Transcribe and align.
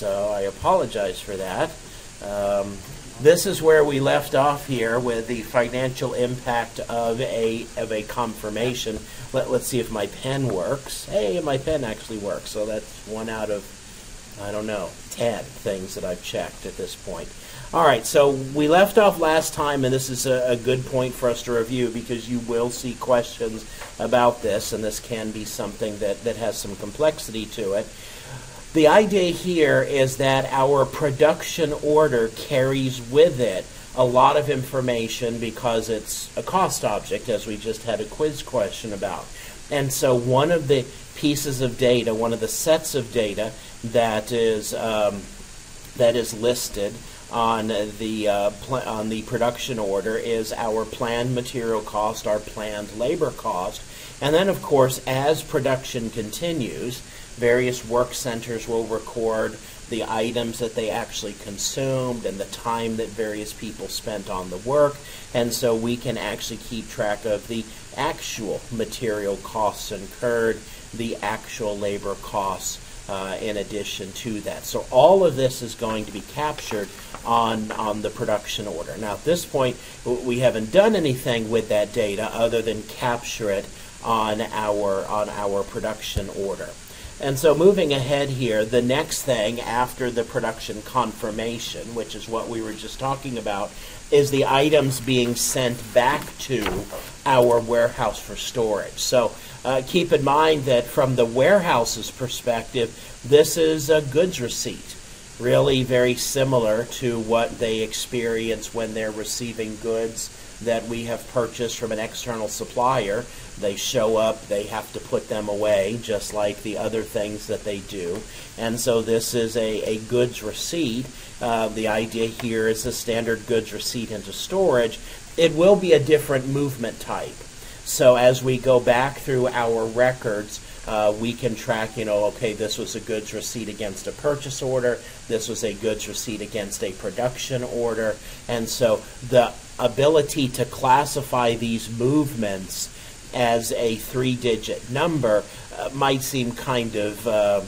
so 0.00 0.30
I 0.34 0.40
apologize 0.42 1.20
for 1.20 1.36
that. 1.36 1.70
Um, 2.24 2.78
this 3.20 3.44
is 3.44 3.60
where 3.60 3.84
we 3.84 4.00
left 4.00 4.34
off 4.34 4.66
here 4.66 4.98
with 4.98 5.26
the 5.26 5.42
financial 5.42 6.14
impact 6.14 6.80
of 6.80 7.20
a 7.20 7.66
of 7.76 7.92
a 7.92 8.02
confirmation. 8.04 8.98
Let, 9.34 9.50
let's 9.50 9.66
see 9.66 9.78
if 9.78 9.92
my 9.92 10.06
pen 10.06 10.48
works. 10.48 11.04
Hey, 11.04 11.38
my 11.40 11.58
pen 11.58 11.84
actually 11.84 12.16
works, 12.16 12.48
so 12.48 12.64
that's 12.64 13.06
one 13.06 13.28
out 13.28 13.50
of 13.50 13.62
I 14.40 14.52
don't 14.52 14.66
know 14.66 14.88
ten 15.10 15.44
things 15.44 15.96
that 15.96 16.04
I've 16.04 16.24
checked 16.24 16.64
at 16.64 16.78
this 16.78 16.96
point. 16.96 17.28
All 17.74 17.84
right, 17.84 18.06
so 18.06 18.30
we 18.30 18.68
left 18.68 18.96
off 18.96 19.20
last 19.20 19.52
time, 19.52 19.84
and 19.84 19.92
this 19.92 20.08
is 20.08 20.24
a, 20.24 20.52
a, 20.52 20.56
good 20.56 20.84
point 20.86 21.14
for 21.14 21.28
us 21.28 21.44
to 21.44 21.52
review 21.52 21.88
because 21.88 22.28
you 22.28 22.40
will 22.40 22.68
see 22.68 22.94
questions 22.94 23.64
about 24.00 24.42
this, 24.42 24.72
and 24.72 24.82
this 24.82 24.98
can 24.98 25.30
be 25.30 25.44
something 25.44 25.96
that, 25.98 26.24
that 26.24 26.34
has 26.34 26.58
some 26.58 26.74
complexity 26.74 27.46
to 27.46 27.74
it. 27.74 27.86
The 28.72 28.86
idea 28.86 29.32
here 29.32 29.82
is 29.82 30.18
that 30.18 30.44
our 30.52 30.86
production 30.86 31.72
order 31.82 32.28
carries 32.28 33.00
with 33.00 33.40
it 33.40 33.66
a 33.96 34.04
lot 34.04 34.36
of 34.36 34.48
information 34.48 35.40
because 35.40 35.88
it's 35.88 36.34
a 36.36 36.42
cost 36.44 36.84
object, 36.84 37.28
as 37.28 37.48
we 37.48 37.56
just 37.56 37.82
had 37.82 38.00
a 38.00 38.04
quiz 38.04 38.44
question 38.44 38.92
about. 38.92 39.26
And 39.72 39.92
so, 39.92 40.14
one 40.14 40.52
of 40.52 40.68
the 40.68 40.86
pieces 41.16 41.60
of 41.60 41.78
data, 41.78 42.14
one 42.14 42.32
of 42.32 42.38
the 42.38 42.46
sets 42.46 42.94
of 42.94 43.12
data 43.12 43.52
that 43.82 44.30
is 44.30 44.72
um, 44.72 45.20
that 45.96 46.14
is 46.14 46.32
listed 46.32 46.94
on 47.32 47.68
the 47.98 48.28
uh, 48.28 48.50
on 48.86 49.08
the 49.08 49.22
production 49.22 49.80
order 49.80 50.16
is 50.16 50.52
our 50.52 50.84
planned 50.84 51.34
material 51.34 51.80
cost, 51.80 52.26
our 52.26 52.38
planned 52.38 52.96
labor 52.96 53.30
cost, 53.32 53.82
and 54.20 54.34
then 54.34 54.48
of 54.48 54.62
course 54.62 55.00
as 55.06 55.42
production 55.42 56.10
continues, 56.10 57.02
various 57.40 57.88
work 57.88 58.12
centers 58.12 58.68
will 58.68 58.86
record 58.86 59.56
the 59.88 60.04
items 60.04 60.60
that 60.60 60.74
they 60.74 60.90
actually 60.90 61.32
consumed 61.42 62.24
and 62.24 62.38
the 62.38 62.44
time 62.44 62.96
that 62.96 63.08
various 63.08 63.52
people 63.52 63.88
spent 63.88 64.30
on 64.30 64.50
the 64.50 64.58
work, 64.58 64.94
and 65.34 65.52
so 65.52 65.74
we 65.74 65.96
can 65.96 66.16
actually 66.16 66.58
keep 66.58 66.88
track 66.88 67.24
of 67.24 67.48
the 67.48 67.64
actual 67.96 68.60
material 68.70 69.36
costs 69.38 69.90
incurred, 69.90 70.58
the 70.94 71.16
actual 71.16 71.76
labor 71.76 72.14
costs 72.22 72.78
uh, 73.08 73.36
in 73.40 73.56
addition 73.56 74.12
to 74.12 74.40
that. 74.42 74.64
So 74.64 74.84
all 74.90 75.24
of 75.24 75.34
this 75.34 75.62
is 75.62 75.74
going 75.74 76.04
to 76.04 76.12
be 76.12 76.20
captured 76.20 76.88
on, 77.24 77.72
on 77.72 78.02
the 78.02 78.10
production 78.10 78.68
order. 78.68 78.96
Now 78.98 79.14
at 79.14 79.24
this 79.24 79.44
point, 79.44 79.76
we 80.04 80.38
haven't 80.38 80.70
done 80.70 80.94
anything 80.94 81.50
with 81.50 81.68
that 81.70 81.92
data 81.92 82.30
other 82.32 82.62
than 82.62 82.84
capture 82.84 83.50
it 83.50 83.66
on 84.04 84.40
our, 84.40 85.04
on 85.06 85.28
our 85.28 85.64
production 85.64 86.28
order. 86.38 86.68
And 87.22 87.38
so 87.38 87.54
moving 87.54 87.92
ahead 87.92 88.30
here, 88.30 88.64
the 88.64 88.80
next 88.80 89.22
thing 89.22 89.60
after 89.60 90.10
the 90.10 90.24
production 90.24 90.80
confirmation, 90.82 91.94
which 91.94 92.14
is 92.14 92.26
what 92.26 92.48
we 92.48 92.62
were 92.62 92.72
just 92.72 92.98
talking 92.98 93.36
about, 93.36 93.70
is 94.10 94.30
the 94.30 94.46
items 94.46 95.00
being 95.00 95.34
sent 95.34 95.78
back 95.92 96.26
to 96.38 96.84
our 97.26 97.60
warehouse 97.60 98.18
for 98.18 98.36
storage. 98.36 98.98
So 98.98 99.32
uh, 99.66 99.82
keep 99.86 100.12
in 100.12 100.24
mind 100.24 100.64
that 100.64 100.84
from 100.84 101.14
the 101.16 101.26
warehouse's 101.26 102.10
perspective, 102.10 103.20
this 103.26 103.58
is 103.58 103.90
a 103.90 104.00
goods 104.00 104.40
receipt, 104.40 104.96
really 105.38 105.84
very 105.84 106.14
similar 106.14 106.84
to 106.84 107.20
what 107.20 107.58
they 107.58 107.80
experience 107.80 108.72
when 108.72 108.94
they're 108.94 109.10
receiving 109.10 109.76
goods 109.76 110.30
that 110.62 110.86
we 110.86 111.04
have 111.04 111.26
purchased 111.32 111.78
from 111.78 111.92
an 111.92 111.98
external 111.98 112.48
supplier. 112.48 113.24
They 113.58 113.76
show 113.76 114.16
up, 114.16 114.46
they 114.46 114.64
have 114.64 114.92
to 114.92 115.00
put 115.00 115.28
them 115.28 115.48
away, 115.48 115.98
just 116.02 116.32
like 116.32 116.62
the 116.62 116.78
other 116.78 117.02
things 117.02 117.46
that 117.46 117.64
they 117.64 117.80
do. 117.80 118.20
And 118.58 118.78
so 118.78 119.02
this 119.02 119.34
is 119.34 119.56
a, 119.56 119.82
a 119.82 119.98
goods 119.98 120.42
receipt. 120.42 121.06
Uh, 121.40 121.68
the 121.68 121.88
idea 121.88 122.26
here 122.26 122.68
is 122.68 122.84
a 122.86 122.92
standard 122.92 123.46
goods 123.46 123.72
receipt 123.72 124.10
into 124.10 124.32
storage. 124.32 124.98
It 125.36 125.54
will 125.54 125.76
be 125.76 125.92
a 125.92 126.00
different 126.00 126.46
movement 126.48 127.00
type. 127.00 127.36
So 127.84 128.16
as 128.16 128.42
we 128.42 128.58
go 128.58 128.78
back 128.78 129.18
through 129.18 129.48
our 129.48 129.86
records, 129.86 130.60
uh, 130.86 131.14
we 131.20 131.32
can 131.32 131.54
track, 131.54 131.96
you 131.96 132.04
know, 132.04 132.26
okay, 132.26 132.52
this 132.52 132.78
was 132.78 132.94
a 132.94 133.00
goods 133.00 133.34
receipt 133.34 133.68
against 133.68 134.06
a 134.06 134.12
purchase 134.12 134.62
order, 134.62 134.98
this 135.28 135.48
was 135.48 135.62
a 135.64 135.74
goods 135.74 136.08
receipt 136.08 136.40
against 136.40 136.82
a 136.82 136.92
production 136.92 137.62
order, 137.62 138.16
and 138.48 138.68
so 138.68 139.02
the 139.28 139.52
ability 139.80 140.48
to 140.48 140.64
classify 140.64 141.54
these 141.54 141.90
movements 141.98 142.94
as 143.34 143.72
a 143.72 143.96
three 143.96 144.36
digit 144.36 144.90
number 144.90 145.42
uh, 145.78 145.90
might 145.94 146.22
seem 146.22 146.52
kind 146.52 146.96
of 146.96 147.26
uh, 147.26 147.60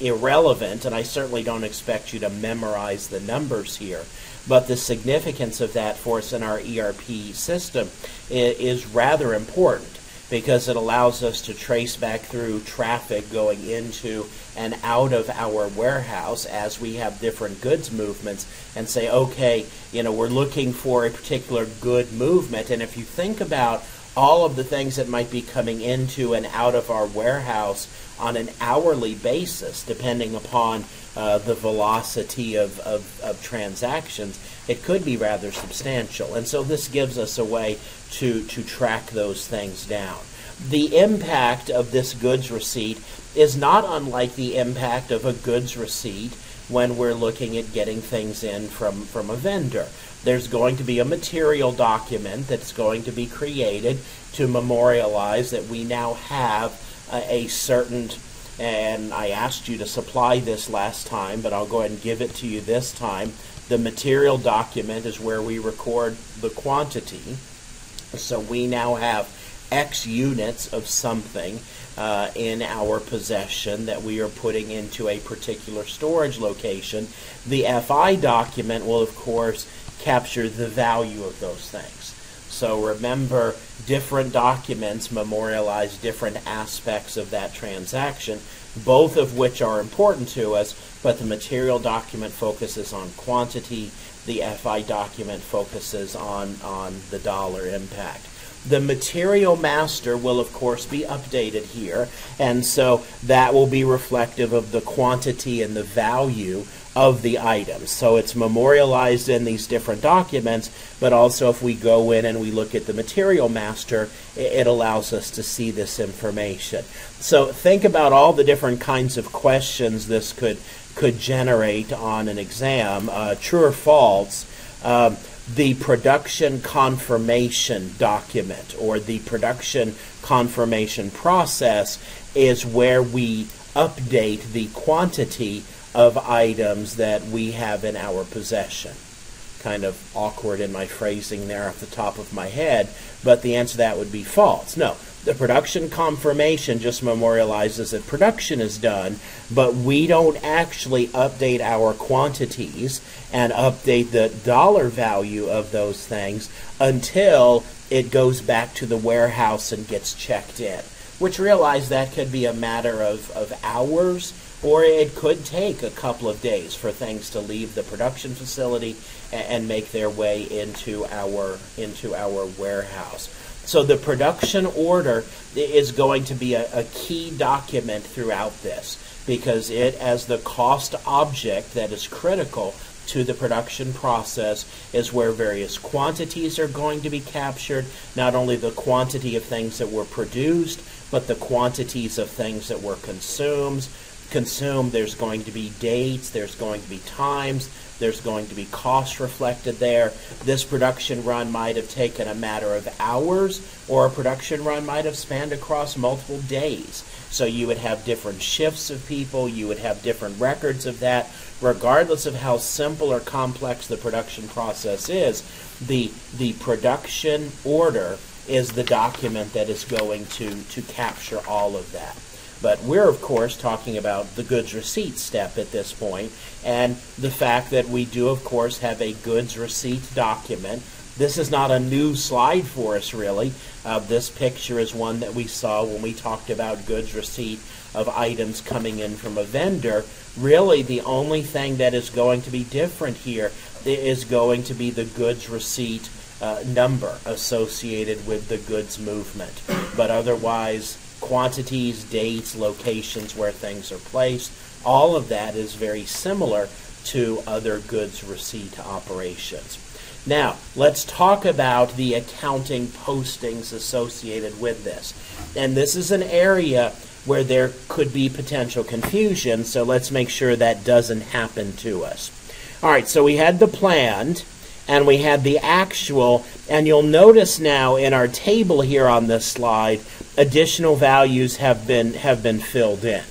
irrelevant, 0.00 0.84
and 0.84 0.94
I 0.94 1.02
certainly 1.02 1.42
don't 1.42 1.64
expect 1.64 2.12
you 2.12 2.20
to 2.20 2.30
memorize 2.30 3.08
the 3.08 3.20
numbers 3.20 3.76
here. 3.76 4.04
But 4.46 4.68
the 4.68 4.76
significance 4.76 5.60
of 5.60 5.72
that 5.72 5.96
for 5.96 6.18
us 6.18 6.32
in 6.32 6.42
our 6.42 6.58
ERP 6.58 7.32
system 7.32 7.88
is 8.28 8.86
rather 8.86 9.34
important 9.34 9.98
because 10.34 10.66
it 10.66 10.74
allows 10.74 11.22
us 11.22 11.42
to 11.42 11.54
trace 11.54 11.96
back 11.96 12.20
through 12.20 12.58
traffic 12.62 13.30
going 13.30 13.64
into 13.70 14.26
and 14.56 14.76
out 14.82 15.12
of 15.12 15.30
our 15.30 15.68
warehouse 15.68 16.44
as 16.44 16.80
we 16.80 16.94
have 16.94 17.20
different 17.20 17.60
goods 17.60 17.92
movements 17.92 18.44
and 18.74 18.88
say, 18.88 19.08
okay, 19.08 19.64
you 19.92 20.02
know, 20.02 20.10
we're 20.10 20.26
looking 20.26 20.72
for 20.72 21.06
a 21.06 21.10
particular 21.10 21.66
good 21.80 22.12
movement. 22.12 22.68
And 22.70 22.82
if 22.82 22.96
you 22.96 23.04
think 23.04 23.40
about 23.40 23.84
all 24.16 24.44
of 24.44 24.56
the 24.56 24.64
things 24.64 24.96
that 24.96 25.08
might 25.08 25.30
be 25.30 25.40
coming 25.40 25.80
into 25.80 26.34
and 26.34 26.46
out 26.46 26.74
of 26.74 26.90
our 26.90 27.06
warehouse 27.06 27.86
on 28.18 28.36
an 28.36 28.48
hourly 28.60 29.14
basis, 29.14 29.84
depending 29.84 30.34
upon 30.34 30.84
uh, 31.16 31.38
the 31.38 31.54
velocity 31.54 32.56
of, 32.56 32.78
of, 32.80 33.20
of, 33.22 33.40
transactions, 33.42 34.38
it 34.66 34.82
could 34.82 35.04
be 35.04 35.16
rather 35.16 35.52
substantial. 35.52 36.34
And 36.34 36.46
so 36.46 36.62
this 36.62 36.88
gives 36.88 37.18
us 37.18 37.38
a 37.38 37.44
way 37.44 37.78
to, 38.12 38.42
to 38.44 38.62
track 38.62 39.06
those 39.06 39.46
things 39.46 39.86
down. 39.86 40.18
The 40.68 40.96
impact 40.98 41.70
of 41.70 41.90
this 41.90 42.14
goods 42.14 42.50
receipt 42.50 43.00
is 43.34 43.56
not 43.56 43.84
unlike 43.86 44.34
the 44.34 44.56
impact 44.56 45.10
of 45.10 45.24
a 45.24 45.32
goods 45.32 45.76
receipt 45.76 46.32
when 46.68 46.96
we're 46.96 47.14
looking 47.14 47.56
at 47.56 47.72
getting 47.72 48.00
things 48.00 48.42
in 48.42 48.68
from, 48.68 49.02
from 49.02 49.30
a 49.30 49.36
vendor. 49.36 49.86
There's 50.24 50.48
going 50.48 50.76
to 50.76 50.84
be 50.84 50.98
a 50.98 51.04
material 51.04 51.72
document 51.72 52.48
that's 52.48 52.72
going 52.72 53.02
to 53.04 53.12
be 53.12 53.26
created 53.26 53.98
to 54.32 54.48
memorialize 54.48 55.50
that 55.50 55.66
we 55.66 55.84
now 55.84 56.14
have 56.14 56.72
a, 57.12 57.44
a 57.44 57.46
certain 57.48 58.08
and 58.58 59.12
I 59.12 59.28
asked 59.28 59.68
you 59.68 59.78
to 59.78 59.86
supply 59.86 60.38
this 60.38 60.70
last 60.70 61.06
time, 61.06 61.40
but 61.40 61.52
I'll 61.52 61.66
go 61.66 61.80
ahead 61.80 61.90
and 61.92 62.02
give 62.02 62.20
it 62.20 62.34
to 62.36 62.46
you 62.46 62.60
this 62.60 62.92
time. 62.92 63.32
The 63.68 63.78
material 63.78 64.38
document 64.38 65.06
is 65.06 65.18
where 65.18 65.42
we 65.42 65.58
record 65.58 66.16
the 66.40 66.50
quantity. 66.50 67.36
So 68.14 68.38
we 68.38 68.66
now 68.66 68.94
have 68.94 69.28
X 69.72 70.06
units 70.06 70.72
of 70.72 70.86
something 70.86 71.58
uh, 71.96 72.30
in 72.34 72.62
our 72.62 73.00
possession 73.00 73.86
that 73.86 74.02
we 74.02 74.20
are 74.20 74.28
putting 74.28 74.70
into 74.70 75.08
a 75.08 75.18
particular 75.18 75.84
storage 75.84 76.38
location. 76.38 77.08
The 77.46 77.64
FI 77.86 78.16
document 78.16 78.86
will, 78.86 79.02
of 79.02 79.14
course, 79.16 79.66
capture 80.00 80.48
the 80.48 80.68
value 80.68 81.24
of 81.24 81.40
those 81.40 81.70
things. 81.70 82.03
So 82.54 82.86
remember, 82.86 83.56
different 83.84 84.32
documents 84.32 85.10
memorialize 85.10 85.98
different 85.98 86.38
aspects 86.46 87.16
of 87.16 87.30
that 87.30 87.52
transaction, 87.52 88.38
both 88.84 89.16
of 89.16 89.36
which 89.36 89.60
are 89.60 89.80
important 89.80 90.28
to 90.28 90.54
us, 90.54 90.72
but 91.02 91.18
the 91.18 91.24
material 91.24 91.80
document 91.80 92.32
focuses 92.32 92.92
on 92.92 93.10
quantity, 93.16 93.90
the 94.26 94.42
FI 94.56 94.82
document 94.82 95.42
focuses 95.42 96.14
on, 96.14 96.54
on 96.62 96.94
the 97.10 97.18
dollar 97.18 97.66
impact. 97.66 98.24
The 98.66 98.80
material 98.80 99.56
master 99.56 100.16
will, 100.16 100.40
of 100.40 100.52
course, 100.52 100.86
be 100.86 101.00
updated 101.00 101.64
here, 101.64 102.08
and 102.38 102.64
so 102.64 103.04
that 103.24 103.52
will 103.52 103.66
be 103.66 103.84
reflective 103.84 104.52
of 104.52 104.72
the 104.72 104.80
quantity 104.80 105.62
and 105.62 105.76
the 105.76 105.82
value 105.82 106.64
of 106.96 107.22
the 107.22 107.38
items. 107.38 107.90
So 107.90 108.16
it's 108.16 108.36
memorialized 108.36 109.28
in 109.28 109.44
these 109.44 109.66
different 109.66 110.00
documents, 110.00 110.70
but 111.00 111.12
also 111.12 111.50
if 111.50 111.60
we 111.60 111.74
go 111.74 112.12
in 112.12 112.24
and 112.24 112.40
we 112.40 112.50
look 112.50 112.74
at 112.74 112.86
the 112.86 112.94
material 112.94 113.48
master, 113.48 114.08
it 114.36 114.66
allows 114.66 115.12
us 115.12 115.30
to 115.32 115.42
see 115.42 115.70
this 115.70 115.98
information. 115.98 116.84
So 117.18 117.46
think 117.46 117.84
about 117.84 118.12
all 118.12 118.32
the 118.32 118.44
different 118.44 118.80
kinds 118.80 119.18
of 119.18 119.32
questions 119.32 120.06
this 120.06 120.32
could 120.32 120.58
could 120.94 121.18
generate 121.18 121.92
on 121.92 122.28
an 122.28 122.38
exam. 122.38 123.10
Uh, 123.10 123.34
true 123.40 123.64
or 123.64 123.72
false? 123.72 124.46
Um, 124.84 125.16
the 125.52 125.74
production 125.74 126.60
confirmation 126.60 127.92
document 127.98 128.74
or 128.78 128.98
the 128.98 129.18
production 129.20 129.94
confirmation 130.22 131.10
process 131.10 132.02
is 132.34 132.64
where 132.64 133.02
we 133.02 133.44
update 133.74 134.52
the 134.52 134.68
quantity 134.68 135.62
of 135.94 136.16
items 136.18 136.96
that 136.96 137.22
we 137.24 137.52
have 137.52 137.84
in 137.84 137.96
our 137.96 138.24
possession. 138.24 138.92
Kind 139.60 139.84
of 139.84 140.00
awkward 140.14 140.60
in 140.60 140.72
my 140.72 140.86
phrasing 140.86 141.46
there 141.46 141.68
off 141.68 141.80
the 141.80 141.86
top 141.86 142.18
of 142.18 142.32
my 142.32 142.46
head, 142.46 142.88
but 143.22 143.42
the 143.42 143.56
answer 143.56 143.72
to 143.72 143.78
that 143.78 143.96
would 143.96 144.12
be 144.12 144.24
false. 144.24 144.76
No, 144.76 144.96
The 145.24 145.34
production 145.34 145.88
confirmation 145.88 146.80
just 146.80 147.02
memorializes 147.02 147.92
that 147.92 148.06
production 148.06 148.60
is 148.60 148.76
done, 148.76 149.18
but 149.50 149.74
we 149.74 150.06
don't 150.06 150.36
actually 150.44 151.06
update 151.08 151.60
our 151.60 151.94
quantities 151.94 153.00
and 153.32 153.50
update 153.54 154.10
the 154.10 154.28
dollar 154.44 154.88
value 154.88 155.48
of 155.48 155.72
those 155.72 156.06
things 156.06 156.50
until 156.78 157.64
it 157.88 158.10
goes 158.10 158.42
back 158.42 158.74
to 158.74 158.86
the 158.86 158.98
warehouse 158.98 159.72
and 159.72 159.88
gets 159.88 160.12
checked 160.12 160.60
in. 160.60 160.82
Which 161.18 161.38
realize 161.38 161.88
that 161.88 162.12
could 162.12 162.30
be 162.30 162.44
a 162.44 162.52
matter 162.52 163.02
of, 163.02 163.30
of 163.30 163.58
hours 163.64 164.34
or 164.62 164.82
it 164.82 165.14
could 165.14 165.44
take 165.44 165.82
a 165.82 165.90
couple 165.90 166.28
of 166.28 166.40
days 166.40 166.74
for 166.74 166.90
things 166.90 167.30
to 167.30 167.40
leave 167.40 167.74
the 167.74 167.82
production 167.82 168.34
facility 168.34 168.96
and, 169.32 169.46
and 169.46 169.68
make 169.68 169.92
their 169.92 170.08
way 170.08 170.42
into 170.42 171.04
our 171.06 171.58
into 171.76 172.14
our 172.14 172.46
warehouse. 172.58 173.28
So 173.66 173.82
the 173.82 173.96
production 173.96 174.66
order 174.66 175.24
is 175.56 175.92
going 175.92 176.24
to 176.24 176.34
be 176.34 176.54
a, 176.54 176.68
a, 176.72 176.84
key 176.84 177.30
document 177.30 178.04
throughout 178.04 178.62
this 178.62 178.98
because 179.26 179.70
it, 179.70 179.94
as 179.96 180.26
the 180.26 180.38
cost 180.38 180.94
object 181.06 181.74
that 181.74 181.90
is 181.90 182.06
critical 182.06 182.74
to 183.06 183.24
the 183.24 183.34
production 183.34 183.92
process, 183.92 184.66
is 184.92 185.12
where 185.12 185.30
various 185.30 185.78
quantities 185.78 186.58
are 186.58 186.68
going 186.68 187.00
to 187.02 187.10
be 187.10 187.20
captured. 187.20 187.86
Not 188.16 188.34
only 188.34 188.56
the 188.56 188.70
quantity 188.70 189.36
of 189.36 189.44
things 189.44 189.78
that 189.78 189.90
were 189.90 190.04
produced, 190.04 190.82
but 191.10 191.26
the 191.26 191.34
quantities 191.34 192.18
of 192.18 192.28
things 192.28 192.68
that 192.68 192.82
were 192.82 192.96
consumed. 192.96 193.88
Consumed. 194.30 194.92
There's 194.92 195.14
going 195.14 195.44
to 195.44 195.50
be 195.50 195.70
dates. 195.80 196.30
There's 196.30 196.54
going 196.54 196.82
to 196.82 196.88
be 196.88 196.98
times 197.06 197.68
there's 197.98 198.20
going 198.20 198.46
to 198.48 198.54
be 198.54 198.66
cost 198.66 199.20
reflected 199.20 199.76
there. 199.76 200.12
This 200.44 200.64
production 200.64 201.24
run 201.24 201.52
might 201.52 201.76
have 201.76 201.88
taken 201.88 202.28
a 202.28 202.34
matter 202.34 202.74
of 202.74 202.88
hours, 203.00 203.66
or 203.88 204.06
a 204.06 204.10
production 204.10 204.64
run 204.64 204.84
might 204.84 205.04
have 205.04 205.16
spanned 205.16 205.52
across 205.52 205.96
multiple 205.96 206.40
days. 206.40 207.04
So 207.30 207.44
you 207.44 207.66
would 207.66 207.78
have 207.78 208.04
different 208.04 208.42
shifts 208.42 208.90
of 208.90 209.06
people, 209.06 209.48
you 209.48 209.68
would 209.68 209.78
have 209.78 210.02
different 210.02 210.40
records 210.40 210.86
of 210.86 211.00
that. 211.00 211.30
Regardless 211.60 212.26
of 212.26 212.34
how 212.34 212.58
simple 212.58 213.12
or 213.12 213.20
complex 213.20 213.86
the 213.86 213.96
production 213.96 214.48
process 214.48 215.08
is, 215.08 215.42
the, 215.80 216.12
the 216.36 216.52
production 216.54 217.52
order 217.64 218.18
is 218.46 218.72
the 218.72 218.84
document 218.84 219.52
that 219.54 219.68
is 219.68 219.84
going 219.84 220.26
to, 220.26 220.62
to 220.64 220.82
capture 220.82 221.40
all 221.48 221.76
of 221.76 221.90
that. 221.92 222.16
But 222.64 222.82
we're, 222.82 223.06
of 223.06 223.20
course, 223.20 223.58
talking 223.58 223.98
about 223.98 224.36
the 224.36 224.42
goods 224.42 224.74
receipt 224.74 225.18
step 225.18 225.58
at 225.58 225.70
this 225.70 225.92
point, 225.92 226.32
and 226.64 226.96
the 227.18 227.30
fact 227.30 227.72
that 227.72 227.90
we 227.90 228.06
do, 228.06 228.30
of 228.30 228.42
course, 228.42 228.78
have 228.78 229.02
a 229.02 229.12
goods 229.12 229.58
receipt 229.58 230.00
document. 230.14 230.82
This 231.18 231.36
is 231.36 231.50
not 231.50 231.70
a 231.70 231.78
new 231.78 232.14
slide 232.14 232.64
for 232.64 232.96
us, 232.96 233.12
really. 233.12 233.52
Uh, 233.84 233.98
this 233.98 234.30
picture 234.30 234.78
is 234.78 234.94
one 234.94 235.20
that 235.20 235.34
we 235.34 235.46
saw 235.46 235.84
when 235.84 236.00
we 236.00 236.14
talked 236.14 236.48
about 236.48 236.86
goods 236.86 237.14
receipt 237.14 237.60
of 237.94 238.08
items 238.08 238.62
coming 238.62 238.98
in 238.98 239.16
from 239.16 239.36
a 239.36 239.44
vendor. 239.44 240.02
Really, 240.38 240.80
the 240.80 241.02
only 241.02 241.42
thing 241.42 241.76
that 241.76 241.92
is 241.92 242.08
going 242.08 242.40
to 242.42 242.50
be 242.50 242.64
different 242.64 243.18
here 243.18 243.52
is 243.84 244.24
going 244.24 244.62
to 244.62 244.74
be 244.74 244.88
the 244.88 245.04
goods 245.04 245.50
receipt 245.50 246.08
uh, 246.40 246.62
number 246.66 247.18
associated 247.26 248.26
with 248.26 248.48
the 248.48 248.56
goods 248.56 248.98
movement. 248.98 249.60
But 249.98 250.10
otherwise, 250.10 250.96
quantities, 251.20 252.04
dates, 252.04 252.56
locations 252.56 253.36
where 253.36 253.52
things 253.52 253.90
are 253.92 253.98
placed. 253.98 254.52
All 254.84 255.16
of 255.16 255.28
that 255.28 255.54
is 255.54 255.74
very 255.74 256.04
similar 256.04 256.68
to 257.04 257.42
other 257.46 257.80
goods 257.80 258.24
receipt 258.24 258.78
operations. 258.78 259.78
Now, 260.26 260.56
let's 260.74 261.04
talk 261.04 261.44
about 261.44 261.96
the 261.96 262.14
accounting 262.14 262.86
postings 262.86 263.72
associated 263.72 264.58
with 264.60 264.84
this. 264.84 265.12
And 265.54 265.76
this 265.76 265.96
is 265.96 266.10
an 266.10 266.22
area 266.22 266.92
where 267.26 267.44
there 267.44 267.72
could 267.88 268.12
be 268.12 268.28
potential 268.28 268.84
confusion, 268.84 269.64
so 269.64 269.82
let's 269.82 270.10
make 270.10 270.28
sure 270.28 270.56
that 270.56 270.84
doesn't 270.84 271.20
happen 271.20 271.74
to 271.76 272.04
us. 272.04 272.30
All 272.82 272.90
right, 272.90 273.08
so 273.08 273.24
we 273.24 273.36
had 273.36 273.58
the 273.58 273.68
planned 273.68 274.44
and 274.86 275.06
we 275.06 275.18
had 275.18 275.42
the 275.42 275.58
actual, 275.58 276.44
and 276.68 276.86
you'll 276.86 277.02
notice 277.02 277.58
now 277.58 277.96
in 277.96 278.12
our 278.12 278.28
table 278.28 278.80
here 278.80 279.06
on 279.06 279.26
this 279.26 279.46
slide 279.46 280.00
additional 280.36 280.96
values 280.96 281.56
have 281.56 281.86
been 281.86 282.14
have 282.14 282.42
been 282.42 282.58
filled 282.58 283.04
in. 283.04 283.22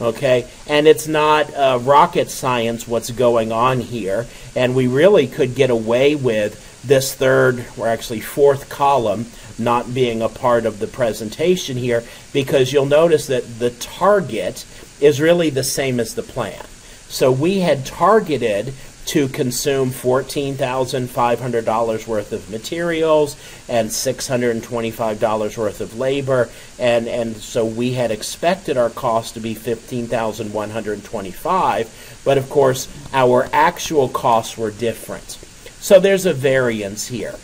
Okay, 0.00 0.48
and 0.66 0.88
it's 0.88 1.06
not 1.06 1.52
uh, 1.54 1.78
rocket 1.80 2.28
science 2.28 2.88
what's 2.88 3.10
going 3.10 3.52
on 3.52 3.80
here, 3.80 4.26
and 4.56 4.74
we 4.74 4.88
really 4.88 5.28
could 5.28 5.54
get 5.54 5.70
away 5.70 6.16
with 6.16 6.82
this 6.82 7.14
third, 7.14 7.64
or 7.78 7.86
actually 7.86 8.20
fourth 8.20 8.68
column, 8.68 9.26
not 9.58 9.94
being 9.94 10.20
a 10.20 10.28
part 10.28 10.66
of 10.66 10.80
the 10.80 10.88
presentation 10.88 11.76
here, 11.76 12.02
because 12.32 12.72
you'll 12.72 12.86
notice 12.86 13.28
that 13.28 13.60
the 13.60 13.70
target 13.70 14.64
is 15.00 15.20
really 15.20 15.50
the 15.50 15.62
same 15.62 16.00
as 16.00 16.14
the 16.14 16.22
plan. 16.22 16.64
So 17.06 17.30
we 17.30 17.60
had 17.60 17.86
targeted 17.86 18.74
to 19.06 19.28
consume 19.28 19.90
$14,500 19.90 22.06
worth 22.06 22.32
of 22.32 22.50
materials 22.50 23.36
and 23.68 23.88
$625 23.88 25.58
worth 25.58 25.80
of 25.80 25.98
labor 25.98 26.48
and 26.78 27.08
and 27.08 27.36
so 27.36 27.64
we 27.64 27.92
had 27.92 28.10
expected 28.10 28.76
our 28.76 28.90
cost 28.90 29.34
to 29.34 29.40
be 29.40 29.54
15,125 29.54 32.20
but 32.24 32.38
of 32.38 32.48
course 32.48 32.88
our 33.12 33.48
actual 33.52 34.08
costs 34.08 34.56
were 34.56 34.70
different. 34.70 35.38
So 35.80 35.98
there's 35.98 36.26
a 36.26 36.32
variance 36.32 37.08
here. 37.08 37.34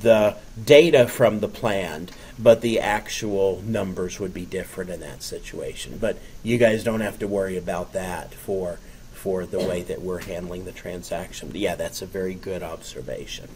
the 0.00 0.36
data 0.62 1.06
from 1.06 1.40
the 1.40 1.48
plan, 1.48 2.08
but 2.38 2.62
the 2.62 2.80
actual 2.80 3.62
numbers 3.66 4.18
would 4.18 4.32
be 4.32 4.46
different 4.46 4.90
in 4.90 5.00
that 5.00 5.22
situation. 5.22 5.98
But 6.00 6.18
you 6.42 6.56
guys 6.56 6.84
don't 6.84 7.00
have 7.00 7.18
to 7.18 7.28
worry 7.28 7.58
about 7.58 7.92
that 7.92 8.32
for 8.32 8.78
for 9.24 9.46
the 9.46 9.58
way 9.58 9.80
that 9.80 10.02
we're 10.02 10.20
handling 10.20 10.66
the 10.66 10.72
transaction. 10.72 11.50
Yeah, 11.54 11.76
that's 11.76 12.02
a 12.02 12.06
very 12.06 12.34
good 12.34 12.62
observation. 12.62 13.48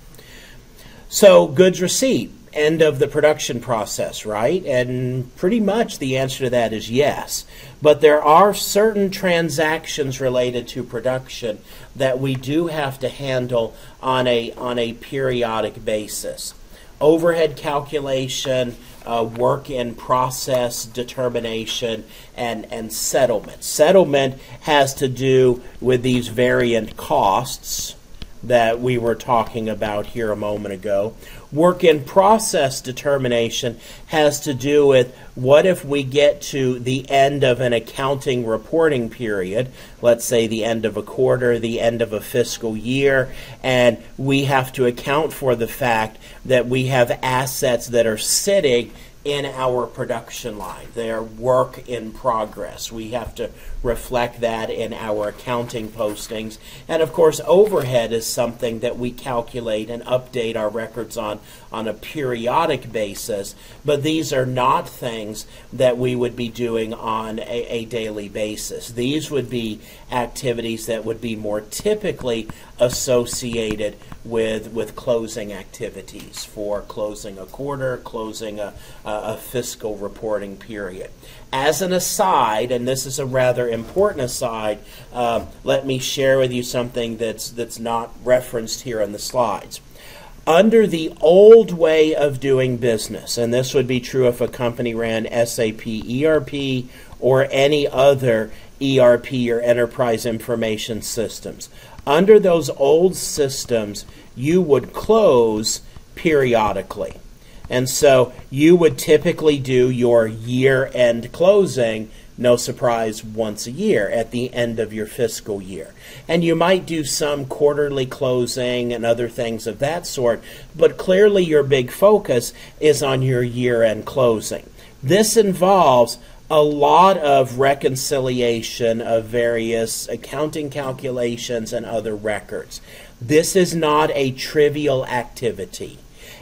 So 1.10 1.46
goods 1.46 1.82
receipt 1.82 2.32
end 2.52 2.82
of 2.82 2.98
the 2.98 3.08
production 3.08 3.60
process, 3.60 4.24
right? 4.26 4.64
And 4.64 5.34
pretty 5.36 5.60
much 5.60 5.98
the 5.98 6.16
answer 6.16 6.44
to 6.44 6.50
that 6.50 6.72
is 6.72 6.90
yes. 6.90 7.44
But 7.80 8.00
there 8.00 8.22
are 8.22 8.54
certain 8.54 9.10
transactions 9.10 10.20
related 10.20 10.68
to 10.68 10.82
production 10.82 11.58
that 11.94 12.18
we 12.18 12.34
do 12.34 12.68
have 12.68 12.98
to 13.00 13.08
handle 13.08 13.74
on 14.02 14.26
a 14.26 14.52
on 14.52 14.78
a 14.78 14.94
periodic 14.94 15.84
basis. 15.84 16.54
Overhead 17.00 17.56
calculation, 17.56 18.76
uh, 19.06 19.24
work 19.24 19.70
in 19.70 19.94
process 19.94 20.84
determination, 20.84 22.04
and, 22.36 22.70
and 22.72 22.92
settlement. 22.92 23.64
Settlement 23.64 24.40
has 24.62 24.94
to 24.94 25.08
do 25.08 25.62
with 25.80 26.02
these 26.02 26.28
variant 26.28 26.96
costs 26.96 27.94
that 28.42 28.80
we 28.80 28.98
were 28.98 29.14
talking 29.14 29.68
about 29.68 30.06
here 30.06 30.30
a 30.30 30.36
moment 30.36 30.74
ago. 30.74 31.14
Work 31.50 31.82
in 31.82 32.04
process 32.04 32.82
determination 32.82 33.80
has 34.08 34.40
to 34.40 34.52
do 34.52 34.86
with 34.86 35.16
what 35.34 35.64
if 35.64 35.82
we 35.82 36.02
get 36.02 36.42
to 36.42 36.78
the 36.78 37.08
end 37.08 37.42
of 37.42 37.60
an 37.60 37.72
accounting 37.72 38.44
reporting 38.44 39.08
period, 39.08 39.70
let's 40.02 40.26
say 40.26 40.46
the 40.46 40.64
end 40.64 40.84
of 40.84 40.98
a 40.98 41.02
quarter, 41.02 41.58
the 41.58 41.80
end 41.80 42.02
of 42.02 42.12
a 42.12 42.20
fiscal 42.20 42.76
year, 42.76 43.32
and 43.62 43.96
we 44.18 44.44
have 44.44 44.72
to 44.74 44.84
account 44.84 45.32
for 45.32 45.54
the 45.54 45.68
fact 45.68 46.18
that 46.44 46.66
we 46.66 46.86
have 46.88 47.18
assets 47.22 47.86
that 47.86 48.06
are 48.06 48.18
sitting 48.18 48.92
in 49.24 49.44
our 49.44 49.86
production 49.86 50.56
line. 50.56 50.86
They 50.94 51.10
are 51.10 51.22
work 51.22 51.88
in 51.88 52.12
progress. 52.12 52.92
We 52.92 53.10
have 53.10 53.34
to 53.34 53.50
reflect 53.82 54.40
that 54.40 54.70
in 54.70 54.92
our 54.92 55.28
accounting 55.28 55.88
postings. 55.88 56.58
And 56.86 57.02
of 57.02 57.12
course, 57.12 57.40
overhead 57.44 58.12
is 58.12 58.26
something 58.26 58.80
that 58.80 58.96
we 58.98 59.10
calculate 59.10 59.90
and 59.90 60.02
update 60.04 60.56
our 60.56 60.68
records 60.68 61.16
on 61.16 61.40
on 61.70 61.86
a 61.86 61.92
periodic 61.92 62.90
basis. 62.90 63.54
But 63.84 64.02
these 64.02 64.32
are 64.32 64.46
not 64.46 64.88
things 64.88 65.46
that 65.72 65.98
we 65.98 66.16
would 66.16 66.36
be 66.36 66.48
doing 66.48 66.94
on 66.94 67.38
a, 67.40 67.42
a 67.42 67.84
daily 67.84 68.28
basis. 68.28 68.88
These 68.88 69.30
would 69.30 69.50
be 69.50 69.80
activities 70.10 70.86
that 70.86 71.04
would 71.04 71.20
be 71.20 71.36
more 71.36 71.60
typically 71.60 72.48
associated 72.80 73.96
with 74.24 74.72
with 74.72 74.94
closing 74.94 75.52
activities 75.52 76.44
for 76.44 76.82
closing 76.82 77.38
a 77.38 77.46
quarter, 77.46 77.96
closing 77.98 78.60
a, 78.60 78.74
a, 79.04 79.36
fiscal 79.36 79.96
reporting 79.96 80.56
period. 80.56 81.10
As 81.52 81.80
an 81.80 81.92
aside, 81.92 82.70
and 82.70 82.86
this 82.86 83.06
is 83.06 83.18
a 83.18 83.26
rather 83.26 83.68
important 83.68 84.22
aside, 84.22 84.78
uh, 85.12 85.46
let 85.64 85.86
me 85.86 85.98
share 85.98 86.38
with 86.38 86.52
you 86.52 86.62
something 86.62 87.16
that's 87.16 87.50
that's 87.50 87.78
not 87.78 88.12
referenced 88.24 88.82
here 88.82 89.02
on 89.02 89.12
the 89.12 89.18
slides. 89.18 89.80
Under 90.46 90.86
the 90.86 91.12
old 91.20 91.72
way 91.72 92.14
of 92.14 92.40
doing 92.40 92.78
business, 92.78 93.36
and 93.36 93.52
this 93.52 93.74
would 93.74 93.86
be 93.86 94.00
true 94.00 94.28
if 94.28 94.40
a 94.40 94.48
company 94.48 94.94
ran 94.94 95.26
SAP 95.46 95.86
ERP 95.86 96.86
or 97.20 97.46
any 97.50 97.86
other 97.86 98.50
ERP 98.80 99.32
or 99.48 99.60
enterprise 99.60 100.24
information 100.24 101.02
systems. 101.02 101.68
Under 102.08 102.40
those 102.40 102.70
old 102.70 103.14
systems, 103.16 104.06
you 104.34 104.62
would 104.62 104.94
close 104.94 105.82
periodically. 106.14 107.20
And 107.68 107.86
so 107.86 108.32
you 108.48 108.76
would 108.76 108.96
typically 108.96 109.58
do 109.58 109.90
your 109.90 110.26
year 110.26 110.90
end 110.94 111.30
closing, 111.32 112.10
no 112.38 112.56
surprise, 112.56 113.22
once 113.22 113.66
a 113.66 113.70
year 113.70 114.08
at 114.08 114.30
the 114.30 114.54
end 114.54 114.80
of 114.80 114.94
your 114.94 115.04
fiscal 115.04 115.60
year. 115.60 115.92
And 116.26 116.42
you 116.42 116.56
might 116.56 116.86
do 116.86 117.04
some 117.04 117.44
quarterly 117.44 118.06
closing 118.06 118.90
and 118.90 119.04
other 119.04 119.28
things 119.28 119.66
of 119.66 119.78
that 119.80 120.06
sort, 120.06 120.42
but 120.74 120.96
clearly 120.96 121.44
your 121.44 121.62
big 121.62 121.90
focus 121.90 122.54
is 122.80 123.02
on 123.02 123.20
your 123.20 123.42
year 123.42 123.82
end 123.82 124.06
closing. 124.06 124.64
This 125.02 125.36
involves 125.36 126.16
a 126.50 126.62
lot 126.62 127.18
of 127.18 127.58
reconciliation 127.58 129.00
of 129.02 129.24
various 129.24 130.08
accounting 130.08 130.70
calculations 130.70 131.72
and 131.72 131.84
other 131.84 132.16
records. 132.16 132.80
This 133.20 133.54
is 133.54 133.74
not 133.74 134.10
a 134.14 134.30
trivial 134.32 135.04
activity. 135.06 135.98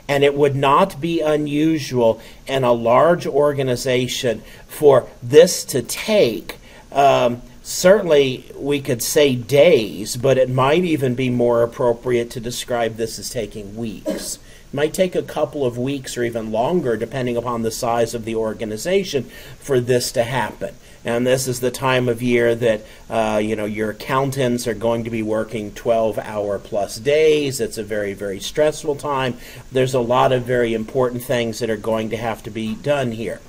And 0.09 0.23
it 0.23 0.35
would 0.35 0.55
not 0.55 1.01
be 1.01 1.21
unusual 1.21 2.21
in 2.47 2.63
a 2.63 2.73
large 2.73 3.27
organization 3.27 4.43
for 4.69 5.09
this 5.21 5.65
to 5.65 5.83
take, 5.83 6.59
um, 6.93 7.43
certainly 7.65 8.45
we 8.55 8.81
could 8.81 9.03
say 9.03 9.35
days, 9.35 10.17
but 10.17 10.39
it 10.39 10.49
might 10.49 10.85
even 10.85 11.17
be 11.17 11.29
more 11.29 11.65
appropriate 11.65 12.31
to 12.31 12.41
describe 12.41 12.97
this 12.97 13.19
as 13.19 13.31
taking 13.31 13.75
weeks 13.75 14.39
might 14.73 14.95
take 14.95 15.15
a 15.15 15.23
couple 15.23 15.65
of 15.65 15.79
weeks 15.79 16.17
or 16.17 16.25
even 16.25 16.53
longer, 16.53 16.97
depending 16.97 17.37
upon 17.37 17.63
the 17.63 17.71
size 17.71 18.15
of 18.15 18.25
the 18.25 18.35
organization, 18.35 19.25
for 19.59 19.81
this 19.81 20.13
to 20.13 20.25
happen. 20.25 20.75
And 21.05 21.25
this 21.25 21.47
is 21.47 21.61
the 21.61 21.71
time 21.71 22.09
of 22.09 22.21
year 22.21 22.57
that 22.57 22.83
uh, 23.09 23.41
you 23.43 23.55
know 23.55 23.65
your 23.65 23.91
accountants 23.91 24.67
are 24.67 24.75
going 24.75 25.05
to 25.05 25.11
be 25.11 25.23
working 25.23 25.71
12-hour 25.71 26.59
plus 26.59 26.97
days. 26.99 27.61
It's 27.61 27.79
a 27.79 27.85
very 27.85 28.13
very 28.13 28.41
stressful 28.41 28.97
time. 28.97 29.37
There's 29.71 29.95
a 29.95 30.01
lot 30.01 30.33
of 30.33 30.43
very 30.43 30.75
important 30.75 31.23
things 31.23 31.61
that 31.61 31.71
are 31.71 31.77
going 31.77 32.11
to 32.11 32.17
have 32.17 32.43
to 32.43 32.51
be 32.51 32.75
done 32.75 33.13
here. 33.13 33.41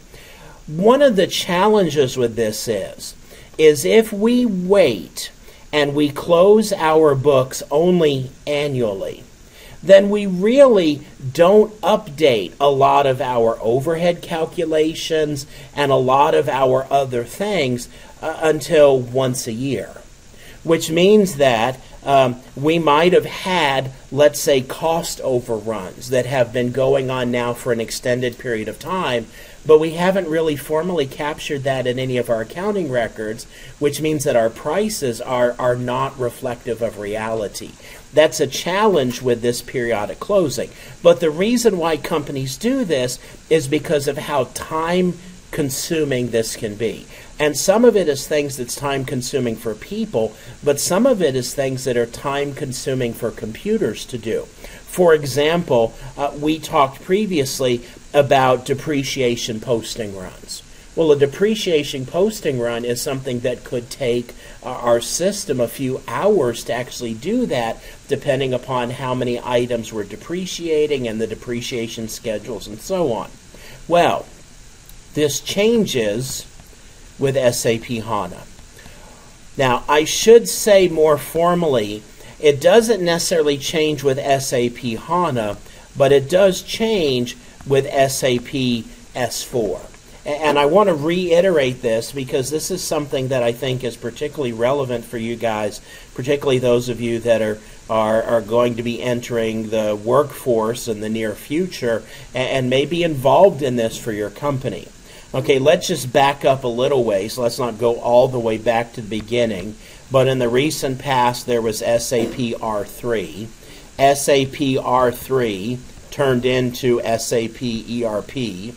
One 0.68 1.02
of 1.02 1.16
the 1.16 1.28
challenges 1.28 2.16
with 2.16 2.36
this 2.36 2.68
is 2.68 3.16
is 3.58 3.86
if 3.86 4.14
we 4.14 4.46
wait 4.46 5.32
and 5.74 5.96
we 5.96 6.10
close 6.10 6.72
our 6.74 7.16
books 7.16 7.64
only 7.72 8.30
annually 8.46 9.24
then 9.84 10.10
we 10.10 10.26
really 10.26 11.02
don't 11.34 11.72
update 11.82 12.54
a 12.60 12.70
lot 12.70 13.06
of 13.06 13.22
our 13.22 13.58
overhead 13.62 14.22
calculations 14.22 15.46
and 15.76 15.92
a 15.92 15.96
lot 15.96 16.34
of 16.34 16.50
our 16.50 16.88
other 16.90 17.24
things 17.24 17.88
uh, 18.22 18.40
until 18.42 19.00
once 19.00 19.48
a 19.48 19.54
year. 19.54 19.90
Which 20.64 20.90
means 20.90 21.36
that 21.36 21.80
um, 22.08 22.40
we 22.56 22.80
might 22.80 23.12
have 23.12 23.26
had, 23.26 23.92
let's 24.14 24.40
say, 24.40 24.62
cost 24.62 25.20
overruns 25.22 26.10
that 26.10 26.26
have 26.26 26.54
been 26.54 26.72
going 26.72 27.12
on 27.12 27.32
now 27.32 27.54
for 27.54 27.74
an 27.74 27.82
extended 27.82 28.40
period 28.40 28.70
of 28.70 28.80
time, 28.80 29.28
but 29.66 29.80
we 29.80 29.92
haven't 29.92 30.30
really 30.30 30.56
formally 30.56 31.06
captured 31.06 31.64
that 31.64 31.86
in 31.86 32.00
any 32.00 32.16
of 32.18 32.30
our 32.30 32.40
accounting 32.40 32.90
records, 32.90 33.46
which 33.78 34.00
means 34.00 34.24
that 34.24 34.38
our 34.38 34.50
prices 34.50 35.20
are, 35.20 35.54
are 35.60 35.76
not 35.76 36.18
reflective 36.18 36.82
of 36.82 36.98
reality. 36.98 37.72
That's 38.14 38.40
a 38.40 38.48
challenge 38.48 39.22
with 39.22 39.42
this 39.42 39.62
periodic 39.62 40.22
closing. 40.22 40.70
But 41.04 41.20
the 41.20 41.30
reason 41.30 41.78
why 41.78 41.98
companies 41.98 42.56
do 42.56 42.86
this 42.86 43.20
is 43.50 43.68
because 43.68 44.08
of 44.08 44.18
how 44.18 44.46
time 44.54 45.16
consuming 45.52 46.32
this 46.32 46.56
can 46.56 46.76
be. 46.76 47.06
And 47.40 47.56
some 47.56 47.86
of 47.86 47.96
it 47.96 48.08
is 48.08 48.28
things 48.28 48.58
that's 48.58 48.76
time 48.76 49.06
consuming 49.06 49.56
for 49.56 49.76
people, 49.76 50.36
but 50.64 50.80
some 50.80 51.06
of 51.06 51.22
it 51.22 51.36
is 51.36 51.54
things 51.54 51.84
that 51.84 51.96
are 51.96 52.08
time 52.08 52.54
consuming 52.54 53.14
for 53.14 53.30
computers 53.30 54.06
to 54.06 54.18
do. 54.18 54.44
For 54.86 55.14
example, 55.14 55.94
uh, 56.18 56.32
we 56.40 56.58
talked 56.58 57.04
previously 57.04 57.84
about 58.14 58.66
depreciation 58.66 59.60
posting 59.60 60.18
runs. 60.18 60.64
Well, 60.96 61.12
a 61.12 61.16
depreciation 61.16 62.08
posting 62.08 62.60
run 62.60 62.84
is 62.84 63.00
something 63.00 63.42
that 63.42 63.64
could 63.64 63.92
take 63.92 64.34
uh, 64.64 64.70
our 64.72 65.00
system 65.00 65.60
a 65.60 65.68
few 65.68 66.02
hours 66.08 66.64
to 66.64 66.74
actually 66.74 67.14
do 67.14 67.46
that, 67.46 67.78
depending 68.08 68.52
upon 68.52 68.90
how 68.90 69.14
many 69.14 69.40
items 69.40 69.94
we're 69.94 70.06
depreciating 70.06 71.08
and 71.08 71.22
the 71.22 71.28
depreciation 71.28 72.08
schedules 72.08 72.66
and 72.66 72.80
so 72.80 73.14
on. 73.14 73.30
Well, 73.88 74.26
this 75.14 75.40
changes 75.40 76.48
with 77.20 77.36
SAP 77.36 77.86
HANA. 77.86 78.44
Now, 79.58 79.84
I 79.88 80.04
should 80.04 80.48
say 80.48 80.88
more 80.88 81.18
formally, 81.18 82.04
it 82.40 82.62
doesn't 82.62 83.04
necessarily 83.04 83.58
change 83.58 84.04
with 84.04 84.18
SAP 84.18 84.78
HANA, 84.78 85.58
but 85.98 86.12
it 86.12 86.30
does 86.30 86.62
change 86.62 87.36
with 87.66 87.86
SAP 87.86 88.86
S4. 89.16 89.82
And 90.26 90.60
I 90.60 90.66
want 90.66 90.90
to 90.90 90.94
reiterate 90.94 91.82
this 91.82 92.12
because 92.12 92.50
this 92.50 92.70
is 92.70 92.84
something 92.84 93.30
that 93.30 93.44
I 93.44 93.54
think 93.54 93.84
is 93.84 93.96
particularly 93.96 94.52
relevant 94.52 95.06
for 95.06 95.18
you 95.18 95.38
guys, 95.38 95.82
particularly 96.14 96.60
those 96.60 96.90
of 96.90 97.00
you 97.00 97.20
that 97.20 97.42
are 97.42 97.60
are, 97.90 98.22
are 98.24 98.42
going 98.42 98.76
to 98.76 98.84
be 98.84 99.02
entering 99.02 99.70
the 99.70 99.96
workforce 99.96 100.88
in 100.88 101.00
the 101.00 101.10
near 101.10 101.34
future 101.34 102.04
and, 102.34 102.50
and 102.50 102.70
may 102.70 102.86
be 102.86 103.04
involved 103.04 103.62
in 103.62 103.76
this 103.76 103.98
for 103.98 104.12
your 104.12 104.30
company. 104.30 104.88
Okay, 105.34 105.60
let's 105.60 105.88
just 105.88 106.14
back 106.14 106.46
up 106.46 106.64
a 106.64 106.70
little 106.70 107.04
ways. 107.04 107.38
Let's 107.38 107.60
not 107.60 107.78
go 107.78 108.00
all 108.00 108.30
the 108.30 108.40
way 108.40 108.58
back 108.58 108.94
to 108.94 109.02
the 109.02 109.20
beginning. 109.20 109.76
But 110.10 110.28
in 110.28 110.40
the 110.40 110.48
recent 110.48 111.00
past, 111.00 111.46
there 111.46 111.62
was 111.62 111.80
SAP 111.80 112.38
R3. 112.62 113.48
SAP 113.98 114.58
R3 114.84 115.80
turned 116.12 116.46
into 116.46 117.02
SAP 117.02 117.62
ERP 117.62 118.74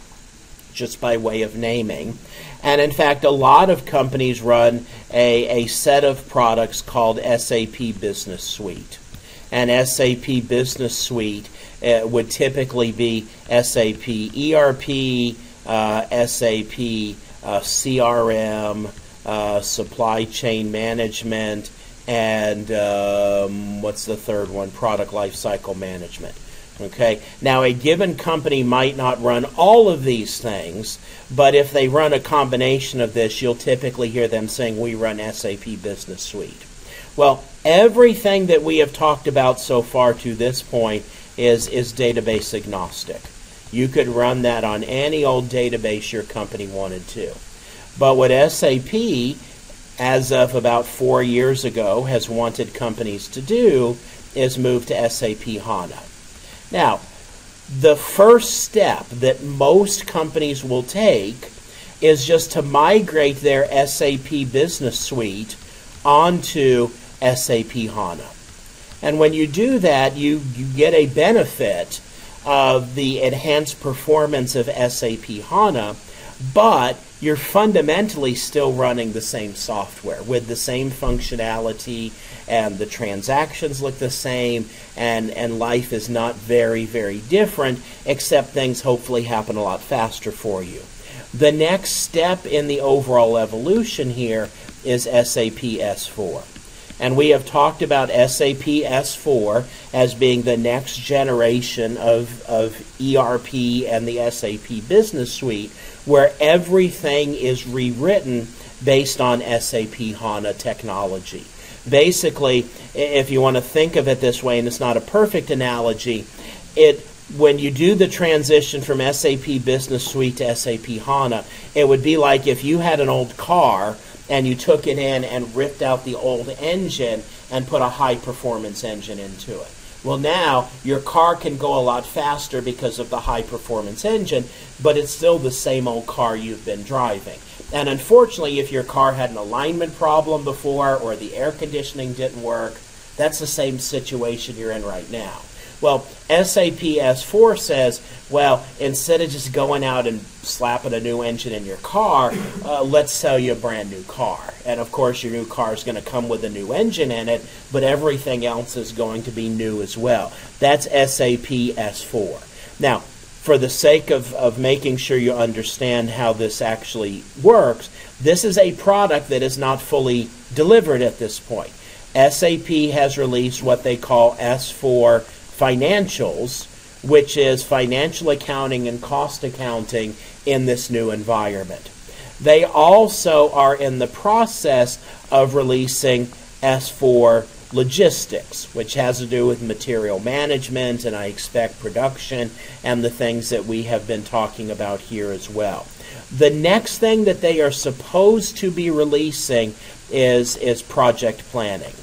just 0.72 1.00
by 1.00 1.16
way 1.16 1.42
of 1.42 1.56
naming. 1.56 2.18
And 2.62 2.80
in 2.80 2.90
fact, 2.90 3.24
a 3.24 3.30
lot 3.30 3.70
of 3.70 3.86
companies 3.86 4.42
run 4.42 4.86
a, 5.12 5.64
a 5.64 5.66
set 5.68 6.04
of 6.04 6.28
products 6.28 6.82
called 6.82 7.20
SAP 7.20 8.00
Business 8.00 8.42
Suite. 8.42 8.98
And 9.52 9.88
SAP 9.88 10.48
Business 10.48 10.98
Suite 10.98 11.48
uh, 11.82 12.06
would 12.06 12.30
typically 12.30 12.92
be 12.92 13.26
SAP 13.48 14.08
ERP, 14.36 15.36
SAP 15.70 17.16
uh, 17.42 17.60
CRM, 17.60 18.90
uh, 19.24 19.60
supply 19.60 20.24
chain 20.24 20.72
management, 20.72 21.70
and 22.08 22.70
um, 22.72 23.82
what's 23.82 24.04
the 24.04 24.16
third 24.16 24.50
one? 24.50 24.70
Product 24.70 25.12
lifecycle 25.12 25.76
management. 25.76 26.34
Okay. 26.80 27.20
Now, 27.42 27.62
a 27.62 27.74
given 27.74 28.16
company 28.16 28.62
might 28.62 28.96
not 28.96 29.22
run 29.22 29.44
all 29.56 29.90
of 29.90 30.02
these 30.02 30.40
things, 30.40 30.98
but 31.34 31.54
if 31.54 31.72
they 31.72 31.88
run 31.88 32.12
a 32.14 32.20
combination 32.20 33.00
of 33.00 33.12
this, 33.12 33.42
you'll 33.42 33.54
typically 33.54 34.08
hear 34.08 34.28
them 34.28 34.48
saying, 34.48 34.80
We 34.80 34.94
run 34.94 35.18
SAP 35.18 35.64
Business 35.82 36.22
Suite. 36.22 36.64
Well, 37.16 37.44
everything 37.64 38.46
that 38.46 38.62
we 38.62 38.78
have 38.78 38.94
talked 38.94 39.26
about 39.26 39.60
so 39.60 39.82
far 39.82 40.14
to 40.14 40.34
this 40.34 40.62
point 40.62 41.04
is, 41.36 41.68
is 41.68 41.92
database 41.92 42.54
agnostic. 42.54 43.20
You 43.72 43.88
could 43.88 44.08
run 44.08 44.42
that 44.42 44.64
on 44.64 44.82
any 44.84 45.24
old 45.24 45.46
database 45.46 46.12
your 46.12 46.22
company 46.22 46.66
wanted 46.66 47.06
to. 47.08 47.34
But 47.98 48.16
what 48.16 48.30
SAP, 48.50 49.36
as 49.98 50.32
of 50.32 50.54
about 50.54 50.86
four 50.86 51.22
years 51.22 51.64
ago, 51.64 52.04
has 52.04 52.28
wanted 52.28 52.74
companies 52.74 53.28
to 53.28 53.40
do 53.40 53.96
is 54.34 54.58
move 54.58 54.86
to 54.86 55.10
SAP 55.10 55.42
HANA. 55.42 56.02
Now, 56.70 57.00
the 57.78 57.96
first 57.96 58.62
step 58.62 59.06
that 59.08 59.42
most 59.42 60.06
companies 60.06 60.64
will 60.64 60.82
take 60.82 61.52
is 62.00 62.26
just 62.26 62.52
to 62.52 62.62
migrate 62.62 63.36
their 63.36 63.66
SAP 63.86 64.30
Business 64.50 64.98
Suite 64.98 65.56
onto 66.04 66.90
SAP 67.20 67.72
HANA. 67.72 68.28
And 69.02 69.18
when 69.18 69.32
you 69.32 69.46
do 69.46 69.78
that, 69.78 70.16
you, 70.16 70.40
you 70.54 70.66
get 70.66 70.94
a 70.94 71.06
benefit 71.06 72.00
of 72.44 72.94
the 72.94 73.22
enhanced 73.22 73.80
performance 73.80 74.54
of 74.54 74.66
SAP 74.66 75.24
HANA, 75.24 75.96
but 76.54 76.96
you're 77.20 77.36
fundamentally 77.36 78.34
still 78.34 78.72
running 78.72 79.12
the 79.12 79.20
same 79.20 79.54
software 79.54 80.22
with 80.22 80.46
the 80.46 80.56
same 80.56 80.90
functionality 80.90 82.12
and 82.48 82.78
the 82.78 82.86
transactions 82.86 83.82
look 83.82 83.98
the 83.98 84.10
same 84.10 84.66
and, 84.96 85.30
and 85.32 85.58
life 85.58 85.92
is 85.92 86.08
not 86.08 86.34
very, 86.34 86.86
very 86.86 87.18
different, 87.18 87.78
except 88.06 88.48
things 88.48 88.80
hopefully 88.80 89.24
happen 89.24 89.56
a 89.56 89.62
lot 89.62 89.80
faster 89.80 90.32
for 90.32 90.62
you. 90.62 90.80
The 91.32 91.52
next 91.52 91.90
step 91.90 92.46
in 92.46 92.66
the 92.66 92.80
overall 92.80 93.36
evolution 93.36 94.10
here 94.10 94.48
is 94.84 95.04
SAP 95.04 95.62
S4. 95.78 96.49
And 97.00 97.16
we 97.16 97.30
have 97.30 97.46
talked 97.46 97.80
about 97.80 98.10
SAP 98.10 98.84
S4 98.84 99.64
as 99.94 100.14
being 100.14 100.42
the 100.42 100.58
next 100.58 100.98
generation 100.98 101.96
of, 101.96 102.44
of 102.44 102.76
ERP 103.00 103.54
and 103.88 104.06
the 104.06 104.30
SAP 104.30 104.86
Business 104.86 105.32
Suite, 105.32 105.72
where 106.04 106.32
everything 106.38 107.34
is 107.34 107.66
rewritten 107.66 108.48
based 108.84 109.20
on 109.20 109.40
SAP 109.40 109.94
HANA 109.94 110.52
technology. 110.54 111.44
Basically, 111.88 112.66
if 112.94 113.30
you 113.30 113.40
want 113.40 113.56
to 113.56 113.62
think 113.62 113.96
of 113.96 114.06
it 114.06 114.20
this 114.20 114.42
way, 114.42 114.58
and 114.58 114.68
it's 114.68 114.80
not 114.80 114.98
a 114.98 115.00
perfect 115.00 115.50
analogy, 115.50 116.26
it 116.76 117.06
when 117.36 117.60
you 117.60 117.70
do 117.70 117.94
the 117.94 118.08
transition 118.08 118.80
from 118.80 118.98
SAP 118.98 119.64
Business 119.64 120.04
Suite 120.04 120.38
to 120.38 120.54
SAP 120.54 120.86
HANA, 120.86 121.44
it 121.74 121.86
would 121.86 122.02
be 122.02 122.16
like 122.16 122.46
if 122.46 122.64
you 122.64 122.78
had 122.78 123.00
an 123.00 123.08
old 123.08 123.36
car 123.36 123.96
and 124.30 124.46
you 124.46 124.54
took 124.54 124.86
it 124.86 124.98
in 124.98 125.24
and 125.24 125.54
ripped 125.54 125.82
out 125.82 126.04
the 126.04 126.14
old 126.14 126.48
engine 126.60 127.22
and 127.50 127.66
put 127.66 127.82
a 127.82 127.88
high 127.88 128.14
performance 128.14 128.84
engine 128.84 129.18
into 129.18 129.60
it. 129.60 129.70
Well, 130.02 130.16
now 130.16 130.70
your 130.82 131.00
car 131.00 131.36
can 131.36 131.58
go 131.58 131.78
a 131.78 131.82
lot 131.82 132.06
faster 132.06 132.62
because 132.62 132.98
of 132.98 133.10
the 133.10 133.20
high 133.20 133.42
performance 133.42 134.04
engine, 134.04 134.44
but 134.82 134.96
it's 134.96 135.12
still 135.12 135.38
the 135.38 135.50
same 135.50 135.86
old 135.86 136.06
car 136.06 136.34
you've 136.34 136.64
been 136.64 136.84
driving. 136.84 137.38
And 137.72 137.88
unfortunately, 137.88 138.60
if 138.60 138.72
your 138.72 138.84
car 138.84 139.12
had 139.12 139.30
an 139.30 139.36
alignment 139.36 139.94
problem 139.96 140.42
before 140.44 140.96
or 140.96 141.16
the 141.16 141.36
air 141.36 141.52
conditioning 141.52 142.14
didn't 142.14 142.42
work, 142.42 142.80
that's 143.16 143.40
the 143.40 143.46
same 143.46 143.78
situation 143.78 144.56
you're 144.56 144.72
in 144.72 144.84
right 144.84 145.10
now. 145.10 145.42
Well, 145.80 146.00
SAP 146.28 146.80
S4 147.00 147.58
says, 147.58 148.02
well, 148.28 148.64
instead 148.78 149.22
of 149.22 149.30
just 149.30 149.52
going 149.52 149.82
out 149.82 150.06
and 150.06 150.20
slapping 150.20 150.92
a 150.92 151.00
new 151.00 151.22
engine 151.22 151.54
in 151.54 151.64
your 151.64 151.78
car, 151.78 152.32
uh, 152.64 152.82
let's 152.82 153.12
sell 153.12 153.38
you 153.38 153.52
a 153.52 153.56
brand 153.56 153.90
new 153.90 154.02
car. 154.02 154.40
And 154.66 154.78
of 154.78 154.92
course, 154.92 155.22
your 155.24 155.32
new 155.32 155.46
car 155.46 155.72
is 155.72 155.82
going 155.82 155.96
to 155.96 156.02
come 156.02 156.28
with 156.28 156.44
a 156.44 156.50
new 156.50 156.72
engine 156.72 157.10
in 157.10 157.28
it, 157.28 157.44
but 157.72 157.82
everything 157.82 158.44
else 158.44 158.76
is 158.76 158.92
going 158.92 159.22
to 159.22 159.30
be 159.30 159.48
new 159.48 159.80
as 159.80 159.96
well. 159.96 160.32
That's 160.58 160.84
SAP 160.84 161.48
S4. 161.76 162.80
Now, 162.80 162.98
for 162.98 163.56
the 163.56 163.70
sake 163.70 164.10
of, 164.10 164.34
of 164.34 164.58
making 164.58 164.98
sure 164.98 165.16
you 165.16 165.32
understand 165.32 166.10
how 166.10 166.34
this 166.34 166.60
actually 166.60 167.24
works, 167.42 167.88
this 168.20 168.44
is 168.44 168.58
a 168.58 168.72
product 168.72 169.30
that 169.30 169.42
is 169.42 169.56
not 169.56 169.80
fully 169.80 170.28
delivered 170.54 171.00
at 171.00 171.18
this 171.18 171.40
point. 171.40 171.72
SAP 172.14 172.66
has 172.92 173.16
released 173.16 173.62
what 173.62 173.82
they 173.82 173.96
call 173.96 174.34
S4 174.34 175.24
financials, 175.60 176.66
which 177.04 177.36
is 177.36 177.62
financial 177.62 178.30
accounting 178.30 178.88
and 178.88 179.02
cost 179.02 179.44
accounting 179.44 180.16
in 180.46 180.64
this 180.64 180.88
new 180.88 181.10
environment. 181.10 181.90
They 182.40 182.64
also 182.64 183.52
are 183.52 183.76
in 183.76 183.98
the 183.98 184.06
process 184.06 184.98
of 185.30 185.54
releasing 185.54 186.26
S4 186.62 187.46
logistics, 187.72 188.74
which 188.74 188.94
has 188.94 189.18
to 189.18 189.26
do 189.26 189.46
with 189.46 189.62
material 189.62 190.18
management 190.18 191.04
and 191.04 191.14
I 191.14 191.26
expect 191.26 191.78
production 191.78 192.50
and 192.82 193.04
the 193.04 193.10
things 193.10 193.50
that 193.50 193.66
we 193.66 193.84
have 193.84 194.06
been 194.06 194.24
talking 194.24 194.70
about 194.70 195.00
here 195.00 195.30
as 195.30 195.48
well. 195.48 195.86
The 196.34 196.50
next 196.50 196.98
thing 196.98 197.24
that 197.24 197.42
they 197.42 197.60
are 197.60 197.70
supposed 197.70 198.56
to 198.58 198.70
be 198.70 198.90
releasing 198.90 199.74
is, 200.10 200.56
is 200.56 200.82
project 200.82 201.40
planning. 201.50 201.94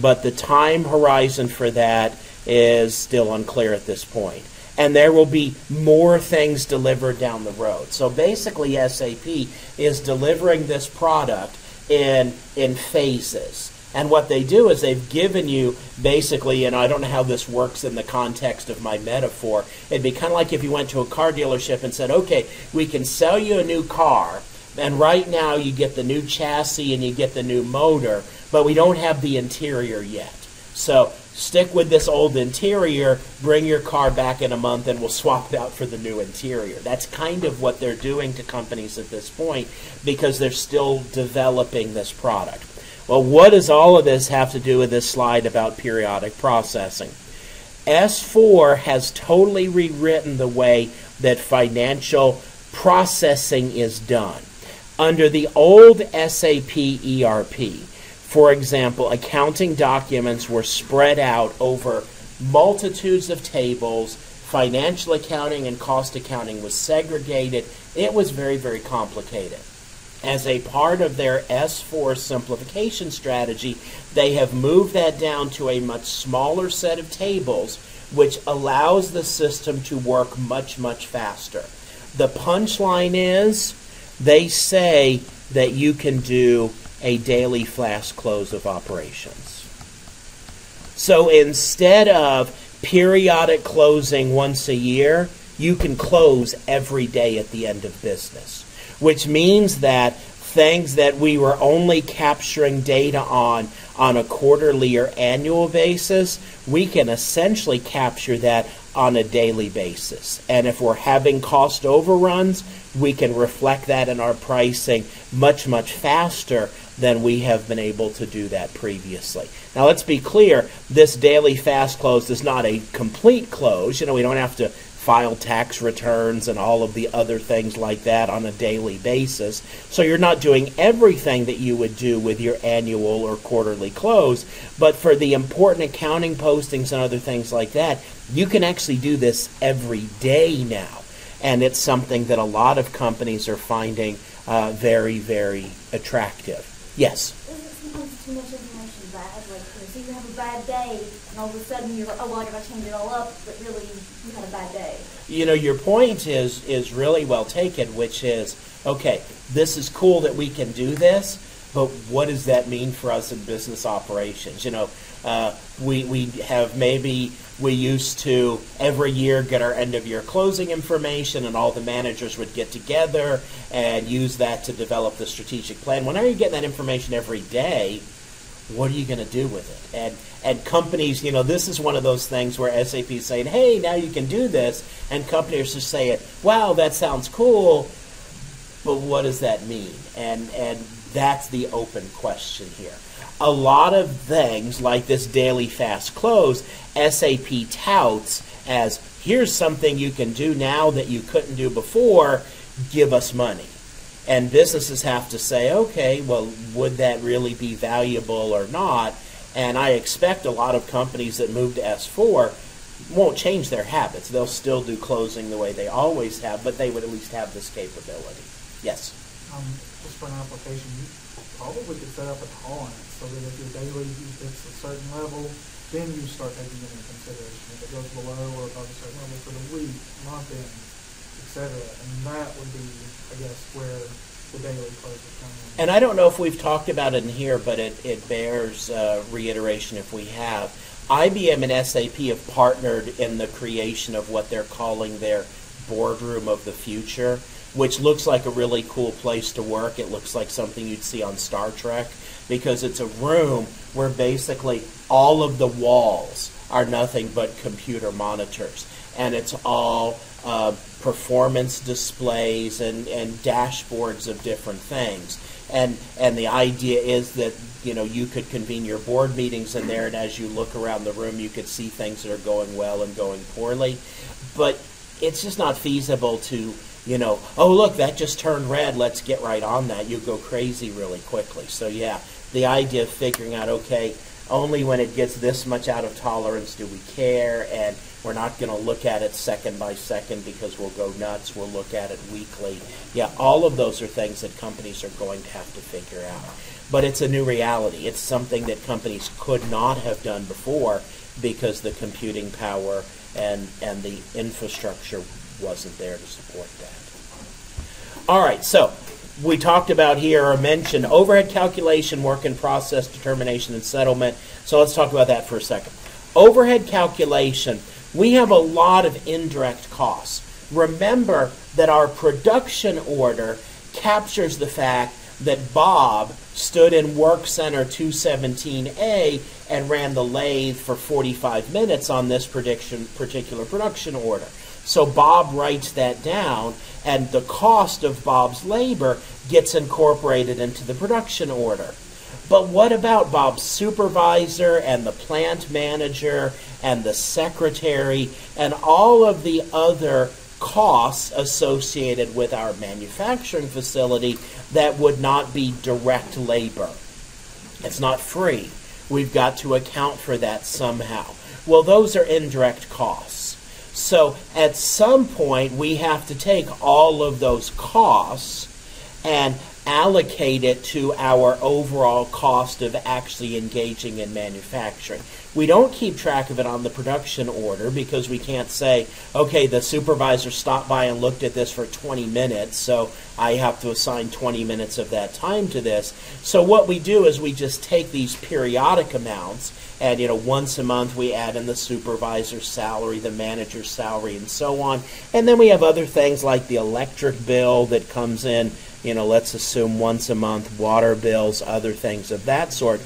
But 0.00 0.22
the 0.22 0.30
time 0.30 0.84
horizon 0.84 1.48
for 1.48 1.70
that 1.70 2.16
is 2.46 2.96
still 2.96 3.34
unclear 3.34 3.72
at 3.72 3.86
this 3.86 4.04
point. 4.04 4.44
And 4.78 4.96
there 4.96 5.12
will 5.12 5.26
be 5.26 5.54
more 5.68 6.18
things 6.18 6.64
delivered 6.64 7.18
down 7.18 7.44
the 7.44 7.50
road. 7.52 7.92
So 7.92 8.08
basically, 8.08 8.74
SAP 8.88 9.48
is 9.78 10.00
delivering 10.00 10.66
this 10.66 10.88
product 10.88 11.58
in, 11.88 12.32
in 12.56 12.74
phases. 12.74 13.70
And 13.94 14.08
what 14.08 14.28
they 14.28 14.42
do 14.42 14.70
is 14.70 14.80
they've 14.80 15.08
given 15.10 15.48
you 15.48 15.76
basically, 16.00 16.64
and 16.64 16.74
I 16.74 16.86
don't 16.86 17.02
know 17.02 17.08
how 17.08 17.22
this 17.22 17.48
works 17.48 17.84
in 17.84 17.94
the 17.94 18.02
context 18.02 18.70
of 18.70 18.82
my 18.82 18.98
metaphor, 18.98 19.64
it'd 19.90 20.02
be 20.02 20.12
kind 20.12 20.32
of 20.32 20.32
like 20.32 20.52
if 20.52 20.62
you 20.62 20.70
went 20.70 20.90
to 20.90 21.00
a 21.00 21.06
car 21.06 21.32
dealership 21.32 21.82
and 21.82 21.92
said, 21.92 22.10
okay, 22.10 22.46
we 22.72 22.86
can 22.86 23.04
sell 23.04 23.38
you 23.38 23.58
a 23.58 23.64
new 23.64 23.84
car, 23.84 24.40
and 24.78 24.98
right 24.98 25.28
now 25.28 25.56
you 25.56 25.72
get 25.72 25.94
the 25.94 26.02
new 26.02 26.22
chassis 26.22 26.94
and 26.94 27.04
you 27.04 27.12
get 27.12 27.34
the 27.34 27.42
new 27.42 27.62
motor, 27.62 28.24
but 28.50 28.64
we 28.64 28.72
don't 28.72 28.96
have 28.96 29.20
the 29.20 29.36
interior 29.36 30.00
yet. 30.00 30.32
So 30.72 31.12
stick 31.34 31.74
with 31.74 31.90
this 31.90 32.08
old 32.08 32.36
interior, 32.36 33.18
bring 33.40 33.64
your 33.64 33.80
car 33.80 34.10
back 34.10 34.42
in 34.42 34.52
a 34.52 34.56
month, 34.56 34.86
and 34.86 35.00
we'll 35.00 35.08
swap 35.08 35.52
it 35.52 35.58
out 35.58 35.72
for 35.72 35.86
the 35.86 35.98
new 35.98 36.20
interior. 36.20 36.76
That's 36.76 37.06
kind 37.06 37.44
of 37.44 37.60
what 37.60 37.80
they're 37.80 37.96
doing 37.96 38.32
to 38.34 38.42
companies 38.42 38.98
at 38.98 39.10
this 39.10 39.30
point 39.30 39.68
because 40.04 40.38
they're 40.38 40.50
still 40.50 41.02
developing 41.12 41.94
this 41.94 42.12
product. 42.12 42.64
Well, 43.08 43.24
what 43.24 43.50
does 43.50 43.68
all 43.68 43.98
of 43.98 44.04
this 44.04 44.28
have 44.28 44.52
to 44.52 44.60
do 44.60 44.78
with 44.78 44.90
this 44.90 45.10
slide 45.10 45.46
about 45.46 45.76
periodic 45.76 46.38
processing? 46.38 47.10
S4 47.86 48.78
has 48.78 49.10
totally 49.10 49.68
rewritten 49.68 50.36
the 50.36 50.46
way 50.46 50.90
that 51.20 51.38
financial 51.38 52.40
processing 52.72 53.72
is 53.72 53.98
done. 53.98 54.42
Under 54.98 55.28
the 55.28 55.48
old 55.54 55.98
SAP 56.12 56.76
ERP, 57.04 57.82
for 58.32 58.52
example, 58.52 59.10
accounting 59.10 59.74
documents 59.74 60.48
were 60.48 60.62
spread 60.62 61.18
out 61.18 61.54
over 61.60 62.04
multitudes 62.40 63.30
of 63.30 63.44
tables. 63.44 64.16
Financial 64.16 65.12
accounting 65.12 65.66
and 65.66 65.78
cost 65.78 66.16
accounting 66.16 66.62
was 66.62 66.74
segregated. 66.74 67.64
It 67.94 68.12
was 68.12 68.30
very, 68.30 68.56
very 68.56 68.80
complicated 68.80 69.58
as 70.22 70.46
a 70.46 70.60
part 70.60 71.00
of 71.00 71.16
their 71.16 71.40
S4 71.42 72.16
simplification 72.16 73.10
strategy, 73.10 73.76
they 74.14 74.34
have 74.34 74.54
moved 74.54 74.94
that 74.94 75.18
down 75.18 75.50
to 75.50 75.68
a 75.68 75.80
much 75.80 76.04
smaller 76.04 76.70
set 76.70 76.98
of 76.98 77.10
tables, 77.10 77.76
which 78.12 78.38
allows 78.46 79.12
the 79.12 79.24
system 79.24 79.82
to 79.82 79.98
work 79.98 80.38
much, 80.38 80.78
much 80.78 81.06
faster. 81.06 81.64
The 82.16 82.28
punchline 82.28 83.14
is 83.14 83.74
they 84.20 84.48
say 84.48 85.22
that 85.52 85.72
you 85.72 85.92
can 85.92 86.20
do 86.20 86.70
a 87.02 87.18
daily 87.18 87.64
flash 87.64 88.12
close 88.12 88.52
of 88.52 88.66
operations. 88.66 89.58
So 90.96 91.28
instead 91.28 92.08
of 92.08 92.56
periodic 92.82 93.64
closing 93.64 94.34
once 94.34 94.68
a 94.68 94.74
year, 94.74 95.28
you 95.58 95.76
can 95.76 95.96
close 95.96 96.54
every 96.66 97.06
day 97.06 97.38
at 97.38 97.50
the 97.50 97.66
end 97.66 97.84
of 97.84 98.00
business 98.02 98.62
which 99.02 99.26
means 99.26 99.80
that 99.80 100.16
things 100.16 100.94
that 100.94 101.16
we 101.16 101.36
were 101.36 101.56
only 101.60 102.00
capturing 102.00 102.80
data 102.82 103.20
on 103.20 103.68
on 103.96 104.16
a 104.16 104.24
quarterly 104.24 104.96
or 104.96 105.12
annual 105.18 105.68
basis, 105.68 106.38
we 106.66 106.86
can 106.86 107.08
essentially 107.08 107.78
capture 107.78 108.38
that 108.38 108.66
on 108.94 109.16
a 109.16 109.24
daily 109.24 109.68
basis. 109.68 110.44
And 110.48 110.66
if 110.66 110.80
we're 110.80 110.94
having 110.94 111.40
cost 111.40 111.84
overruns, 111.84 112.64
we 112.98 113.12
can 113.12 113.34
reflect 113.34 113.86
that 113.86 114.08
in 114.08 114.20
our 114.20 114.34
pricing 114.34 115.04
much, 115.32 115.66
much 115.66 115.92
faster 115.92 116.70
than 117.02 117.22
we 117.22 117.40
have 117.40 117.68
been 117.68 117.80
able 117.80 118.10
to 118.10 118.24
do 118.24 118.46
that 118.48 118.72
previously. 118.74 119.48
Now, 119.74 119.86
let's 119.86 120.04
be 120.04 120.18
clear 120.18 120.70
this 120.88 121.16
daily 121.16 121.56
fast 121.56 121.98
close 121.98 122.30
is 122.30 122.44
not 122.44 122.64
a 122.64 122.80
complete 122.92 123.50
close. 123.50 124.00
You 124.00 124.06
know, 124.06 124.14
we 124.14 124.22
don't 124.22 124.36
have 124.36 124.56
to 124.56 124.68
file 124.68 125.34
tax 125.34 125.82
returns 125.82 126.46
and 126.46 126.56
all 126.60 126.84
of 126.84 126.94
the 126.94 127.12
other 127.12 127.40
things 127.40 127.76
like 127.76 128.04
that 128.04 128.30
on 128.30 128.46
a 128.46 128.52
daily 128.52 128.98
basis. 128.98 129.60
So 129.90 130.02
you're 130.02 130.16
not 130.16 130.40
doing 130.40 130.72
everything 130.78 131.46
that 131.46 131.58
you 131.58 131.76
would 131.76 131.96
do 131.96 132.20
with 132.20 132.40
your 132.40 132.54
annual 132.62 133.24
or 133.24 133.34
quarterly 133.34 133.90
close, 133.90 134.46
but 134.78 134.94
for 134.94 135.16
the 135.16 135.34
important 135.34 135.92
accounting 135.92 136.36
postings 136.36 136.92
and 136.92 137.02
other 137.02 137.18
things 137.18 137.52
like 137.52 137.72
that, 137.72 137.98
you 138.32 138.46
can 138.46 138.62
actually 138.62 138.98
do 138.98 139.16
this 139.16 139.48
every 139.60 140.04
day 140.20 140.62
now. 140.62 141.02
And 141.42 141.64
it's 141.64 141.80
something 141.80 142.26
that 142.26 142.38
a 142.38 142.44
lot 142.44 142.78
of 142.78 142.92
companies 142.92 143.48
are 143.48 143.56
finding 143.56 144.16
uh, 144.46 144.70
very, 144.70 145.18
very 145.18 145.72
attractive. 145.92 146.71
Yes? 146.96 147.32
too 148.24 148.32
much 148.34 148.52
information 148.52 149.10
bad? 149.12 149.42
Like, 149.50 149.62
you 149.94 150.02
you 150.02 150.12
have 150.12 150.28
a 150.28 150.36
bad 150.36 150.66
day, 150.66 151.00
and 151.30 151.38
all 151.38 151.48
of 151.48 151.54
a 151.54 151.58
sudden 151.60 151.96
you're 151.96 152.06
like, 152.06 152.18
oh, 152.20 152.30
well, 152.30 152.40
I 152.40 152.44
gotta 152.44 152.66
change 152.68 152.86
it 152.86 152.92
all 152.92 153.08
up, 153.10 153.32
but 153.44 153.58
really 153.60 153.84
you 153.84 154.32
had 154.32 154.44
a 154.44 154.52
bad 154.52 154.72
day. 154.72 154.96
You 155.28 155.46
know, 155.46 155.52
your 155.52 155.76
point 155.76 156.26
is 156.26 156.64
is 156.66 156.92
really 156.92 157.24
well 157.24 157.44
taken, 157.44 157.94
which 157.94 158.24
is 158.24 158.56
okay. 158.86 159.22
This 159.52 159.76
is 159.76 159.88
cool 159.88 160.20
that 160.20 160.34
we 160.34 160.48
can 160.48 160.72
do 160.72 160.94
this, 160.94 161.38
but 161.74 161.88
what 162.10 162.28
does 162.28 162.46
that 162.46 162.68
mean 162.68 162.92
for 162.92 163.10
us 163.10 163.32
in 163.32 163.42
business 163.44 163.84
operations? 163.84 164.64
You 164.64 164.70
know, 164.70 164.90
uh, 165.24 165.54
we 165.80 166.04
we 166.04 166.26
have 166.42 166.76
maybe 166.76 167.32
we 167.60 167.72
used 167.72 168.20
to 168.20 168.60
every 168.78 169.10
year 169.10 169.42
get 169.42 169.62
our 169.62 169.72
end 169.72 169.94
of 169.94 170.06
year 170.06 170.20
closing 170.22 170.70
information, 170.70 171.44
and 171.44 171.56
all 171.56 171.72
the 171.72 171.80
managers 171.80 172.38
would 172.38 172.54
get 172.54 172.70
together 172.70 173.40
and 173.70 174.06
use 174.06 174.38
that 174.38 174.64
to 174.64 174.72
develop 174.72 175.16
the 175.16 175.26
strategic 175.26 175.78
plan. 175.78 176.04
Whenever 176.04 176.28
you 176.28 176.34
get 176.34 176.52
that 176.52 176.64
information 176.64 177.14
every 177.14 177.40
day, 177.40 178.00
what 178.74 178.90
are 178.90 178.94
you 178.94 179.04
going 179.04 179.18
to 179.18 179.30
do 179.30 179.46
with 179.48 179.68
it? 179.70 179.96
And 179.96 180.16
and 180.44 180.64
companies, 180.64 181.22
you 181.22 181.30
know, 181.30 181.42
this 181.42 181.68
is 181.68 181.78
one 181.78 181.94
of 181.94 182.02
those 182.02 182.26
things 182.26 182.58
where 182.58 182.84
SAP 182.84 183.10
is 183.10 183.26
saying, 183.26 183.46
"Hey, 183.46 183.78
now 183.78 183.94
you 183.94 184.10
can 184.10 184.26
do 184.26 184.48
this," 184.48 184.82
and 185.10 185.26
companies 185.28 185.74
just 185.74 185.88
saying, 185.88 186.18
"Wow, 186.42 186.72
that 186.74 186.94
sounds 186.94 187.28
cool." 187.28 187.88
But 188.84 188.96
what 188.96 189.22
does 189.22 189.40
that 189.40 189.66
mean? 189.66 189.94
And 190.16 190.50
and 190.56 190.78
that's 191.12 191.48
the 191.48 191.68
open 191.68 192.08
question 192.16 192.66
here 192.76 192.94
a 193.42 193.50
lot 193.50 193.92
of 193.92 194.10
things 194.10 194.80
like 194.80 195.06
this 195.06 195.26
daily 195.26 195.66
fast 195.66 196.14
close, 196.14 196.62
SAP 196.94 197.68
touts 197.70 198.42
as 198.68 198.98
here's 199.20 199.52
something 199.52 199.98
you 199.98 200.12
can 200.12 200.32
do 200.32 200.54
now 200.54 200.92
that 200.92 201.08
you 201.08 201.20
couldn't 201.20 201.56
do 201.56 201.68
before, 201.68 202.42
give 202.92 203.12
us 203.12 203.34
money. 203.34 203.66
And 204.28 204.52
businesses 204.52 205.02
have 205.02 205.28
to 205.30 205.38
say, 205.40 205.72
okay, 205.72 206.20
well, 206.20 206.52
would 206.74 206.98
that 206.98 207.20
really 207.22 207.54
be 207.54 207.74
valuable 207.74 208.52
or 208.52 208.68
not? 208.68 209.14
And 209.56 209.76
I 209.76 209.90
expect 209.90 210.44
a 210.44 210.50
lot 210.50 210.76
of 210.76 210.86
companies 210.86 211.38
that 211.38 211.50
move 211.50 211.74
to 211.74 211.80
S4 211.80 212.54
won't 213.12 213.36
change 213.36 213.70
their 213.70 213.82
habits. 213.82 214.28
They'll 214.28 214.46
still 214.46 214.82
do 214.82 214.96
closing 214.96 215.50
the 215.50 215.58
way 215.58 215.72
they 215.72 215.88
always 215.88 216.40
have, 216.42 216.62
but 216.62 216.78
they 216.78 216.92
would 216.92 217.02
at 217.02 217.10
least 217.10 217.32
have 217.32 217.52
this 217.52 217.74
capability. 217.74 218.42
Yes? 218.84 219.12
Um, 219.52 219.64
just 220.04 220.16
for 220.18 220.26
an 220.26 220.34
application, 220.34 220.88
you 221.00 221.06
probably 221.58 221.98
could 221.98 222.08
set 222.08 222.28
up 222.28 222.40
a 222.40 222.46
tolerance 222.62 223.11
so 223.22 223.30
that 223.30 223.46
if 223.46 223.54
your 223.54 223.70
daily 223.78 224.10
hits 224.42 224.66
a 224.66 224.74
certain 224.82 225.06
level, 225.14 225.46
then 225.94 226.10
you 226.10 226.26
start 226.26 226.50
taking 226.58 226.74
it 226.82 226.90
into 226.90 227.06
consideration. 227.06 227.70
If 227.78 227.86
it 227.86 227.90
goes 227.94 228.08
below 228.18 228.42
or 228.58 228.66
above 228.66 228.82
a 228.82 228.96
certain 228.98 229.14
level 229.22 229.38
for 229.46 229.54
the 229.54 229.64
week, 229.78 229.94
month 230.26 230.50
end, 230.50 230.74
etc. 231.46 231.70
And 231.70 232.10
that 232.26 232.50
would 232.58 232.72
be, 232.74 232.82
I 233.30 233.34
guess, 233.38 233.62
where 233.78 234.02
the 234.50 234.58
daily 234.58 234.90
close 234.98 235.22
would 235.22 235.38
come 235.38 235.54
in. 235.54 235.86
And 235.86 235.90
I 235.90 236.00
don't 236.00 236.16
know 236.16 236.26
if 236.26 236.40
we've 236.40 236.58
talked 236.58 236.88
about 236.88 237.14
it 237.14 237.22
in 237.22 237.30
here, 237.30 237.58
but 237.58 237.78
it, 237.78 237.94
it 238.04 238.28
bears 238.28 238.90
uh, 238.90 239.22
reiteration 239.30 239.98
if 239.98 240.12
we 240.12 240.26
have. 240.34 240.74
IBM 241.08 241.62
and 241.62 241.86
SAP 241.86 242.18
have 242.26 242.42
partnered 242.48 243.20
in 243.20 243.38
the 243.38 243.46
creation 243.46 244.16
of 244.16 244.30
what 244.30 244.50
they're 244.50 244.64
calling 244.64 245.18
their 245.18 245.46
boardroom 245.88 246.48
of 246.48 246.64
the 246.64 246.72
future, 246.72 247.38
which 247.74 248.00
looks 248.00 248.26
like 248.26 248.46
a 248.46 248.50
really 248.50 248.84
cool 248.88 249.12
place 249.12 249.52
to 249.52 249.62
work. 249.62 250.00
It 250.00 250.10
looks 250.10 250.34
like 250.34 250.50
something 250.50 250.86
you'd 250.86 251.04
see 251.04 251.22
on 251.22 251.36
Star 251.36 251.70
Trek 251.70 252.10
because 252.48 252.82
it's 252.82 253.00
a 253.00 253.06
room 253.06 253.66
where 253.94 254.08
basically 254.08 254.82
all 255.08 255.42
of 255.42 255.58
the 255.58 255.66
walls 255.66 256.50
are 256.70 256.84
nothing 256.84 257.28
but 257.34 257.56
computer 257.62 258.10
monitors. 258.10 258.86
And 259.16 259.34
it's 259.34 259.54
all 259.64 260.18
uh, 260.44 260.74
performance 261.02 261.80
displays 261.80 262.80
and, 262.80 263.06
and 263.08 263.32
dashboards 263.34 264.28
of 264.28 264.42
different 264.42 264.80
things. 264.80 265.38
And, 265.72 265.98
and 266.18 266.36
the 266.36 266.48
idea 266.48 267.00
is 267.00 267.32
that 267.34 267.54
you 267.82 267.94
know 267.94 268.04
you 268.04 268.26
could 268.26 268.48
convene 268.50 268.84
your 268.84 268.98
board 268.98 269.36
meetings 269.36 269.74
in 269.74 269.86
there, 269.86 270.06
and 270.06 270.14
as 270.14 270.38
you 270.38 270.46
look 270.48 270.74
around 270.76 271.04
the 271.04 271.12
room, 271.12 271.40
you 271.40 271.48
could 271.48 271.66
see 271.66 271.88
things 271.88 272.22
that 272.22 272.32
are 272.32 272.44
going 272.44 272.76
well 272.76 273.02
and 273.02 273.16
going 273.16 273.40
poorly. 273.54 273.96
But 274.56 274.78
it's 275.20 275.42
just 275.42 275.58
not 275.58 275.76
feasible 275.76 276.38
to 276.38 276.74
you 277.06 277.18
know, 277.18 277.38
oh 277.58 277.72
look, 277.72 277.96
that 277.96 278.16
just 278.16 278.38
turned 278.38 278.70
red. 278.70 278.96
Let's 278.96 279.20
get 279.20 279.40
right 279.40 279.62
on 279.62 279.88
that. 279.88 280.08
You 280.08 280.18
go 280.18 280.36
crazy 280.36 280.90
really 280.90 281.20
quickly. 281.20 281.66
So 281.66 281.88
yeah, 281.88 282.20
the 282.52 282.66
idea 282.66 283.02
of 283.02 283.08
figuring 283.08 283.54
out, 283.54 283.68
okay, 283.68 284.14
only 284.50 284.84
when 284.84 285.00
it 285.00 285.16
gets 285.16 285.36
this 285.36 285.66
much 285.66 285.88
out 285.88 286.04
of 286.04 286.16
tolerance 286.16 286.74
do 286.74 286.86
we 286.86 286.98
care, 287.14 287.66
and 287.72 287.96
we're 288.22 288.34
not 288.34 288.58
going 288.58 288.70
to 288.70 288.78
look 288.78 289.04
at 289.04 289.22
it 289.22 289.34
second 289.34 289.78
by 289.78 289.94
second 289.94 290.44
because 290.44 290.78
we'll 290.78 290.90
go 290.90 291.10
nuts. 291.18 291.56
We'll 291.56 291.68
look 291.68 291.92
at 291.94 292.10
it 292.10 292.20
weekly. 292.32 292.78
Yeah, 293.14 293.30
all 293.38 293.66
of 293.66 293.76
those 293.76 294.00
are 294.02 294.06
things 294.06 294.42
that 294.42 294.56
companies 294.58 295.02
are 295.02 295.08
going 295.10 295.42
to 295.42 295.48
have 295.50 295.72
to 295.74 295.80
figure 295.80 296.24
out. 296.26 296.44
But 296.90 297.04
it's 297.04 297.20
a 297.20 297.28
new 297.28 297.44
reality. 297.44 298.06
It's 298.06 298.20
something 298.20 298.66
that 298.66 298.84
companies 298.84 299.30
could 299.38 299.68
not 299.70 299.96
have 299.98 300.22
done 300.22 300.44
before 300.44 301.02
because 301.40 301.80
the 301.80 301.92
computing 301.92 302.50
power 302.50 303.02
and, 303.34 303.68
and 303.80 304.02
the 304.02 304.20
infrastructure 304.34 305.22
wasn't 305.62 305.96
there 305.98 306.16
to 306.16 306.26
support 306.26 306.68
that. 306.78 308.28
All 308.28 308.44
right, 308.44 308.64
so 308.64 308.92
we 309.42 309.56
talked 309.56 309.90
about 309.90 310.18
here 310.18 310.44
or 310.44 310.56
mentioned 310.56 311.06
overhead 311.06 311.50
calculation, 311.50 312.22
work 312.22 312.44
in 312.44 312.54
process, 312.54 313.06
determination, 313.06 313.74
and 313.74 313.82
settlement. 313.82 314.36
So 314.64 314.78
let's 314.78 314.94
talk 314.94 315.12
about 315.12 315.28
that 315.28 315.46
for 315.46 315.56
a 315.56 315.60
second. 315.60 315.92
Overhead 316.36 316.86
calculation, 316.86 317.80
we 318.14 318.34
have 318.34 318.50
a 318.50 318.58
lot 318.58 319.06
of 319.06 319.26
indirect 319.26 319.90
costs. 319.90 320.48
Remember 320.72 321.50
that 321.76 321.88
our 321.88 322.08
production 322.08 322.98
order 322.98 323.58
captures 323.92 324.58
the 324.58 324.66
fact 324.66 325.14
that 325.40 325.74
Bob 325.74 326.32
stood 326.54 326.92
in 326.92 327.16
Work 327.16 327.46
Center 327.46 327.84
217A 327.84 329.40
and 329.68 329.90
ran 329.90 330.14
the 330.14 330.24
lathe 330.24 330.76
for 330.76 330.94
45 330.94 331.72
minutes 331.72 332.10
on 332.10 332.28
this 332.28 332.46
prediction, 332.46 333.06
particular 333.16 333.64
production 333.64 334.14
order. 334.14 334.46
So 334.84 335.06
Bob 335.06 335.54
writes 335.54 335.92
that 335.92 336.22
down, 336.22 336.74
and 337.04 337.30
the 337.30 337.40
cost 337.42 338.04
of 338.04 338.24
Bob's 338.24 338.64
labor 338.64 339.18
gets 339.48 339.74
incorporated 339.74 340.58
into 340.58 340.84
the 340.84 340.94
production 340.94 341.50
order. 341.50 341.94
But 342.48 342.68
what 342.68 342.92
about 342.92 343.32
Bob's 343.32 343.62
supervisor 343.62 344.76
and 344.78 345.06
the 345.06 345.12
plant 345.12 345.70
manager 345.70 346.52
and 346.82 347.04
the 347.04 347.14
secretary 347.14 348.30
and 348.56 348.74
all 348.82 349.24
of 349.24 349.42
the 349.42 349.62
other 349.72 350.30
costs 350.58 351.32
associated 351.34 352.34
with 352.34 352.52
our 352.52 352.72
manufacturing 352.74 353.68
facility 353.68 354.38
that 354.72 354.98
would 354.98 355.20
not 355.20 355.54
be 355.54 355.74
direct 355.82 356.36
labor? 356.36 356.90
It's 357.84 358.00
not 358.00 358.20
free. 358.20 358.70
We've 359.08 359.32
got 359.32 359.58
to 359.58 359.74
account 359.74 360.18
for 360.18 360.36
that 360.38 360.64
somehow. 360.64 361.26
Well, 361.66 361.82
those 361.82 362.16
are 362.16 362.24
indirect 362.24 362.90
costs. 362.90 363.41
So 363.94 364.36
at 364.54 364.76
some 364.76 365.28
point, 365.28 365.72
we 365.72 365.96
have 365.96 366.26
to 366.28 366.34
take 366.34 366.82
all 366.82 367.22
of 367.22 367.40
those 367.40 367.70
costs 367.76 368.68
and 369.24 369.56
allocate 369.86 370.62
it 370.62 370.84
to 370.84 371.12
our 371.14 371.58
overall 371.60 372.24
cost 372.26 372.82
of 372.82 372.94
actually 373.04 373.56
engaging 373.56 374.18
in 374.18 374.32
manufacturing. 374.32 375.20
We 375.54 375.66
don't 375.66 375.92
keep 375.92 376.16
track 376.16 376.50
of 376.50 376.60
it 376.60 376.66
on 376.66 376.82
the 376.82 376.90
production 376.90 377.48
order 377.48 377.90
because 377.90 378.28
we 378.28 378.38
can't 378.38 378.70
say, 378.70 379.06
okay, 379.34 379.66
the 379.66 379.82
supervisor 379.82 380.50
stopped 380.50 380.88
by 380.88 381.06
and 381.06 381.20
looked 381.20 381.42
at 381.42 381.54
this 381.54 381.72
for 381.72 381.86
20 381.86 382.26
minutes, 382.26 382.76
so 382.76 383.10
I 383.36 383.54
have 383.54 383.80
to 383.80 383.90
assign 383.90 384.30
20 384.30 384.64
minutes 384.64 384.98
of 384.98 385.10
that 385.10 385.34
time 385.34 385.68
to 385.68 385.80
this. 385.80 386.14
So 386.42 386.62
what 386.62 386.86
we 386.86 386.98
do 386.98 387.24
is 387.26 387.40
we 387.40 387.52
just 387.52 387.82
take 387.82 388.12
these 388.12 388.36
periodic 388.36 389.14
amounts 389.14 389.72
and 390.02 390.20
you 390.20 390.28
know 390.28 390.34
once 390.34 390.78
a 390.78 390.82
month 390.82 391.16
we 391.16 391.32
add 391.32 391.56
in 391.56 391.64
the 391.64 391.76
supervisor's 391.76 392.68
salary, 392.68 393.18
the 393.18 393.30
manager's 393.30 393.90
salary 393.90 394.36
and 394.36 394.48
so 394.48 394.82
on. 394.82 395.00
And 395.32 395.48
then 395.48 395.56
we 395.56 395.68
have 395.68 395.82
other 395.82 396.04
things 396.04 396.44
like 396.44 396.66
the 396.68 396.76
electric 396.76 397.46
bill 397.46 397.86
that 397.86 398.10
comes 398.10 398.44
in 398.44 398.72
you 399.02 399.14
know, 399.14 399.26
let's 399.26 399.54
assume 399.54 399.98
once 399.98 400.30
a 400.30 400.34
month, 400.34 400.78
water 400.78 401.14
bills, 401.14 401.62
other 401.62 401.92
things 401.92 402.30
of 402.30 402.44
that 402.44 402.72
sort. 402.72 403.00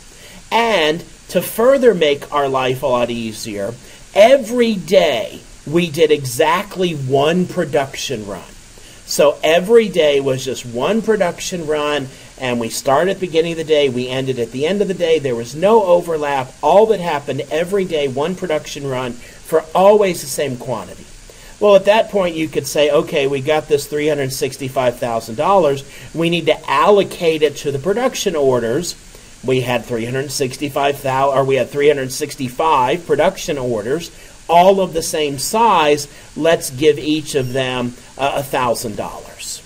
And 0.52 1.02
to 1.34 1.42
further 1.42 1.94
make 1.94 2.32
our 2.32 2.48
life 2.48 2.82
a 2.84 2.86
lot 2.86 3.10
easier, 3.10 3.74
every 4.14 4.76
day 4.76 5.40
we 5.66 5.90
did 5.90 6.12
exactly 6.12 6.92
one 6.92 7.44
production 7.44 8.24
run. 8.24 8.48
So 9.04 9.36
every 9.42 9.88
day 9.88 10.20
was 10.20 10.44
just 10.44 10.64
one 10.64 11.02
production 11.02 11.66
run, 11.66 12.06
and 12.38 12.60
we 12.60 12.68
started 12.68 13.10
at 13.10 13.18
the 13.18 13.26
beginning 13.26 13.50
of 13.50 13.58
the 13.58 13.64
day, 13.64 13.88
we 13.88 14.08
ended 14.08 14.38
at 14.38 14.52
the 14.52 14.64
end 14.64 14.80
of 14.80 14.86
the 14.86 14.94
day. 14.94 15.18
There 15.18 15.34
was 15.34 15.56
no 15.56 15.82
overlap. 15.82 16.52
All 16.62 16.86
that 16.86 17.00
happened 17.00 17.40
every 17.50 17.84
day, 17.84 18.06
one 18.06 18.36
production 18.36 18.86
run 18.86 19.14
for 19.14 19.64
always 19.74 20.20
the 20.20 20.28
same 20.28 20.56
quantity. 20.56 21.04
Well, 21.58 21.74
at 21.74 21.86
that 21.86 22.10
point, 22.10 22.36
you 22.36 22.46
could 22.46 22.68
say, 22.68 22.90
okay, 22.90 23.26
we 23.26 23.40
got 23.40 23.66
this 23.66 23.88
$365,000. 23.88 26.14
We 26.14 26.30
need 26.30 26.46
to 26.46 26.70
allocate 26.70 27.42
it 27.42 27.56
to 27.56 27.72
the 27.72 27.80
production 27.80 28.36
orders 28.36 28.94
we 29.46 29.60
had 29.60 29.84
365,000 29.84 31.38
or 31.38 31.44
we 31.44 31.56
had 31.56 31.70
365 31.70 33.06
production 33.06 33.58
orders, 33.58 34.10
all 34.48 34.80
of 34.80 34.92
the 34.92 35.02
same 35.02 35.38
size. 35.38 36.08
Let's 36.36 36.70
give 36.70 36.98
each 36.98 37.34
of 37.34 37.52
them 37.52 37.94
uh, 38.18 38.32
a 38.36 38.42
thousand 38.42 38.96
dollars, 38.96 39.62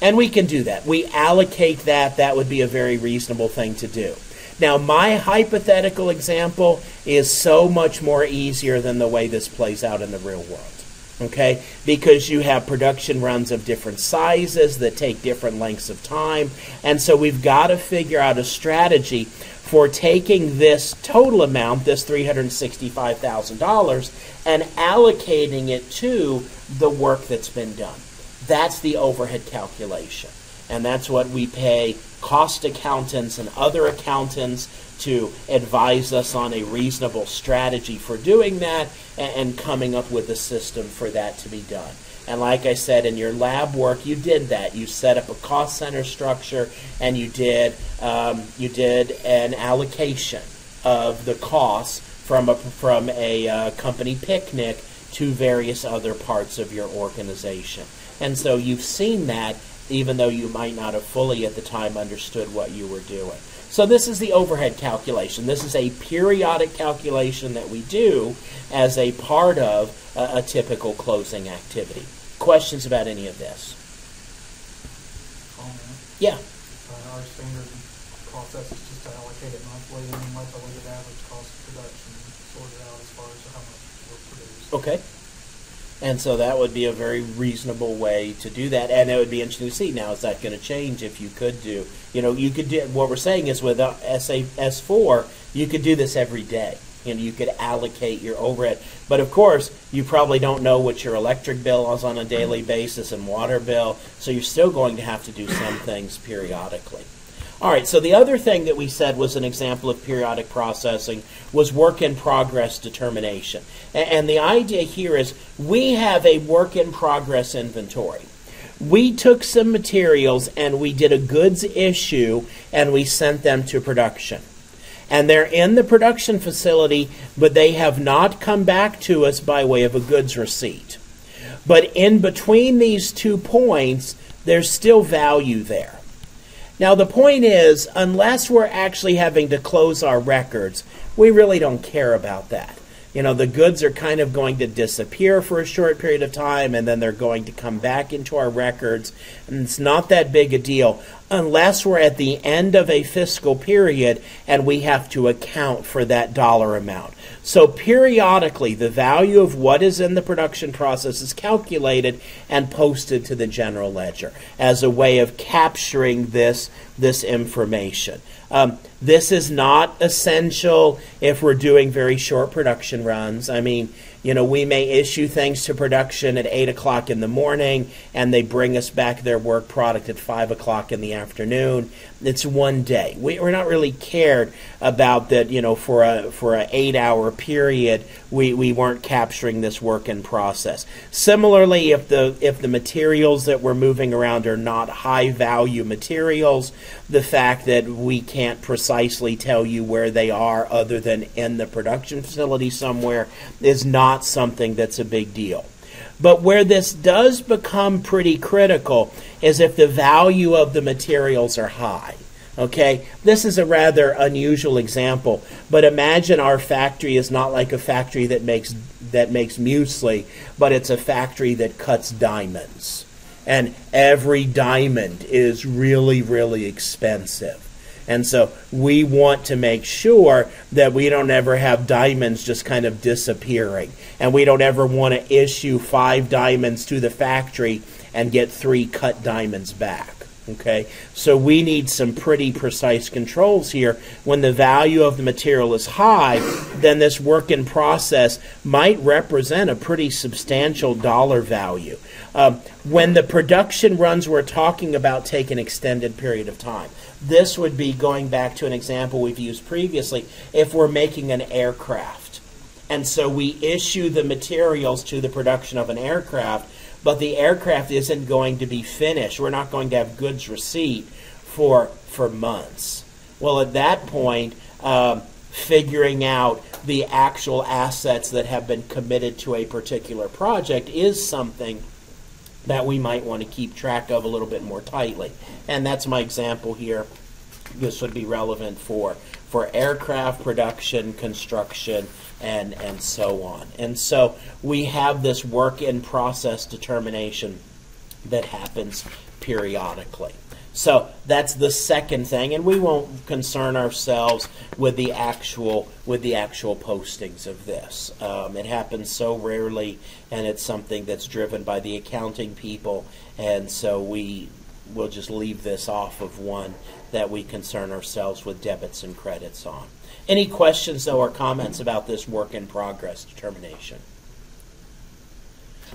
and 0.00 0.16
we 0.16 0.28
can 0.28 0.46
do 0.46 0.64
that. 0.64 0.86
We 0.86 1.06
allocate 1.06 1.80
that. 1.80 2.16
That 2.16 2.36
would 2.36 2.48
be 2.48 2.60
a 2.60 2.66
very 2.66 2.98
reasonable 2.98 3.48
thing 3.48 3.74
to 3.76 3.88
do. 3.88 4.14
Now, 4.60 4.76
my 4.76 5.16
hypothetical 5.16 6.10
example 6.10 6.82
is 7.06 7.32
so 7.32 7.68
much 7.68 8.02
more 8.02 8.24
easier 8.24 8.80
than 8.80 8.98
the 8.98 9.08
way 9.08 9.26
this 9.26 9.48
plays 9.48 9.82
out 9.82 10.02
in 10.02 10.10
the 10.10 10.18
real 10.18 10.42
world 10.42 10.79
okay? 11.20 11.62
Because 11.84 12.28
you 12.28 12.40
have 12.40 12.66
production 12.66 13.20
runs 13.20 13.50
of 13.50 13.64
different 13.64 14.00
sizes 14.00 14.78
that 14.78 14.96
take 14.96 15.22
different 15.22 15.58
lengths 15.58 15.90
of 15.90 16.02
time. 16.02 16.50
And 16.82 17.00
so 17.00 17.16
we've 17.16 17.42
got 17.42 17.68
to 17.68 17.76
figure 17.76 18.20
out 18.20 18.38
a 18.38 18.44
strategy 18.44 19.24
for 19.24 19.86
taking 19.86 20.58
this 20.58 20.96
total 21.02 21.42
amount, 21.42 21.84
this 21.84 22.08
$365,000, 22.08 24.46
and 24.46 24.62
allocating 24.62 25.68
it 25.68 25.88
to 25.90 26.44
the 26.78 26.90
work 26.90 27.26
that's 27.26 27.50
been 27.50 27.76
done. 27.76 28.00
That's 28.46 28.80
the 28.80 28.96
overhead 28.96 29.46
calculation. 29.46 30.30
And 30.68 30.84
that's 30.84 31.08
what 31.08 31.28
we 31.28 31.46
pay 31.46 31.96
cost 32.20 32.64
accountants 32.64 33.38
and 33.38 33.48
other 33.56 33.86
accountants 33.86 34.68
to 35.00 35.32
advise 35.48 36.12
us 36.12 36.34
on 36.34 36.52
a 36.52 36.62
reasonable 36.64 37.26
strategy 37.26 37.96
for 37.96 38.16
doing 38.16 38.58
that 38.60 38.88
and, 39.18 39.56
coming 39.58 39.94
up 39.94 40.10
with 40.10 40.28
a 40.30 40.36
system 40.36 40.86
for 40.86 41.10
that 41.10 41.36
to 41.38 41.48
be 41.48 41.62
done. 41.62 41.94
And 42.26 42.40
like 42.40 42.64
I 42.66 42.74
said, 42.74 43.06
in 43.06 43.16
your 43.16 43.32
lab 43.32 43.74
work, 43.74 44.06
you 44.06 44.14
did 44.14 44.48
that. 44.48 44.74
You 44.74 44.86
set 44.86 45.18
up 45.18 45.28
a 45.28 45.34
cost 45.34 45.76
center 45.76 46.04
structure, 46.04 46.70
and 47.00 47.16
you 47.16 47.28
did 47.28 47.74
um, 48.00 48.44
you 48.56 48.68
did 48.68 49.12
an 49.24 49.54
allocation 49.54 50.42
of 50.84 51.24
the 51.24 51.34
costs 51.34 51.98
from 51.98 52.48
a 52.48 52.54
from 52.54 53.08
a 53.10 53.48
uh, 53.48 53.70
company 53.72 54.16
picnic 54.16 54.84
to 55.12 55.30
various 55.32 55.84
other 55.84 56.14
parts 56.14 56.58
of 56.58 56.72
your 56.72 56.88
organization. 56.88 57.84
And 58.20 58.38
so 58.38 58.56
you've 58.56 58.82
seen 58.82 59.26
that, 59.26 59.56
even 59.88 60.16
though 60.16 60.28
you 60.28 60.48
might 60.48 60.76
not 60.76 60.94
have 60.94 61.02
fully 61.02 61.46
at 61.46 61.56
the 61.56 61.62
time 61.62 61.96
understood 61.96 62.54
what 62.54 62.70
you 62.70 62.86
were 62.86 63.00
doing. 63.00 63.38
So 63.70 63.86
this 63.86 64.08
is 64.08 64.18
the 64.18 64.32
overhead 64.32 64.76
calculation. 64.78 65.46
This 65.46 65.62
is 65.62 65.76
a 65.76 65.90
periodic 65.90 66.74
calculation 66.74 67.54
that 67.54 67.68
we 67.68 67.82
do 67.82 68.34
as 68.72 68.98
a 68.98 69.12
part 69.12 69.58
of 69.58 69.94
a, 70.16 70.38
a 70.38 70.42
typical 70.42 70.92
closing 70.94 71.48
activity. 71.48 72.04
Questions 72.40 72.84
about 72.84 73.06
any 73.06 73.28
of 73.28 73.38
this? 73.38 73.76
Yeah. 76.18 76.34
Uh, 76.34 77.16
our 77.16 77.22
standard 77.22 77.64
process 78.28 78.68
is 78.74 78.80
just 78.90 79.06
to 79.06 79.10
allocate 79.22 79.54
it 79.54 79.64
monthly 79.64 80.02
and 80.02 80.18
then 80.20 80.34
let 80.34 80.50
the 80.52 80.58
weighted 80.66 80.84
average 80.90 81.22
cost 81.30 81.48
of 81.48 81.60
production 81.70 82.12
sort 82.52 82.68
it 82.74 82.82
out 82.90 82.98
as 82.98 83.10
far 83.16 83.24
as 83.24 83.40
how 83.54 83.62
much 83.64 83.80
we're 84.10 84.20
producing. 84.28 84.68
Okay. 84.74 85.19
And 86.02 86.18
so 86.18 86.38
that 86.38 86.58
would 86.58 86.72
be 86.72 86.86
a 86.86 86.92
very 86.92 87.20
reasonable 87.20 87.94
way 87.94 88.32
to 88.40 88.48
do 88.48 88.70
that, 88.70 88.90
and 88.90 89.10
it 89.10 89.16
would 89.16 89.30
be 89.30 89.42
interesting 89.42 89.68
to 89.68 89.74
see. 89.74 89.92
Now, 89.92 90.12
is 90.12 90.22
that 90.22 90.40
going 90.40 90.56
to 90.56 90.62
change 90.62 91.02
if 91.02 91.20
you 91.20 91.28
could 91.28 91.62
do? 91.62 91.86
You 92.14 92.22
know, 92.22 92.32
you 92.32 92.50
could 92.50 92.70
do. 92.70 92.80
What 92.92 93.10
we're 93.10 93.16
saying 93.16 93.48
is 93.48 93.62
with 93.62 93.78
uh, 93.78 94.18
SAP 94.18 94.46
S 94.56 94.80
four, 94.80 95.26
you 95.52 95.66
could 95.66 95.82
do 95.82 95.96
this 95.96 96.16
every 96.16 96.42
day. 96.42 96.78
You 97.04 97.14
know, 97.14 97.20
you 97.20 97.32
could 97.32 97.50
allocate 97.58 98.20
your 98.20 98.36
overhead, 98.36 98.78
but 99.08 99.20
of 99.20 99.30
course, 99.30 99.70
you 99.90 100.04
probably 100.04 100.38
don't 100.38 100.62
know 100.62 100.78
what 100.78 101.02
your 101.02 101.14
electric 101.14 101.62
bill 101.62 101.94
is 101.94 102.04
on 102.04 102.18
a 102.18 102.24
daily 102.24 102.62
basis 102.62 103.12
and 103.12 103.26
water 103.26 103.58
bill, 103.58 103.94
so 104.18 104.30
you're 104.30 104.42
still 104.42 104.70
going 104.70 104.96
to 104.96 105.02
have 105.02 105.24
to 105.24 105.32
do 105.32 105.48
some 105.48 105.76
things 105.78 106.18
periodically. 106.18 107.04
All 107.62 107.70
right, 107.70 107.86
so 107.86 108.00
the 108.00 108.14
other 108.14 108.38
thing 108.38 108.64
that 108.64 108.78
we 108.78 108.88
said 108.88 109.18
was 109.18 109.36
an 109.36 109.44
example 109.44 109.90
of 109.90 110.02
periodic 110.02 110.48
processing 110.48 111.22
was 111.52 111.74
work 111.74 112.00
in 112.00 112.16
progress 112.16 112.78
determination. 112.78 113.62
And 113.92 114.26
the 114.26 114.38
idea 114.38 114.82
here 114.82 115.14
is 115.14 115.34
we 115.58 115.92
have 115.92 116.24
a 116.24 116.38
work 116.38 116.74
in 116.74 116.90
progress 116.90 117.54
inventory. 117.54 118.22
We 118.80 119.14
took 119.14 119.44
some 119.44 119.72
materials 119.72 120.48
and 120.56 120.80
we 120.80 120.94
did 120.94 121.12
a 121.12 121.18
goods 121.18 121.62
issue 121.62 122.46
and 122.72 122.94
we 122.94 123.04
sent 123.04 123.42
them 123.42 123.64
to 123.64 123.80
production. 123.82 124.40
And 125.10 125.28
they're 125.28 125.44
in 125.44 125.74
the 125.74 125.84
production 125.84 126.38
facility, 126.38 127.10
but 127.36 127.52
they 127.52 127.72
have 127.72 128.00
not 128.00 128.40
come 128.40 128.64
back 128.64 129.00
to 129.00 129.26
us 129.26 129.38
by 129.38 129.66
way 129.66 129.82
of 129.82 129.94
a 129.94 130.00
goods 130.00 130.38
receipt. 130.38 130.96
But 131.66 131.94
in 131.94 132.20
between 132.20 132.78
these 132.78 133.12
two 133.12 133.36
points, 133.36 134.14
there's 134.46 134.70
still 134.70 135.02
value 135.02 135.62
there. 135.62 135.99
Now, 136.80 136.94
the 136.94 137.04
point 137.04 137.44
is, 137.44 137.86
unless 137.94 138.48
we're 138.48 138.64
actually 138.64 139.16
having 139.16 139.50
to 139.50 139.58
close 139.58 140.02
our 140.02 140.18
records, 140.18 140.82
we 141.14 141.30
really 141.30 141.58
don't 141.58 141.82
care 141.82 142.14
about 142.14 142.48
that. 142.48 142.78
You 143.12 143.22
know, 143.22 143.34
the 143.34 143.46
goods 143.46 143.82
are 143.82 143.90
kind 143.90 144.18
of 144.18 144.32
going 144.32 144.56
to 144.58 144.66
disappear 144.66 145.42
for 145.42 145.60
a 145.60 145.66
short 145.66 145.98
period 145.98 146.22
of 146.22 146.32
time 146.32 146.74
and 146.74 146.88
then 146.88 146.98
they're 146.98 147.12
going 147.12 147.44
to 147.44 147.52
come 147.52 147.80
back 147.80 148.14
into 148.14 148.36
our 148.36 148.48
records, 148.48 149.12
and 149.46 149.64
it's 149.64 149.78
not 149.78 150.08
that 150.08 150.32
big 150.32 150.54
a 150.54 150.58
deal 150.58 151.02
unless 151.30 151.84
we're 151.84 151.98
at 151.98 152.16
the 152.16 152.42
end 152.44 152.74
of 152.74 152.88
a 152.88 153.02
fiscal 153.02 153.56
period 153.56 154.22
and 154.46 154.64
we 154.64 154.80
have 154.80 155.08
to 155.10 155.28
account 155.28 155.84
for 155.84 156.04
that 156.06 156.32
dollar 156.32 156.76
amount. 156.76 157.12
So, 157.42 157.66
periodically, 157.66 158.74
the 158.74 158.90
value 158.90 159.40
of 159.40 159.54
what 159.54 159.82
is 159.82 159.98
in 159.98 160.14
the 160.14 160.22
production 160.22 160.72
process 160.72 161.22
is 161.22 161.32
calculated 161.32 162.20
and 162.48 162.70
posted 162.70 163.24
to 163.26 163.34
the 163.34 163.46
general 163.46 163.92
ledger 163.92 164.32
as 164.58 164.82
a 164.82 164.90
way 164.90 165.18
of 165.18 165.36
capturing 165.38 166.26
this, 166.26 166.70
this 166.98 167.24
information. 167.24 168.20
Um, 168.50 168.78
this 169.00 169.32
is 169.32 169.50
not 169.50 169.96
essential 170.00 170.98
if 171.20 171.42
we're 171.42 171.54
doing 171.54 171.90
very 171.90 172.16
short 172.16 172.50
production 172.50 173.04
runs. 173.04 173.48
I 173.48 173.60
mean, 173.60 173.92
you 174.22 174.34
know, 174.34 174.44
we 174.44 174.64
may 174.66 174.88
issue 174.90 175.28
things 175.28 175.64
to 175.64 175.74
production 175.74 176.36
at 176.36 176.46
8 176.46 176.68
o'clock 176.68 177.08
in 177.08 177.20
the 177.20 177.28
morning 177.28 177.90
and 178.12 178.34
they 178.34 178.42
bring 178.42 178.76
us 178.76 178.90
back 178.90 179.22
their 179.22 179.38
work 179.38 179.66
product 179.68 180.10
at 180.10 180.18
5 180.18 180.50
o'clock 180.50 180.92
in 180.92 181.00
the 181.00 181.14
afternoon. 181.14 181.90
It's 182.22 182.44
one 182.44 182.82
day. 182.82 183.16
We, 183.18 183.38
are 183.38 183.50
not 183.50 183.66
really 183.66 183.92
cared 183.92 184.52
about 184.80 185.30
that, 185.30 185.48
you 185.48 185.62
know, 185.62 185.74
for 185.74 186.04
a 186.04 186.30
for 186.30 186.54
an 186.54 186.68
eight 186.70 186.94
hour 186.94 187.30
period, 187.30 188.04
we, 188.30 188.52
we 188.52 188.72
weren't 188.72 189.02
capturing 189.02 189.62
this 189.62 189.80
work 189.80 190.08
in 190.08 190.22
process. 190.22 190.84
Similarly, 191.10 191.92
if 191.92 192.08
the 192.08 192.36
if 192.42 192.60
the 192.60 192.68
materials 192.68 193.46
that 193.46 193.62
we're 193.62 193.74
moving 193.74 194.12
around 194.12 194.46
are 194.46 194.58
not 194.58 194.90
high 194.90 195.30
value 195.30 195.82
materials, 195.82 196.72
the 197.08 197.22
fact 197.22 197.64
that 197.66 197.86
we 197.86 198.20
can't 198.20 198.60
precisely 198.60 199.34
tell 199.34 199.64
you 199.64 199.82
where 199.82 200.10
they 200.10 200.30
are 200.30 200.70
other 200.70 201.00
than 201.00 201.24
in 201.36 201.56
the 201.56 201.66
production 201.66 202.20
facility 202.20 202.68
somewhere 202.68 203.28
is 203.62 203.86
not 203.86 204.26
something 204.26 204.74
that's 204.74 204.98
a 204.98 205.04
big 205.04 205.32
deal. 205.32 205.64
But 206.20 206.42
where 206.42 206.64
this 206.64 206.92
does 206.92 207.40
become 207.40 208.02
pretty 208.02 208.36
critical 208.36 209.12
is 209.42 209.60
if 209.60 209.76
the 209.76 209.88
value 209.88 210.54
of 210.54 210.72
the 210.72 210.82
materials 210.82 211.58
are 211.58 211.68
high. 211.68 212.16
Okay, 212.58 213.06
this 213.24 213.44
is 213.44 213.58
a 213.58 213.64
rather 213.64 214.10
unusual 214.10 214.76
example, 214.76 215.42
but 215.70 215.84
imagine 215.84 216.40
our 216.40 216.58
factory 216.58 217.16
is 217.16 217.30
not 217.30 217.52
like 217.52 217.72
a 217.72 217.78
factory 217.78 218.26
that 218.26 218.42
makes 218.42 218.74
that 219.12 219.30
makes 219.30 219.56
muesli, 219.56 220.24
but 220.58 220.72
it's 220.72 220.90
a 220.90 220.96
factory 220.96 221.54
that 221.54 221.78
cuts 221.78 222.10
diamonds. 222.10 223.06
And 223.46 223.74
every 223.92 224.44
diamond 224.44 225.24
is 225.24 225.64
really 225.64 226.22
really 226.22 226.66
expensive. 226.66 227.66
And 228.08 228.26
so 228.26 228.50
we 228.72 229.04
want 229.04 229.46
to 229.46 229.56
make 229.56 229.84
sure 229.84 230.50
that 230.72 230.92
we 230.92 231.08
don't 231.08 231.30
ever 231.30 231.56
have 231.56 231.86
diamonds 231.86 232.42
just 232.42 232.64
kind 232.64 232.84
of 232.84 233.00
disappearing. 233.00 233.92
And 234.18 234.34
we 234.34 234.44
don't 234.44 234.60
ever 234.60 234.84
want 234.84 235.14
to 235.14 235.32
issue 235.32 235.78
five 235.78 236.28
diamonds 236.28 236.84
to 236.86 236.98
the 236.98 237.10
factory 237.10 237.82
and 238.14 238.32
get 238.32 238.50
three 238.50 238.86
cut 238.86 239.22
diamonds 239.22 239.72
back. 239.72 240.14
Okay, 240.48 240.86
so 241.14 241.36
we 241.36 241.62
need 241.62 241.88
some 241.88 242.14
pretty 242.14 242.50
precise 242.50 243.08
controls 243.08 243.70
here. 243.70 243.98
When 244.24 244.40
the 244.40 244.52
value 244.52 245.04
of 245.04 245.16
the 245.16 245.22
material 245.22 245.74
is 245.74 245.86
high, 245.86 246.38
then 246.76 246.98
this 246.98 247.20
work 247.20 247.50
in 247.50 247.64
process 247.64 248.40
might 248.64 248.98
represent 249.00 249.70
a 249.70 249.76
pretty 249.76 250.10
substantial 250.10 250.94
dollar 250.94 251.40
value. 251.40 251.98
Um, 252.34 252.56
when 252.84 253.14
the 253.14 253.22
production 253.22 253.96
runs 253.96 254.28
we're 254.28 254.42
talking 254.42 254.94
about 254.94 255.26
take 255.26 255.50
an 255.50 255.58
extended 255.58 256.16
period 256.16 256.48
of 256.48 256.58
time. 256.58 256.90
This 257.22 257.58
would 257.58 257.76
be 257.76 257.92
going 257.92 258.28
back 258.28 258.56
to 258.56 258.66
an 258.66 258.72
example 258.72 259.20
we've 259.20 259.38
used 259.38 259.66
previously. 259.66 260.24
If 260.52 260.72
we're 260.72 260.88
making 260.88 261.30
an 261.32 261.42
aircraft, 261.42 262.40
and 262.88 263.06
so 263.06 263.28
we 263.28 263.58
issue 263.62 264.08
the 264.08 264.24
materials 264.24 265.04
to 265.04 265.20
the 265.20 265.28
production 265.28 265.78
of 265.78 265.90
an 265.90 265.98
aircraft, 265.98 266.68
but 267.02 267.18
the 267.18 267.36
aircraft 267.36 267.90
isn't 267.90 268.26
going 268.26 268.58
to 268.58 268.66
be 268.66 268.82
finished. 268.82 269.40
We're 269.40 269.50
not 269.50 269.70
going 269.70 269.90
to 269.90 269.96
have 269.96 270.16
goods 270.16 270.48
receipt 270.48 271.04
for 271.04 271.86
for 271.86 272.28
months. 272.28 273.04
Well, 273.38 273.60
at 273.60 273.72
that 273.72 274.06
point, 274.06 274.54
um, 274.82 275.22
figuring 275.50 276.24
out 276.24 276.62
the 276.84 277.04
actual 277.04 277.64
assets 277.64 278.30
that 278.30 278.46
have 278.46 278.66
been 278.66 278.82
committed 278.84 279.38
to 279.38 279.54
a 279.54 279.64
particular 279.64 280.28
project 280.28 280.88
is 280.88 281.26
something 281.26 281.82
that 282.66 282.86
we 282.86 282.98
might 282.98 283.24
want 283.24 283.42
to 283.42 283.48
keep 283.48 283.74
track 283.74 284.10
of 284.10 284.24
a 284.24 284.28
little 284.28 284.46
bit 284.46 284.62
more 284.62 284.80
tightly. 284.80 285.32
And 285.66 285.84
that's 285.86 286.06
my 286.06 286.20
example 286.20 286.74
here. 286.74 287.06
This 287.74 288.02
would 288.02 288.14
be 288.14 288.24
relevant 288.24 288.78
for 288.78 289.14
for 289.48 289.68
aircraft 289.74 290.44
production, 290.44 291.12
construction, 291.12 292.06
and 292.40 292.74
and 292.74 293.00
so 293.00 293.42
on. 293.42 293.68
And 293.78 293.98
so 293.98 294.36
we 294.62 294.86
have 294.86 295.22
this 295.22 295.44
work 295.44 295.82
in 295.82 296.00
process 296.00 296.66
determination 296.66 297.60
that 298.24 298.46
happens 298.46 299.04
periodically. 299.40 300.32
So 300.72 301.08
that's 301.26 301.54
the 301.54 301.70
second 301.70 302.26
thing, 302.28 302.54
and 302.54 302.64
we 302.64 302.78
won't 302.78 303.26
concern 303.26 303.76
ourselves 303.76 304.48
with 304.78 304.96
the 304.96 305.12
actual 305.12 305.88
with 306.06 306.22
the 306.22 306.36
actual 306.36 306.76
postings 306.76 307.46
of 307.46 307.66
this. 307.66 308.12
Um, 308.22 308.56
it 308.56 308.66
happens 308.66 309.10
so 309.10 309.36
rarely, 309.36 309.98
and 310.30 310.46
it's 310.46 310.62
something 310.62 311.06
that's 311.06 311.26
driven 311.26 311.64
by 311.64 311.80
the 311.80 311.96
accounting 311.96 312.54
people, 312.54 313.04
and 313.36 313.68
so 313.68 314.00
we 314.00 314.48
will 314.94 315.08
just 315.08 315.28
leave 315.28 315.64
this 315.64 315.88
off 315.88 316.20
of 316.20 316.38
one 316.38 316.74
that 317.10 317.30
we 317.30 317.42
concern 317.42 317.90
ourselves 317.90 318.44
with 318.44 318.62
debits 318.62 319.02
and 319.02 319.16
credits 319.16 319.66
on. 319.66 319.88
Any 320.30 320.46
questions 320.46 321.06
though 321.06 321.18
or 321.18 321.28
comments 321.28 321.80
about 321.80 322.06
this 322.06 322.28
work 322.28 322.54
in 322.54 322.68
progress 322.68 323.24
determination? 323.24 323.98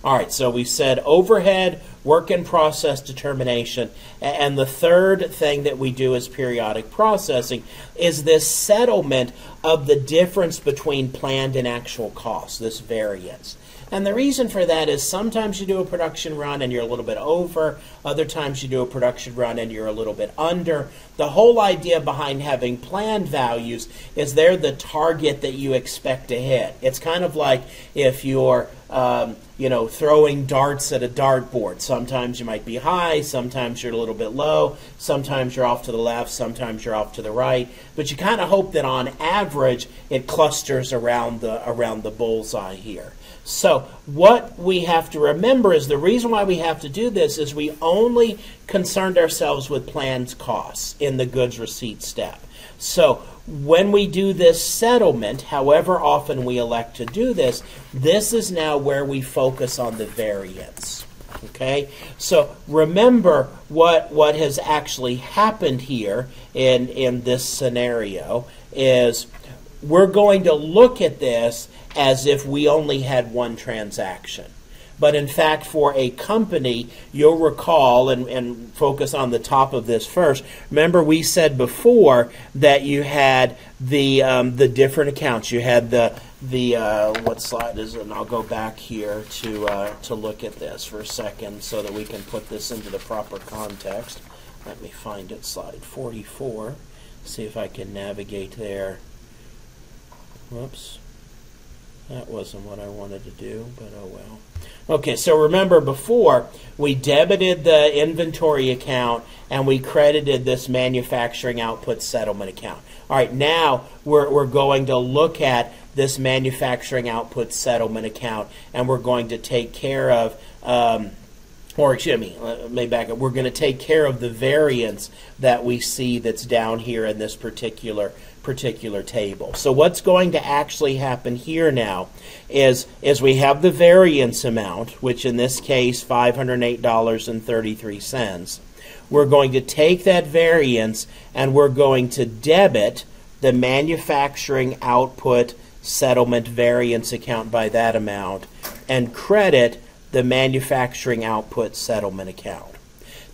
All 0.04 0.14
right, 0.14 0.30
so 0.30 0.50
we 0.50 0.66
said 0.66 1.00
overhead, 1.00 1.82
work 2.04 2.30
in 2.30 2.44
process 2.44 3.00
determination, 3.00 3.92
and 4.20 4.58
the 4.58 4.66
third 4.66 5.34
thing 5.34 5.64
that 5.64 5.78
we 5.78 5.90
do 5.90 6.16
is 6.16 6.28
periodic 6.28 6.92
processing 6.92 7.64
is 7.96 8.26
this 8.26 8.46
settlement 8.46 9.32
of 9.64 9.88
the 9.88 9.96
difference 9.96 10.60
between 10.60 11.14
planned 11.14 11.56
and 11.56 11.66
actual 11.66 12.10
costs, 12.10 12.60
this 12.60 12.82
variance. 12.82 13.56
And 13.92 14.06
the 14.06 14.14
reason 14.14 14.50
for 14.50 14.66
that 14.66 14.90
is 14.90 15.08
sometimes 15.08 15.62
you 15.62 15.68
do 15.68 15.80
a 15.80 15.86
production 15.86 16.36
run 16.38 16.62
and 16.62 16.72
you're 16.72 16.82
a 16.82 16.88
little 16.88 17.06
bit 17.06 17.18
over, 17.18 17.80
other 18.04 18.26
times 18.26 18.64
you 18.64 18.70
do 18.70 18.82
a 18.82 18.86
production 18.86 19.36
run 19.36 19.60
and 19.60 19.72
you're 19.72 19.88
a 19.88 19.92
little 19.92 20.14
bit 20.14 20.34
under. 20.38 20.90
The 21.18 21.30
whole 21.30 21.60
idea 21.60 22.00
behind 22.00 22.42
having 22.42 22.78
planned 22.78 23.28
values 23.28 23.88
is 24.16 24.34
they're 24.34 24.58
the 24.58 24.72
target 24.72 25.42
that 25.42 25.54
you 25.54 25.74
expect 25.74 26.30
to 26.30 26.40
hit. 26.40 26.76
It's 26.82 27.00
kind 27.00 27.24
of 27.24 27.36
like 27.36 27.62
if 27.94 28.26
you're 28.26 28.70
um, 28.90 29.36
you 29.58 29.70
know, 29.70 29.88
throwing 29.88 30.46
darts 30.46 30.92
at 30.92 31.02
a 31.02 31.08
dartboard. 31.08 31.82
Sometimes 31.82 32.40
you 32.40 32.46
might 32.46 32.66
be 32.66 32.76
high, 32.78 33.22
sometimes 33.22 33.82
you're 33.82 33.94
a 33.94 33.98
little 33.98 34.14
bit 34.14 34.30
low, 34.30 34.78
sometimes 34.98 35.56
you're 35.56 35.66
off 35.66 35.84
to 35.84 35.92
the 35.92 35.98
left, 35.98 36.30
sometimes 36.30 36.86
you're 36.86 36.96
off 36.96 37.14
to 37.14 37.22
the 37.22 37.32
right. 37.32 37.68
But 37.96 38.12
you 38.12 38.18
kind 38.18 38.42
of 38.42 38.50
hope 38.50 38.74
that 38.74 38.86
on 38.86 39.10
average 39.20 39.88
it 40.10 40.28
clusters 40.28 40.94
around 40.94 41.42
the 41.42 41.68
around 41.68 42.04
the 42.04 42.12
bullseye 42.12 42.76
here. 42.76 43.14
So, 43.48 43.82
what 44.08 44.58
we 44.58 44.82
have 44.86 45.12
to 45.12 45.20
remember 45.20 45.72
is 45.72 45.88
the 45.88 46.00
reason 46.00 46.32
why 46.32 46.44
we 46.44 46.58
have 46.58 46.82
to 46.82 46.90
do 46.90 47.12
this 47.12 47.38
is 47.38 47.54
we 47.54 47.78
only 47.80 48.40
concerned 48.66 49.20
ourselves 49.20 49.70
with 49.70 49.86
planned 49.86 50.36
costs 50.40 50.96
in 51.00 51.18
the 51.18 51.28
goods 51.28 51.60
receipt 51.60 52.02
step. 52.02 52.44
So, 52.80 53.22
when 53.48 53.92
we 53.92 54.08
do 54.08 54.34
this 54.34 54.64
settlement, 54.64 55.44
however 55.44 56.00
often 56.00 56.44
we 56.44 56.58
elect 56.58 56.98
to 56.98 57.06
do 57.06 57.36
this, 57.36 57.62
this 57.94 58.34
is 58.34 58.52
now 58.52 58.78
where 58.78 59.06
we 59.06 59.22
focus 59.22 59.78
on 59.78 60.00
the 60.00 60.08
variance. 60.08 61.06
Okay? 61.46 61.90
So 62.18 62.56
remember 62.68 63.50
what 63.70 64.12
what 64.12 64.36
has 64.36 64.58
actually 64.58 65.18
happened 65.18 65.82
here 65.82 66.30
in 66.56 66.90
in 66.90 67.22
this 67.22 67.46
scenario 67.46 68.48
is 68.74 69.28
we're 69.84 70.08
going 70.08 70.44
to 70.46 70.54
look 70.54 71.02
at 71.02 71.20
this 71.20 71.68
as 71.96 72.26
if 72.26 72.46
we 72.46 72.68
only 72.68 73.02
had 73.02 73.32
one 73.32 73.56
transaction. 73.56 74.52
But 75.00 75.16
in 75.16 75.28
fact, 75.28 75.66
for 75.66 75.94
a 75.96 76.10
company, 76.12 76.90
you'll 77.12 77.38
recall 77.38 78.10
and, 78.10 78.28
and 78.30 78.72
focus 78.74 79.14
on 79.14 79.32
the 79.32 79.40
top 79.40 79.74
of 79.74 79.88
this 79.88 80.08
first. 80.08 80.44
Remember, 80.70 81.04
we 81.04 81.22
said 81.22 81.58
before 81.58 82.32
that 82.54 82.84
you 82.84 83.04
had 83.04 83.58
the 83.80 84.24
um, 84.24 84.56
the 84.56 84.70
different 84.70 85.10
accounts. 85.10 85.52
You 85.52 85.60
had 85.60 85.92
the 85.92 86.18
the 86.42 86.78
uh, 86.78 87.22
what 87.24 87.42
slide 87.42 87.78
is 87.78 87.96
it? 87.96 88.02
And 88.04 88.14
I'll 88.14 88.24
go 88.24 88.42
back 88.42 88.78
here 88.78 89.26
to 89.30 89.68
uh, 89.68 89.94
to 90.04 90.16
look 90.16 90.44
at 90.44 90.56
this 90.56 90.86
for 90.86 91.02
a 91.02 91.06
second 91.06 91.62
so 91.62 91.82
that 91.82 91.92
we 91.92 92.06
can 92.06 92.22
put 92.24 92.48
this 92.50 92.72
into 92.72 92.90
the 92.90 93.00
proper 93.00 93.40
context. 93.40 94.22
Let 94.66 94.82
me 94.82 94.90
find 94.90 95.32
it. 95.32 95.44
Slide 95.44 95.84
44. 95.84 96.76
See 97.26 97.44
if 97.44 97.58
I 97.58 97.68
can 97.68 97.94
navigate 97.94 98.52
there. 98.52 99.00
Whoops. 100.50 101.00
That 102.10 102.28
wasn't 102.28 102.66
what 102.66 102.80
I 102.80 102.88
wanted 102.88 103.24
to 103.24 103.32
do, 103.32 103.66
but 103.78 103.90
oh 103.98 104.06
well. 104.06 104.40
Okay, 104.88 105.16
so 105.16 105.36
remember 105.42 105.82
before 105.82 106.48
we 106.78 106.94
debited 106.94 107.64
the 107.64 108.00
inventory 108.00 108.70
account 108.70 109.24
and 109.50 109.66
we 109.66 109.80
credited 109.80 110.46
this 110.46 110.70
manufacturing 110.70 111.60
output 111.60 112.04
settlement 112.04 112.52
account. 112.52 112.82
All 113.10 113.18
right, 113.18 113.34
now 113.34 113.86
we're, 114.04 114.30
we're 114.30 114.46
going 114.46 114.86
to 114.88 114.98
look 114.98 115.42
at 115.42 115.74
this 115.96 116.20
manufacturing 116.20 117.10
output 117.10 117.54
settlement 117.54 118.06
account 118.06 118.50
and 118.74 118.88
we're 118.88 119.00
going 119.00 119.30
to 119.30 119.40
take 119.40 119.74
care 119.74 120.12
of. 120.12 120.40
Um, 120.62 121.12
or 121.78 121.94
excuse 121.94 122.20
me, 122.20 122.38
let 122.40 122.72
me 122.72 122.86
back 122.88 123.10
up. 123.10 123.18
We're 123.18 123.32
going 123.32 123.46
to 123.46 123.52
take 123.52 123.80
care 123.80 124.06
of 124.06 124.20
the 124.20 124.30
variance 124.30 125.10
that 125.40 125.66
we 125.66 125.80
see 125.80 126.20
that's 126.20 126.46
down 126.46 126.80
here 126.80 127.06
in 127.06 127.18
this 127.18 127.36
particular 127.36 128.14
particular 128.46 129.02
table. 129.02 129.56
So 129.56 129.72
what's 129.72 130.02
going 130.02 130.32
to 130.34 130.46
actually 130.46 130.98
happen 130.98 131.36
here 131.36 131.72
now 131.72 132.10
is, 132.48 132.86
is 133.02 133.20
we 133.20 133.38
have 133.38 133.64
the 133.64 133.72
variance 133.72 134.46
amount, 134.46 134.92
which 135.02 135.26
in 135.26 135.38
this 135.38 135.60
case 135.60 136.04
$508.33. 136.04 138.60
We're 139.10 139.26
going 139.26 139.52
to 139.54 139.62
take 139.62 140.04
that 140.04 140.28
variance 140.28 141.08
and 141.34 141.56
we're 141.56 141.70
going 141.70 142.10
to 142.10 142.28
debit 142.28 143.04
the 143.42 143.52
manufacturing 143.52 144.78
output 144.82 145.56
settlement 145.82 146.48
variance 146.48 147.12
account 147.12 147.50
by 147.52 147.68
that 147.70 147.96
amount 147.96 148.46
and 148.88 149.12
credit 149.14 149.82
the 150.12 150.24
manufacturing 150.24 151.26
output 151.26 151.76
settlement 151.76 152.30
account. 152.30 152.76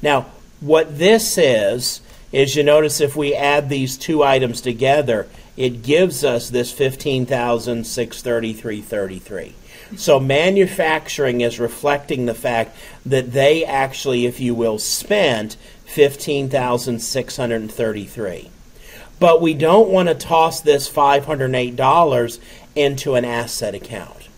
Now, 0.01 0.27
what 0.61 0.97
this 0.97 1.37
is 1.37 1.99
is 2.31 2.55
you 2.55 2.63
notice 2.63 3.01
if 3.01 3.15
we 3.15 3.35
add 3.35 3.69
these 3.69 3.97
two 3.97 4.23
items 4.23 4.61
together, 4.61 5.27
it 5.57 5.83
gives 5.83 6.23
us 6.23 6.49
this 6.49 6.73
15,633.33. 6.73 9.51
So 9.97 10.19
manufacturing 10.19 11.41
is 11.41 11.59
reflecting 11.59 12.25
the 12.25 12.33
fact 12.33 12.75
that 13.05 13.33
they 13.33 13.63
actually, 13.65 14.25
if 14.25 14.39
you 14.39 14.55
will, 14.55 14.79
spent 14.79 15.57
15,633. 15.85 18.49
But 19.19 19.41
we 19.41 19.53
don't 19.53 19.89
want 19.89 20.07
to 20.09 20.15
toss 20.15 20.61
this 20.61 20.89
$508 20.89 22.39
into 22.75 23.15
an 23.15 23.25
asset 23.25 23.75
account. 23.75 24.29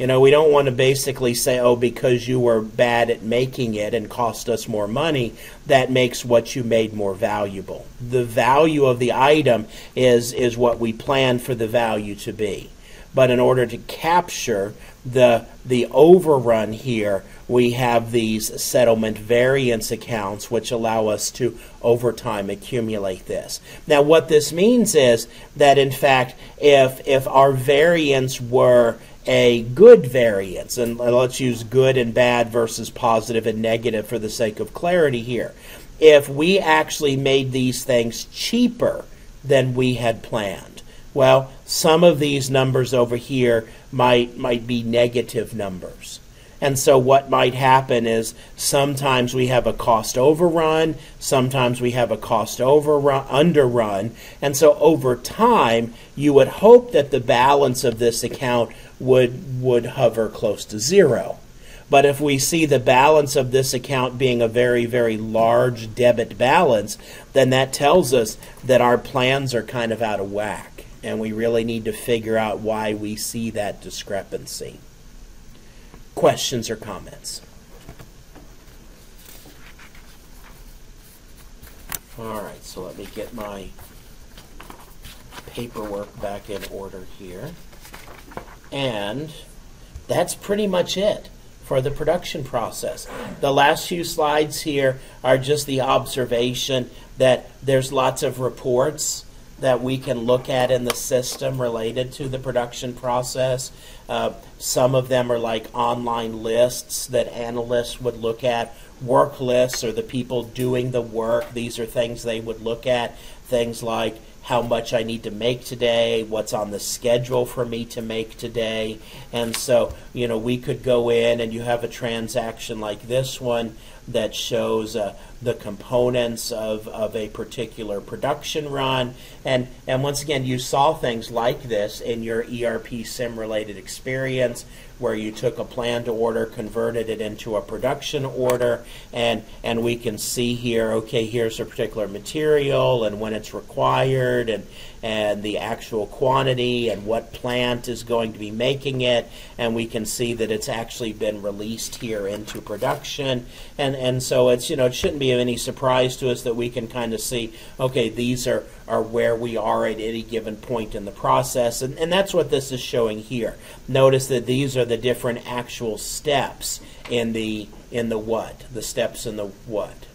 You 0.00 0.06
know, 0.06 0.18
we 0.18 0.30
don't 0.30 0.50
want 0.50 0.64
to 0.64 0.72
basically 0.72 1.34
say, 1.34 1.58
oh, 1.58 1.76
because 1.76 2.26
you 2.26 2.40
were 2.40 2.62
bad 2.62 3.10
at 3.10 3.20
making 3.20 3.74
it 3.74 3.92
and 3.92 4.08
cost 4.08 4.48
us 4.48 4.66
more 4.66 4.88
money, 4.88 5.34
that 5.66 5.90
makes 5.90 6.24
what 6.24 6.56
you 6.56 6.64
made 6.64 6.94
more 6.94 7.12
valuable. 7.12 7.84
The 8.00 8.24
value 8.24 8.86
of 8.86 8.98
the 8.98 9.12
item 9.12 9.66
is, 9.94 10.32
is 10.32 10.56
what 10.56 10.78
we 10.78 10.94
plan 10.94 11.38
for 11.38 11.54
the 11.54 11.68
value 11.68 12.14
to 12.14 12.32
be. 12.32 12.70
But 13.14 13.30
in 13.30 13.40
order 13.40 13.66
to 13.66 13.76
capture 13.76 14.72
the, 15.04 15.44
the 15.66 15.86
overrun 15.88 16.72
here, 16.72 17.22
we 17.46 17.72
have 17.72 18.10
these 18.10 18.62
settlement 18.62 19.18
variance 19.18 19.90
accounts 19.90 20.50
which 20.50 20.70
allow 20.70 21.08
us 21.08 21.30
to 21.32 21.58
over 21.82 22.12
time 22.12 22.48
accumulate 22.48 23.26
this. 23.26 23.60
Now 23.86 24.00
what 24.00 24.28
this 24.28 24.52
means 24.52 24.94
is 24.94 25.26
that 25.56 25.76
in 25.76 25.90
fact 25.90 26.36
if 26.58 27.06
if 27.08 27.26
our 27.26 27.50
variance 27.50 28.40
were 28.40 28.98
a 29.26 29.62
good 29.62 30.06
variance, 30.06 30.78
and 30.78 30.98
let's 30.98 31.40
use 31.40 31.62
good 31.62 31.96
and 31.96 32.14
bad 32.14 32.48
versus 32.50 32.90
positive 32.90 33.46
and 33.46 33.60
negative 33.60 34.06
for 34.06 34.18
the 34.18 34.30
sake 34.30 34.60
of 34.60 34.74
clarity 34.74 35.22
here. 35.22 35.52
If 35.98 36.28
we 36.28 36.58
actually 36.58 37.16
made 37.16 37.52
these 37.52 37.84
things 37.84 38.24
cheaper 38.26 39.04
than 39.44 39.74
we 39.74 39.94
had 39.94 40.22
planned, 40.22 40.82
well, 41.12 41.50
some 41.64 42.04
of 42.04 42.18
these 42.18 42.50
numbers 42.50 42.94
over 42.94 43.16
here 43.16 43.68
might 43.92 44.36
might 44.36 44.66
be 44.66 44.82
negative 44.82 45.54
numbers. 45.54 46.20
And 46.60 46.78
so 46.78 46.98
what 46.98 47.30
might 47.30 47.54
happen 47.54 48.06
is 48.06 48.34
sometimes 48.54 49.34
we 49.34 49.46
have 49.46 49.66
a 49.66 49.72
cost 49.72 50.18
overrun, 50.18 50.94
sometimes 51.18 51.80
we 51.80 51.92
have 51.92 52.10
a 52.10 52.18
cost 52.18 52.60
overrun 52.60 53.26
underrun, 53.30 54.14
and 54.42 54.54
so 54.56 54.74
over 54.74 55.16
time 55.16 55.94
you 56.14 56.34
would 56.34 56.48
hope 56.48 56.92
that 56.92 57.10
the 57.10 57.20
balance 57.20 57.82
of 57.82 57.98
this 57.98 58.22
account 58.22 58.70
would 59.00 59.60
would 59.60 59.86
hover 59.86 60.28
close 60.28 60.64
to 60.66 60.78
zero. 60.78 61.40
But 61.90 62.06
if 62.06 62.20
we 62.20 62.38
see 62.38 62.66
the 62.66 62.78
balance 62.78 63.34
of 63.34 63.50
this 63.50 63.74
account 63.74 64.16
being 64.16 64.40
a 64.40 64.46
very, 64.46 64.86
very 64.86 65.16
large 65.16 65.92
debit 65.92 66.38
balance, 66.38 66.96
then 67.32 67.50
that 67.50 67.72
tells 67.72 68.14
us 68.14 68.38
that 68.62 68.80
our 68.80 68.96
plans 68.96 69.54
are 69.54 69.64
kind 69.64 69.90
of 69.90 70.00
out 70.00 70.20
of 70.20 70.30
whack. 70.30 70.84
And 71.02 71.18
we 71.18 71.32
really 71.32 71.64
need 71.64 71.84
to 71.86 71.92
figure 71.92 72.36
out 72.36 72.60
why 72.60 72.94
we 72.94 73.16
see 73.16 73.50
that 73.50 73.80
discrepancy. 73.80 74.78
Questions 76.14 76.70
or 76.70 76.76
comments? 76.76 77.40
All 82.16 82.42
right, 82.42 82.62
so 82.62 82.82
let 82.82 82.98
me 82.98 83.08
get 83.14 83.34
my 83.34 83.68
paperwork 85.46 86.20
back 86.20 86.50
in 86.50 86.62
order 86.70 87.06
here. 87.18 87.50
And 88.72 89.32
that's 90.06 90.34
pretty 90.34 90.66
much 90.66 90.96
it 90.96 91.28
for 91.64 91.80
the 91.80 91.90
production 91.90 92.42
process. 92.42 93.06
The 93.40 93.52
last 93.52 93.88
few 93.88 94.02
slides 94.02 94.62
here 94.62 94.98
are 95.22 95.38
just 95.38 95.66
the 95.66 95.80
observation 95.82 96.90
that 97.18 97.48
there's 97.62 97.92
lots 97.92 98.22
of 98.22 98.40
reports 98.40 99.24
that 99.60 99.80
we 99.80 99.98
can 99.98 100.20
look 100.20 100.48
at 100.48 100.70
in 100.70 100.84
the 100.84 100.94
system 100.94 101.60
related 101.60 102.12
to 102.12 102.28
the 102.28 102.38
production 102.38 102.94
process. 102.94 103.70
Uh, 104.08 104.32
some 104.58 104.94
of 104.94 105.08
them 105.08 105.30
are 105.30 105.38
like 105.38 105.66
online 105.74 106.42
lists 106.42 107.06
that 107.06 107.28
analysts 107.28 108.00
would 108.00 108.16
look 108.16 108.42
at. 108.42 108.74
Work 109.00 109.40
lists 109.40 109.84
are 109.84 109.92
the 109.92 110.02
people 110.02 110.42
doing 110.42 110.90
the 110.90 111.02
work. 111.02 111.52
These 111.52 111.78
are 111.78 111.86
things 111.86 112.22
they 112.22 112.40
would 112.40 112.62
look 112.62 112.86
at. 112.86 113.16
Things 113.44 113.82
like 113.82 114.16
how 114.50 114.60
much 114.60 114.92
I 114.92 115.04
need 115.04 115.22
to 115.22 115.30
make 115.30 115.64
today, 115.64 116.24
what's 116.24 116.52
on 116.52 116.72
the 116.72 116.80
schedule 116.80 117.46
for 117.46 117.64
me 117.64 117.84
to 117.84 118.02
make 118.02 118.36
today. 118.36 118.98
And 119.32 119.56
so, 119.56 119.94
you 120.12 120.26
know, 120.26 120.38
we 120.38 120.58
could 120.58 120.82
go 120.82 121.08
in 121.08 121.38
and 121.38 121.52
you 121.52 121.62
have 121.62 121.84
a 121.84 121.88
transaction 121.88 122.80
like 122.80 123.06
this 123.06 123.40
one 123.40 123.76
that 124.12 124.34
shows 124.34 124.96
uh, 124.96 125.14
the 125.42 125.54
components 125.54 126.52
of, 126.52 126.86
of 126.88 127.16
a 127.16 127.28
particular 127.28 128.00
production 128.00 128.70
run. 128.70 129.14
And, 129.44 129.68
and 129.86 130.02
once 130.02 130.22
again, 130.22 130.44
you 130.44 130.58
saw 130.58 130.94
things 130.94 131.30
like 131.30 131.62
this 131.62 132.00
in 132.00 132.22
your 132.22 132.44
ERP 132.44 133.04
sim 133.04 133.38
related 133.38 133.76
experience 133.76 134.64
where 134.98 135.14
you 135.14 135.32
took 135.32 135.58
a 135.58 135.64
plan 135.64 136.04
to 136.04 136.12
order, 136.12 136.44
converted 136.44 137.08
it 137.08 137.22
into 137.22 137.56
a 137.56 137.62
production 137.62 138.24
order, 138.26 138.84
and, 139.14 139.42
and 139.64 139.82
we 139.82 139.96
can 139.96 140.18
see 140.18 140.54
here, 140.54 140.92
okay, 140.92 141.24
here's 141.24 141.58
a 141.58 141.64
particular 141.64 142.06
material 142.06 143.04
and 143.04 143.18
when 143.18 143.32
it's 143.32 143.54
required 143.54 144.50
and, 144.50 144.66
and 145.02 145.42
the 145.42 145.58
actual 145.58 146.06
quantity 146.06 146.88
and 146.90 147.06
what 147.06 147.32
plant 147.32 147.88
is 147.88 148.02
going 148.02 148.32
to 148.32 148.38
be 148.38 148.50
making 148.50 149.00
it, 149.00 149.26
and 149.56 149.74
we 149.74 149.86
can 149.86 150.04
see 150.04 150.34
that 150.34 150.50
it's 150.50 150.68
actually 150.68 151.12
been 151.12 151.40
released 151.40 151.96
here 151.96 152.26
into 152.26 152.60
production. 152.60 153.46
And, 153.78 153.96
and 153.96 154.22
so 154.22 154.50
it's, 154.50 154.68
you 154.68 154.76
know, 154.76 154.86
it 154.86 154.94
shouldn't 154.94 155.20
be 155.20 155.32
of 155.32 155.40
any 155.40 155.56
surprise 155.56 156.16
to 156.18 156.30
us 156.30 156.42
that 156.42 156.56
we 156.56 156.68
can 156.68 156.86
kind 156.86 157.14
of 157.14 157.20
see, 157.20 157.52
okay, 157.78 158.10
these 158.10 158.46
are, 158.46 158.64
are 158.86 159.02
where 159.02 159.34
we 159.34 159.56
are 159.56 159.86
at 159.86 159.98
any 159.98 160.22
given 160.22 160.56
point 160.56 160.94
in 160.94 161.06
the 161.06 161.10
process. 161.10 161.80
And, 161.80 161.98
and 161.98 162.12
that's 162.12 162.34
what 162.34 162.50
this 162.50 162.70
is 162.70 162.80
showing 162.80 163.20
here. 163.20 163.56
Notice 163.88 164.26
that 164.28 164.46
these 164.46 164.76
are 164.76 164.84
the 164.84 164.98
different 164.98 165.50
actual 165.50 165.96
steps 165.96 166.80
in 167.08 167.32
the 167.32 167.68
in 167.90 168.08
the 168.08 168.18
what? 168.18 168.60
The 168.72 168.82
steps 168.82 169.26
in 169.26 169.36
the 169.36 169.46
what? 169.66 170.06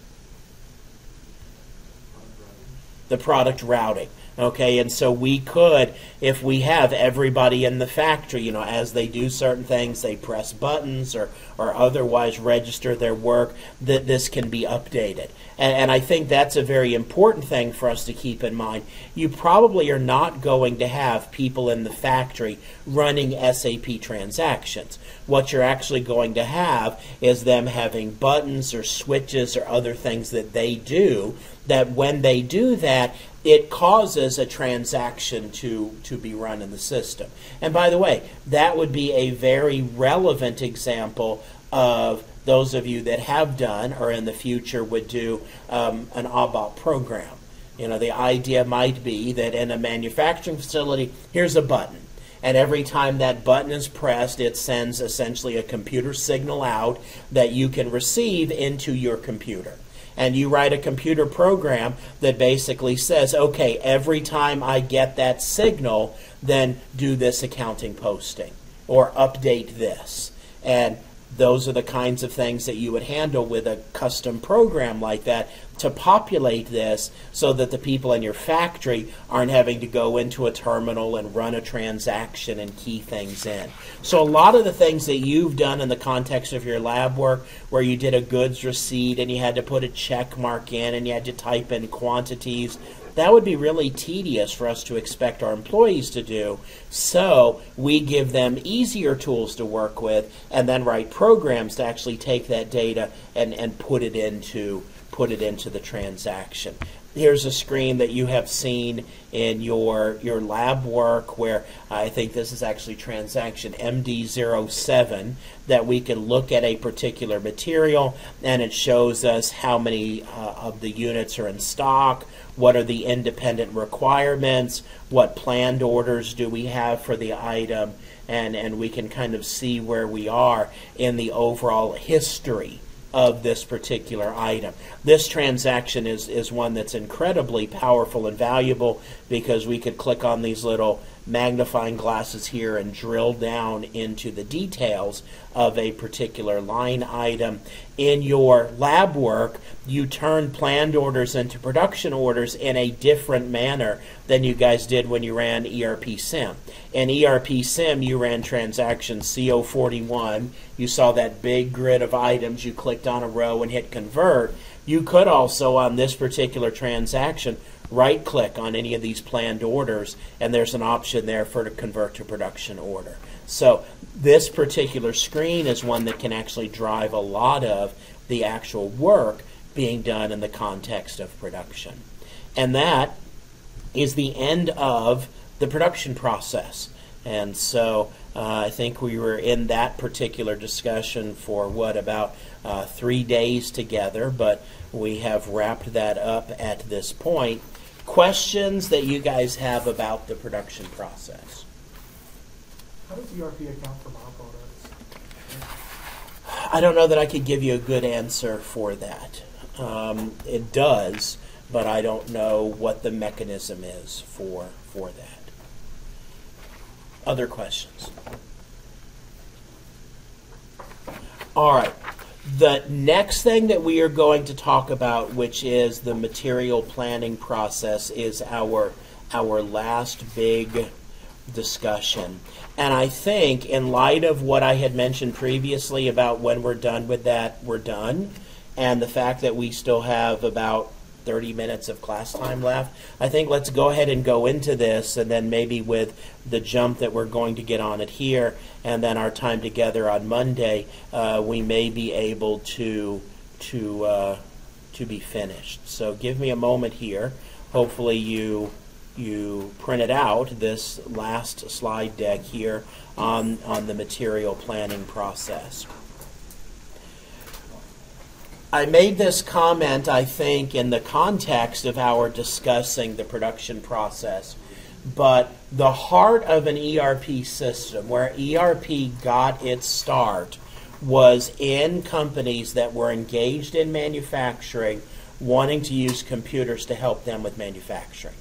The 3.09 3.17
product 3.17 3.61
routing. 3.61 4.09
Okay, 4.37 4.79
and 4.79 4.91
so 4.91 5.13
we 5.13 5.39
could, 5.39 5.93
if 6.19 6.43
we 6.43 6.61
have 6.61 6.91
everybody 6.91 7.63
in 7.63 7.79
the 7.79 7.87
factory, 7.87 8.41
you 8.41 8.51
know, 8.51 8.63
as 8.63 8.91
they 8.91 9.07
do 9.07 9.29
certain 9.29 9.63
things, 9.63 10.01
they 10.01 10.17
press 10.17 10.51
buttons 10.51 11.15
or, 11.15 11.29
or 11.57 11.73
otherwise 11.73 12.37
register 12.37 12.95
their 12.95 13.15
work, 13.15 13.53
that 13.79 14.07
this 14.07 14.27
can 14.27 14.49
be 14.49 14.63
updated. 14.63 15.29
And, 15.57 15.73
and 15.73 15.91
I 15.91 16.01
think 16.01 16.27
that's 16.27 16.57
a 16.57 16.63
very 16.63 16.93
important 16.93 17.45
thing 17.45 17.71
for 17.71 17.89
us 17.89 18.03
to 18.05 18.13
keep 18.13 18.43
in 18.43 18.55
mind. 18.55 18.83
You 19.13 19.29
probably 19.29 19.89
are 19.89 19.99
not 19.99 20.41
going 20.41 20.79
to 20.79 20.87
have 20.87 21.31
people 21.31 21.69
in 21.69 21.85
the 21.85 21.93
factory 21.93 22.57
running 22.85 23.31
SAP 23.31 24.01
transactions. 24.01 24.99
What 25.27 25.53
you're 25.53 25.61
actually 25.61 26.01
going 26.01 26.33
to 26.33 26.43
have 26.43 27.01
is 27.21 27.45
them 27.45 27.67
having 27.67 28.11
buttons 28.11 28.73
or 28.73 28.83
switches 28.83 29.55
or 29.55 29.65
other 29.65 29.93
things 29.93 30.31
that 30.31 30.51
they 30.51 30.75
do 30.75 31.37
that 31.67 31.91
when 31.91 32.21
they 32.21 32.41
do 32.41 32.75
that, 32.75 33.15
it 33.45 33.69
causes 33.69 34.39
a 34.39 34.45
transaction 34.45 35.51
to, 35.51 35.95
to 36.03 36.17
be 36.17 36.33
run 36.33 36.63
in 36.63 36.71
the 36.71 36.79
system. 36.79 37.29
And 37.61 37.71
by 37.71 37.91
the 37.91 37.97
way, 37.99 38.27
that 38.47 38.75
would 38.75 38.91
be 38.91 39.13
a 39.13 39.29
very 39.29 39.81
relevant 39.81 40.63
example 40.63 41.43
of 41.71 42.23
those 42.45 42.73
of 42.73 42.87
you 42.87 43.03
that 43.03 43.19
have 43.19 43.55
done 43.55 43.93
or 43.93 44.11
in 44.11 44.25
the 44.25 44.33
future 44.33 44.83
would 44.83 45.07
do 45.07 45.41
um, 45.69 46.07
an 46.15 46.25
ABAP 46.25 46.75
program. 46.75 47.35
You 47.77 47.87
know, 47.87 47.99
the 47.99 48.11
idea 48.11 48.65
might 48.65 49.03
be 49.03 49.31
that 49.33 49.53
in 49.53 49.69
a 49.69 49.77
manufacturing 49.77 50.57
facility, 50.57 51.11
here's 51.31 51.55
a 51.55 51.61
button. 51.61 51.97
And 52.41 52.57
every 52.57 52.83
time 52.83 53.19
that 53.19 53.43
button 53.43 53.71
is 53.71 53.87
pressed, 53.87 54.39
it 54.39 54.57
sends 54.57 55.01
essentially 55.01 55.57
a 55.57 55.63
computer 55.63 56.13
signal 56.13 56.63
out 56.63 56.99
that 57.31 57.51
you 57.51 57.69
can 57.69 57.91
receive 57.91 58.51
into 58.51 58.93
your 58.93 59.17
computer 59.17 59.77
and 60.17 60.35
you 60.35 60.49
write 60.49 60.73
a 60.73 60.77
computer 60.77 61.25
program 61.25 61.95
that 62.21 62.37
basically 62.37 62.95
says, 62.95 63.33
okay, 63.33 63.77
every 63.79 64.21
time 64.21 64.63
I 64.63 64.79
get 64.79 65.15
that 65.15 65.41
signal, 65.41 66.17
then 66.41 66.79
do 66.95 67.15
this 67.15 67.43
accounting 67.43 67.95
posting 67.95 68.53
or 68.87 69.11
update 69.11 69.77
this. 69.77 70.31
And 70.63 70.97
those 71.37 71.67
are 71.67 71.73
the 71.73 71.83
kinds 71.83 72.23
of 72.23 72.31
things 72.31 72.65
that 72.65 72.75
you 72.75 72.91
would 72.91 73.03
handle 73.03 73.45
with 73.45 73.67
a 73.67 73.81
custom 73.93 74.39
program 74.39 75.01
like 75.01 75.25
that 75.25 75.49
to 75.77 75.89
populate 75.89 76.67
this 76.67 77.11
so 77.33 77.51
that 77.51 77.71
the 77.71 77.77
people 77.77 78.13
in 78.13 78.21
your 78.21 78.33
factory 78.33 79.13
aren't 79.29 79.51
having 79.51 79.81
to 79.81 79.87
go 79.87 80.17
into 80.17 80.47
a 80.47 80.51
terminal 80.51 81.17
and 81.17 81.35
run 81.35 81.53
a 81.53 81.59
transaction 81.59 82.59
and 82.59 82.77
key 82.77 82.99
things 82.99 83.45
in. 83.45 83.69
So, 84.01 84.21
a 84.21 84.23
lot 84.23 84.55
of 84.55 84.63
the 84.63 84.71
things 84.71 85.05
that 85.07 85.17
you've 85.17 85.57
done 85.57 85.81
in 85.81 85.89
the 85.89 85.95
context 85.97 86.53
of 86.53 86.65
your 86.65 86.79
lab 86.79 87.17
work, 87.17 87.45
where 87.69 87.81
you 87.81 87.97
did 87.97 88.13
a 88.13 88.21
goods 88.21 88.63
receipt 88.63 89.19
and 89.19 89.29
you 89.29 89.39
had 89.39 89.55
to 89.55 89.63
put 89.63 89.83
a 89.83 89.89
check 89.89 90.37
mark 90.37 90.71
in 90.71 90.93
and 90.93 91.05
you 91.05 91.13
had 91.13 91.25
to 91.25 91.33
type 91.33 91.71
in 91.71 91.87
quantities, 91.89 92.77
that 93.15 93.31
would 93.31 93.45
be 93.45 93.55
really 93.55 93.89
tedious 93.89 94.51
for 94.51 94.67
us 94.67 94.83
to 94.85 94.97
expect 94.97 95.41
our 95.41 95.53
employees 95.53 96.09
to 96.11 96.21
do. 96.21 96.59
So 96.89 97.61
we 97.77 97.99
give 98.01 98.31
them 98.31 98.59
easier 98.63 99.15
tools 99.15 99.55
to 99.55 99.65
work 99.65 100.01
with 100.01 100.33
and 100.51 100.67
then 100.67 100.83
write 100.83 101.11
programs 101.11 101.75
to 101.75 101.85
actually 101.85 102.17
take 102.17 102.47
that 102.47 102.69
data 102.69 103.09
and, 103.33 103.53
and 103.53 103.79
put 103.79 104.03
it 104.03 104.15
into 104.15 104.83
put 105.11 105.31
it 105.31 105.41
into 105.41 105.69
the 105.69 105.79
transaction. 105.79 106.75
Here's 107.15 107.45
a 107.45 107.51
screen 107.51 107.99
that 107.99 108.09
you 108.09 108.25
have 108.25 108.49
seen 108.49 109.05
in 109.31 109.61
your 109.61 110.19
your 110.21 110.41
lab 110.41 110.83
work 110.83 111.37
where 111.37 111.63
I 111.89 112.09
think 112.09 112.33
this 112.33 112.51
is 112.51 112.61
actually 112.61 112.97
transaction 112.97 113.71
MD07 113.71 115.35
that 115.67 115.85
we 115.85 116.01
can 116.01 116.25
look 116.25 116.51
at 116.51 116.65
a 116.65 116.75
particular 116.75 117.39
material 117.39 118.17
and 118.43 118.61
it 118.61 118.73
shows 118.73 119.23
us 119.23 119.51
how 119.51 119.77
many 119.77 120.23
uh, 120.23 120.55
of 120.57 120.81
the 120.81 120.89
units 120.89 121.39
are 121.39 121.47
in 121.47 121.59
stock, 121.59 122.25
what 122.57 122.75
are 122.75 122.83
the 122.83 123.05
independent 123.05 123.71
requirements, 123.71 124.83
what 125.09 125.37
planned 125.37 125.81
orders 125.81 126.33
do 126.33 126.49
we 126.49 126.65
have 126.65 127.01
for 127.01 127.15
the 127.15 127.33
item, 127.33 127.93
and, 128.27 128.57
and 128.57 128.77
we 128.77 128.89
can 128.89 129.07
kind 129.07 129.33
of 129.35 129.45
see 129.45 129.79
where 129.79 130.05
we 130.05 130.27
are 130.27 130.69
in 130.97 131.15
the 131.15 131.31
overall 131.31 131.93
history 131.93 132.81
of 133.15 133.43
this 133.43 133.63
particular 133.63 134.33
item. 134.35 134.73
This 135.05 135.29
transaction 135.29 136.05
is, 136.05 136.27
is 136.27 136.51
one 136.51 136.73
that's 136.73 136.93
incredibly 136.93 137.65
powerful 137.65 138.27
and 138.27 138.37
valuable 138.37 139.01
because 139.29 139.65
we 139.65 139.79
could 139.79 139.97
click 139.97 140.25
on 140.25 140.41
these 140.41 140.65
little 140.65 141.01
magnifying 141.27 141.97
glasses 141.97 142.47
here 142.47 142.77
and 142.77 142.93
drill 142.93 143.33
down 143.33 143.83
into 143.85 144.31
the 144.31 144.43
details 144.43 145.23
of 145.55 145.77
a 145.77 145.91
particular 145.93 146.61
line 146.61 147.01
item. 147.01 147.61
In 147.97 148.21
your 148.21 148.69
lab 148.77 149.15
work, 149.15 149.59
you 149.87 150.05
turn 150.05 150.51
planned 150.51 150.95
orders 150.95 151.33
into 151.33 151.57
production 151.57 152.13
orders 152.13 152.53
in 152.53 152.75
a 152.75 152.91
different 152.91 153.49
manner 153.49 154.01
than 154.27 154.43
you 154.43 154.53
guys 154.53 154.85
did 154.85 155.07
when 155.09 155.23
you 155.23 155.33
ran 155.33 155.65
ERP 155.65 156.19
Sim. 156.19 156.55
In 156.93 157.09
ERP 157.09 157.63
Sim, 157.63 158.01
you 158.01 158.17
ran 158.17 158.41
transaction 158.41 159.21
CO41. 159.21 160.49
You 160.77 160.87
saw 160.87 161.11
that 161.13 161.41
big 161.41 161.73
grid 161.73 162.01
of 162.01 162.13
items. 162.13 162.65
You 162.65 162.73
clicked 162.73 163.07
on 163.07 163.23
a 163.23 163.27
row 163.27 163.63
and 163.63 163.71
hit 163.71 163.91
convert. 163.91 164.53
You 164.85 165.01
could 165.01 165.27
also, 165.27 165.77
on 165.77 165.95
this 165.95 166.15
particular 166.15 166.69
transaction, 166.69 167.57
right 167.91 168.23
click 168.25 168.57
on 168.57 168.75
any 168.75 168.93
of 168.93 169.01
these 169.01 169.21
planned 169.21 169.63
orders 169.63 170.15
and 170.39 170.53
there's 170.53 170.73
an 170.73 170.81
option 170.81 171.25
there 171.25 171.45
for 171.45 171.63
to 171.63 171.69
convert 171.69 172.15
to 172.15 172.25
production 172.25 172.79
order. 172.79 173.17
So 173.47 173.85
this 174.15 174.49
particular 174.49 175.13
screen 175.13 175.67
is 175.67 175.83
one 175.83 176.05
that 176.05 176.19
can 176.19 176.33
actually 176.33 176.67
drive 176.67 177.13
a 177.13 177.19
lot 177.19 177.63
of 177.63 177.93
the 178.27 178.43
actual 178.43 178.89
work 178.89 179.43
being 179.75 180.01
done 180.01 180.31
in 180.31 180.39
the 180.39 180.49
context 180.49 181.19
of 181.19 181.37
production. 181.39 182.01
And 182.55 182.73
that 182.73 183.17
is 183.93 184.15
the 184.15 184.35
end 184.35 184.69
of 184.71 185.27
the 185.59 185.67
production 185.67 186.15
process. 186.15 186.89
And 187.23 187.55
so 187.55 188.11
uh, 188.35 188.65
I 188.65 188.69
think 188.69 189.01
we 189.01 189.17
were 189.17 189.37
in 189.37 189.67
that 189.67 189.97
particular 189.97 190.55
discussion 190.55 191.35
for 191.35 191.67
what, 191.67 191.97
about 191.97 192.35
uh, 192.65 192.85
three 192.85 193.23
days 193.23 193.69
together, 193.69 194.31
but 194.31 194.65
we 194.91 195.19
have 195.19 195.47
wrapped 195.47 195.93
that 195.93 196.17
up 196.17 196.51
at 196.59 196.89
this 196.89 197.13
point 197.13 197.61
questions 198.05 198.89
that 198.89 199.03
you 199.03 199.19
guys 199.19 199.55
have 199.57 199.87
about 199.87 200.27
the 200.27 200.35
production 200.35 200.85
process. 200.87 201.65
How 203.09 203.15
does 203.15 203.39
ERP 203.39 203.61
account 203.61 204.01
for 204.01 204.09
byproducts? 204.09 204.91
I 206.73 206.81
don't 206.81 206.95
know 206.95 207.07
that 207.07 207.17
I 207.17 207.25
could 207.25 207.45
give 207.45 207.63
you 207.63 207.73
a 207.73 207.79
good 207.79 208.03
answer 208.03 208.57
for 208.57 208.95
that. 208.95 209.43
Um, 209.77 210.33
it 210.47 210.71
does, 210.71 211.37
but 211.71 211.85
I 211.85 212.01
don't 212.01 212.29
know 212.29 212.63
what 212.63 213.03
the 213.03 213.11
mechanism 213.11 213.83
is 213.83 214.21
for 214.21 214.69
for 214.87 215.09
that. 215.11 215.39
Other 217.25 217.47
questions? 217.47 218.11
All 221.55 221.73
right. 221.73 221.93
The 222.45 222.83
next 222.87 223.41
thing 223.41 223.67
that 223.67 223.81
we 223.81 224.01
are 224.01 224.09
going 224.09 224.45
to 224.45 224.53
talk 224.53 224.91
about, 224.91 225.33
which 225.33 225.63
is 225.63 226.01
the 226.01 226.13
material 226.13 226.83
planning 226.83 227.37
process, 227.37 228.11
is 228.11 228.41
our 228.43 228.93
our 229.33 229.63
last 229.63 230.35
big 230.35 230.87
discussion. 231.51 232.39
And 232.77 232.93
I 232.93 233.07
think, 233.07 233.65
in 233.65 233.89
light 233.89 234.23
of 234.23 234.43
what 234.43 234.61
I 234.61 234.75
had 234.75 234.93
mentioned 234.93 235.33
previously 235.33 236.07
about 236.07 236.39
when 236.39 236.61
we're 236.61 236.75
done 236.75 237.07
with 237.07 237.23
that, 237.23 237.63
we're 237.63 237.79
done, 237.79 238.29
and 238.77 239.01
the 239.01 239.07
fact 239.07 239.41
that 239.41 239.55
we 239.55 239.71
still 239.71 240.01
have 240.01 240.43
about 240.43 240.91
30 241.25 241.53
minutes 241.53 241.89
of 241.89 242.01
class 242.01 242.33
time 242.33 242.61
left. 242.61 242.95
I 243.19 243.29
think 243.29 243.49
let's 243.49 243.71
go 243.71 243.89
ahead 243.89 244.09
and 244.09 244.23
go 244.23 244.45
into 244.45 244.75
this, 244.75 245.17
and 245.17 245.29
then 245.29 245.49
maybe 245.49 245.81
with 245.81 246.15
the 246.47 246.59
jump 246.59 246.99
that 246.99 247.11
we're 247.11 247.25
going 247.25 247.55
to 247.55 247.63
get 247.63 247.79
on 247.79 247.99
it 247.99 248.11
here, 248.11 248.55
and 248.85 249.03
then 249.03 249.17
our 249.17 249.31
time 249.31 249.61
together 249.61 250.09
on 250.09 250.27
Monday, 250.27 250.85
uh, 251.11 251.41
we 251.43 251.61
may 251.63 251.89
be 251.89 252.13
able 252.13 252.59
to 252.59 253.19
to 253.57 254.05
uh, 254.05 254.37
to 254.93 255.05
be 255.05 255.19
finished. 255.19 255.89
So 255.89 256.13
give 256.13 256.39
me 256.39 256.51
a 256.51 256.55
moment 256.55 256.93
here. 256.93 257.33
Hopefully 257.71 258.15
you 258.15 258.71
you 259.17 259.73
printed 259.79 260.11
out 260.11 260.59
this 260.59 261.05
last 261.07 261.71
slide 261.71 262.15
deck 262.15 262.41
here 262.41 262.83
on 263.17 263.57
on 263.65 263.87
the 263.87 263.95
material 263.95 264.53
planning 264.53 265.05
process. 265.05 265.87
I 268.71 268.85
made 268.85 269.17
this 269.17 269.41
comment, 269.41 270.07
I 270.07 270.25
think, 270.25 270.75
in 270.75 270.89
the 270.89 270.99
context 270.99 271.85
of 271.85 271.97
our 271.97 272.29
discussing 272.29 273.15
the 273.15 273.23
production 273.23 273.81
process. 273.81 274.55
But 275.13 275.51
the 275.71 275.91
heart 275.91 276.43
of 276.43 276.65
an 276.65 276.77
ERP 276.77 277.45
system, 277.45 278.09
where 278.09 278.33
ERP 278.39 279.21
got 279.21 279.63
its 279.63 279.85
start, 279.85 280.57
was 281.01 281.51
in 281.59 282.01
companies 282.01 282.73
that 282.73 282.93
were 282.93 283.11
engaged 283.11 283.75
in 283.75 283.91
manufacturing, 283.91 285.01
wanting 285.39 285.81
to 285.83 285.93
use 285.93 286.23
computers 286.23 286.85
to 286.87 286.95
help 286.95 287.25
them 287.25 287.43
with 287.43 287.57
manufacturing. 287.57 288.35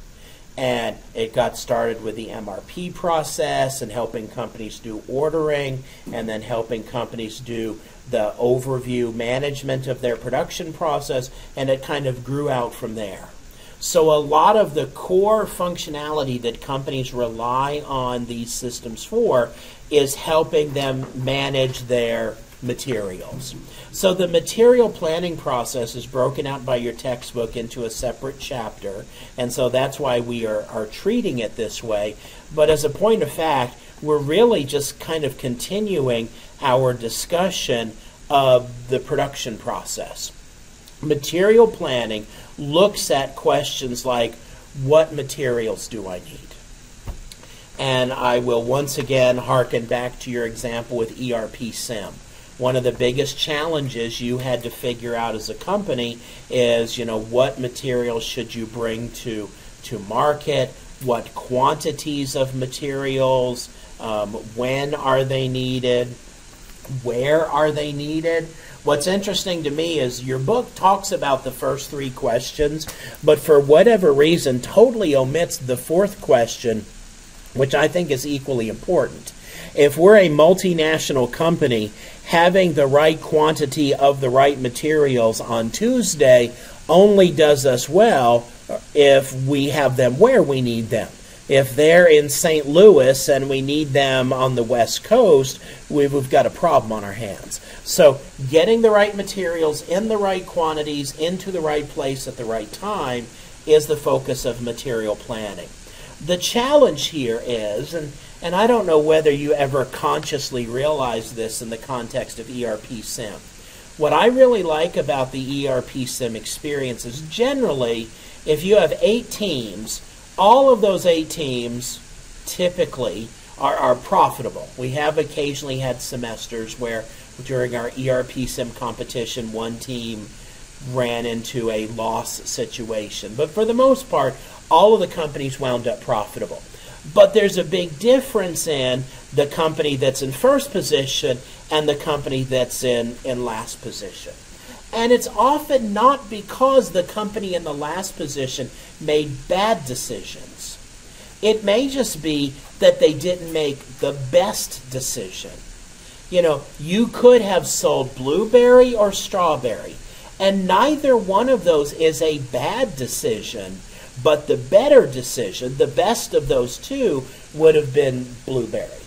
And 0.56 0.96
it 1.14 1.34
got 1.34 1.58
started 1.58 2.02
with 2.02 2.14
the 2.14 2.28
MRP 2.28 2.94
process 2.94 3.82
and 3.82 3.90
helping 3.90 4.28
companies 4.28 4.78
do 4.78 5.02
ordering, 5.08 5.82
and 6.12 6.28
then 6.28 6.42
helping 6.42 6.84
companies 6.84 7.40
do 7.40 7.80
the 8.08 8.32
overview 8.38 9.12
management 9.12 9.86
of 9.88 10.00
their 10.00 10.16
production 10.16 10.72
process, 10.72 11.30
and 11.56 11.68
it 11.68 11.82
kind 11.82 12.06
of 12.06 12.24
grew 12.24 12.48
out 12.48 12.72
from 12.72 12.94
there. 12.94 13.28
So, 13.84 14.10
a 14.10 14.16
lot 14.16 14.56
of 14.56 14.72
the 14.72 14.86
core 14.86 15.44
functionality 15.44 16.40
that 16.40 16.62
companies 16.62 17.12
rely 17.12 17.82
on 17.84 18.24
these 18.24 18.50
systems 18.50 19.04
for 19.04 19.50
is 19.90 20.14
helping 20.14 20.72
them 20.72 21.06
manage 21.14 21.82
their 21.82 22.38
materials. 22.62 23.54
So, 23.92 24.14
the 24.14 24.26
material 24.26 24.88
planning 24.88 25.36
process 25.36 25.94
is 25.94 26.06
broken 26.06 26.46
out 26.46 26.64
by 26.64 26.76
your 26.76 26.94
textbook 26.94 27.58
into 27.58 27.84
a 27.84 27.90
separate 27.90 28.38
chapter, 28.38 29.04
and 29.36 29.52
so 29.52 29.68
that's 29.68 30.00
why 30.00 30.18
we 30.18 30.46
are, 30.46 30.62
are 30.70 30.86
treating 30.86 31.38
it 31.38 31.56
this 31.56 31.82
way. 31.82 32.16
But 32.54 32.70
as 32.70 32.84
a 32.84 32.90
point 32.90 33.22
of 33.22 33.30
fact, 33.30 33.76
we're 34.00 34.16
really 34.16 34.64
just 34.64 34.98
kind 34.98 35.24
of 35.24 35.36
continuing 35.36 36.30
our 36.62 36.94
discussion 36.94 37.98
of 38.30 38.88
the 38.88 38.98
production 38.98 39.58
process. 39.58 40.32
Material 41.02 41.66
planning 41.66 42.26
looks 42.58 43.10
at 43.10 43.36
questions 43.36 44.04
like 44.04 44.34
what 44.82 45.12
materials 45.12 45.88
do 45.88 46.08
I 46.08 46.18
need? 46.20 46.38
And 47.78 48.12
I 48.12 48.38
will 48.38 48.62
once 48.62 48.98
again 48.98 49.36
harken 49.38 49.86
back 49.86 50.18
to 50.20 50.30
your 50.30 50.46
example 50.46 50.96
with 50.96 51.20
ERP 51.20 51.72
SIM. 51.72 52.14
One 52.56 52.76
of 52.76 52.84
the 52.84 52.92
biggest 52.92 53.36
challenges 53.36 54.20
you 54.20 54.38
had 54.38 54.62
to 54.62 54.70
figure 54.70 55.14
out 55.16 55.34
as 55.34 55.50
a 55.50 55.54
company 55.54 56.20
is, 56.48 56.96
you 56.96 57.04
know, 57.04 57.18
what 57.18 57.58
materials 57.58 58.22
should 58.22 58.54
you 58.54 58.66
bring 58.66 59.10
to 59.10 59.48
to 59.84 59.98
market? 59.98 60.70
What 61.02 61.34
quantities 61.34 62.36
of 62.36 62.54
materials? 62.54 63.68
Um, 63.98 64.30
when 64.54 64.94
are 64.94 65.24
they 65.24 65.48
needed? 65.48 66.08
Where 67.02 67.44
are 67.44 67.72
they 67.72 67.92
needed? 67.92 68.48
What's 68.84 69.06
interesting 69.06 69.62
to 69.62 69.70
me 69.70 69.98
is 69.98 70.22
your 70.22 70.38
book 70.38 70.74
talks 70.74 71.10
about 71.10 71.42
the 71.42 71.50
first 71.50 71.88
three 71.88 72.10
questions, 72.10 72.86
but 73.24 73.38
for 73.38 73.58
whatever 73.58 74.12
reason, 74.12 74.60
totally 74.60 75.16
omits 75.16 75.56
the 75.56 75.78
fourth 75.78 76.20
question, 76.20 76.84
which 77.54 77.74
I 77.74 77.88
think 77.88 78.10
is 78.10 78.26
equally 78.26 78.68
important. 78.68 79.32
If 79.74 79.96
we're 79.96 80.18
a 80.18 80.28
multinational 80.28 81.32
company, 81.32 81.92
having 82.26 82.74
the 82.74 82.86
right 82.86 83.18
quantity 83.18 83.94
of 83.94 84.20
the 84.20 84.28
right 84.28 84.60
materials 84.60 85.40
on 85.40 85.70
Tuesday 85.70 86.52
only 86.86 87.30
does 87.30 87.64
us 87.64 87.88
well 87.88 88.46
if 88.94 89.32
we 89.46 89.70
have 89.70 89.96
them 89.96 90.18
where 90.18 90.42
we 90.42 90.60
need 90.60 90.90
them. 90.90 91.08
If 91.48 91.76
they're 91.76 92.10
in 92.10 92.30
St. 92.30 92.66
Louis 92.66 93.28
and 93.28 93.50
we 93.50 93.60
need 93.60 93.88
them 93.88 94.32
on 94.32 94.54
the 94.54 94.62
West 94.62 95.04
Coast, 95.04 95.60
we've, 95.90 96.30
got 96.30 96.46
a 96.46 96.50
problem 96.50 96.90
on 96.90 97.04
our 97.04 97.12
hands. 97.12 97.60
So, 97.84 98.18
getting 98.50 98.80
the 98.80 98.90
right 98.90 99.14
materials 99.14 99.86
in 99.86 100.08
the 100.08 100.16
right 100.16 100.46
quantities 100.46 101.14
into 101.18 101.52
the 101.52 101.60
right 101.60 101.86
place 101.86 102.26
at 102.26 102.38
the 102.38 102.46
right 102.46 102.72
time 102.72 103.26
is 103.66 103.86
the 103.86 103.96
focus 103.96 104.46
of 104.46 104.62
material 104.62 105.16
planning. 105.16 105.68
The 106.24 106.38
challenge 106.38 107.08
here 107.08 107.42
is, 107.44 107.92
and, 107.92 108.12
and 108.40 108.54
I 108.54 108.66
don't 108.66 108.86
know 108.86 108.98
whether 108.98 109.30
you 109.30 109.52
ever 109.52 109.84
consciously 109.84 110.64
realize 110.64 111.34
this 111.34 111.60
in 111.60 111.68
the 111.68 111.76
context 111.76 112.38
of 112.38 112.48
ERP 112.48 112.86
SIM. 113.02 113.40
What 113.98 114.14
I 114.14 114.26
really 114.26 114.62
like 114.62 114.96
about 114.96 115.30
the 115.30 115.68
ERP 115.68 116.08
SIM 116.08 116.36
experience 116.36 117.04
is 117.04 117.20
generally, 117.22 118.08
if 118.46 118.64
you 118.64 118.76
have 118.76 118.98
eight 119.02 119.30
teams, 119.30 120.00
all 120.38 120.70
of 120.70 120.80
those 120.80 121.06
eight 121.06 121.30
teams 121.30 122.00
typically 122.46 123.28
are, 123.58 123.76
are 123.76 123.94
profitable. 123.94 124.68
We 124.76 124.90
have 124.90 125.18
occasionally 125.18 125.78
had 125.78 126.00
semesters 126.00 126.78
where 126.78 127.04
during 127.44 127.74
our 127.76 127.90
ERP 127.98 128.32
sim 128.48 128.70
competition, 128.72 129.52
one 129.52 129.78
team 129.78 130.28
ran 130.90 131.26
into 131.26 131.70
a 131.70 131.86
loss 131.88 132.48
situation. 132.48 133.34
But 133.36 133.50
for 133.50 133.64
the 133.64 133.74
most 133.74 134.10
part, 134.10 134.34
all 134.70 134.94
of 134.94 135.00
the 135.00 135.14
companies 135.14 135.58
wound 135.58 135.86
up 135.86 136.00
profitable. 136.00 136.62
But 137.12 137.34
there's 137.34 137.58
a 137.58 137.64
big 137.64 137.98
difference 137.98 138.66
in 138.66 139.04
the 139.32 139.46
company 139.46 139.96
that's 139.96 140.22
in 140.22 140.32
first 140.32 140.70
position 140.70 141.38
and 141.70 141.88
the 141.88 141.96
company 141.96 142.44
that's 142.44 142.82
in, 142.82 143.16
in 143.24 143.44
last 143.44 143.82
position. 143.82 144.32
And 144.94 145.12
it's 145.12 145.28
often 145.28 145.92
not 145.92 146.30
because 146.30 146.90
the 146.90 147.02
company 147.02 147.54
in 147.54 147.64
the 147.64 147.74
last 147.74 148.16
position 148.16 148.70
made 149.00 149.48
bad 149.48 149.84
decisions. 149.86 150.78
It 151.42 151.64
may 151.64 151.88
just 151.88 152.22
be 152.22 152.54
that 152.78 153.00
they 153.00 153.12
didn't 153.12 153.52
make 153.52 153.78
the 153.98 154.16
best 154.30 154.90
decision. 154.90 155.50
You 156.30 156.42
know, 156.42 156.62
you 156.80 157.08
could 157.08 157.42
have 157.42 157.66
sold 157.66 158.14
blueberry 158.14 158.94
or 158.94 159.12
strawberry, 159.12 159.96
and 160.40 160.66
neither 160.66 161.16
one 161.16 161.48
of 161.48 161.64
those 161.64 161.92
is 161.92 162.22
a 162.22 162.38
bad 162.38 162.96
decision, 162.96 163.80
but 164.22 164.46
the 164.46 164.56
better 164.56 165.06
decision, 165.06 165.76
the 165.76 165.86
best 165.86 166.34
of 166.34 166.48
those 166.48 166.78
two, 166.78 167.24
would 167.52 167.74
have 167.74 167.92
been 167.92 168.26
blueberry. 168.46 169.03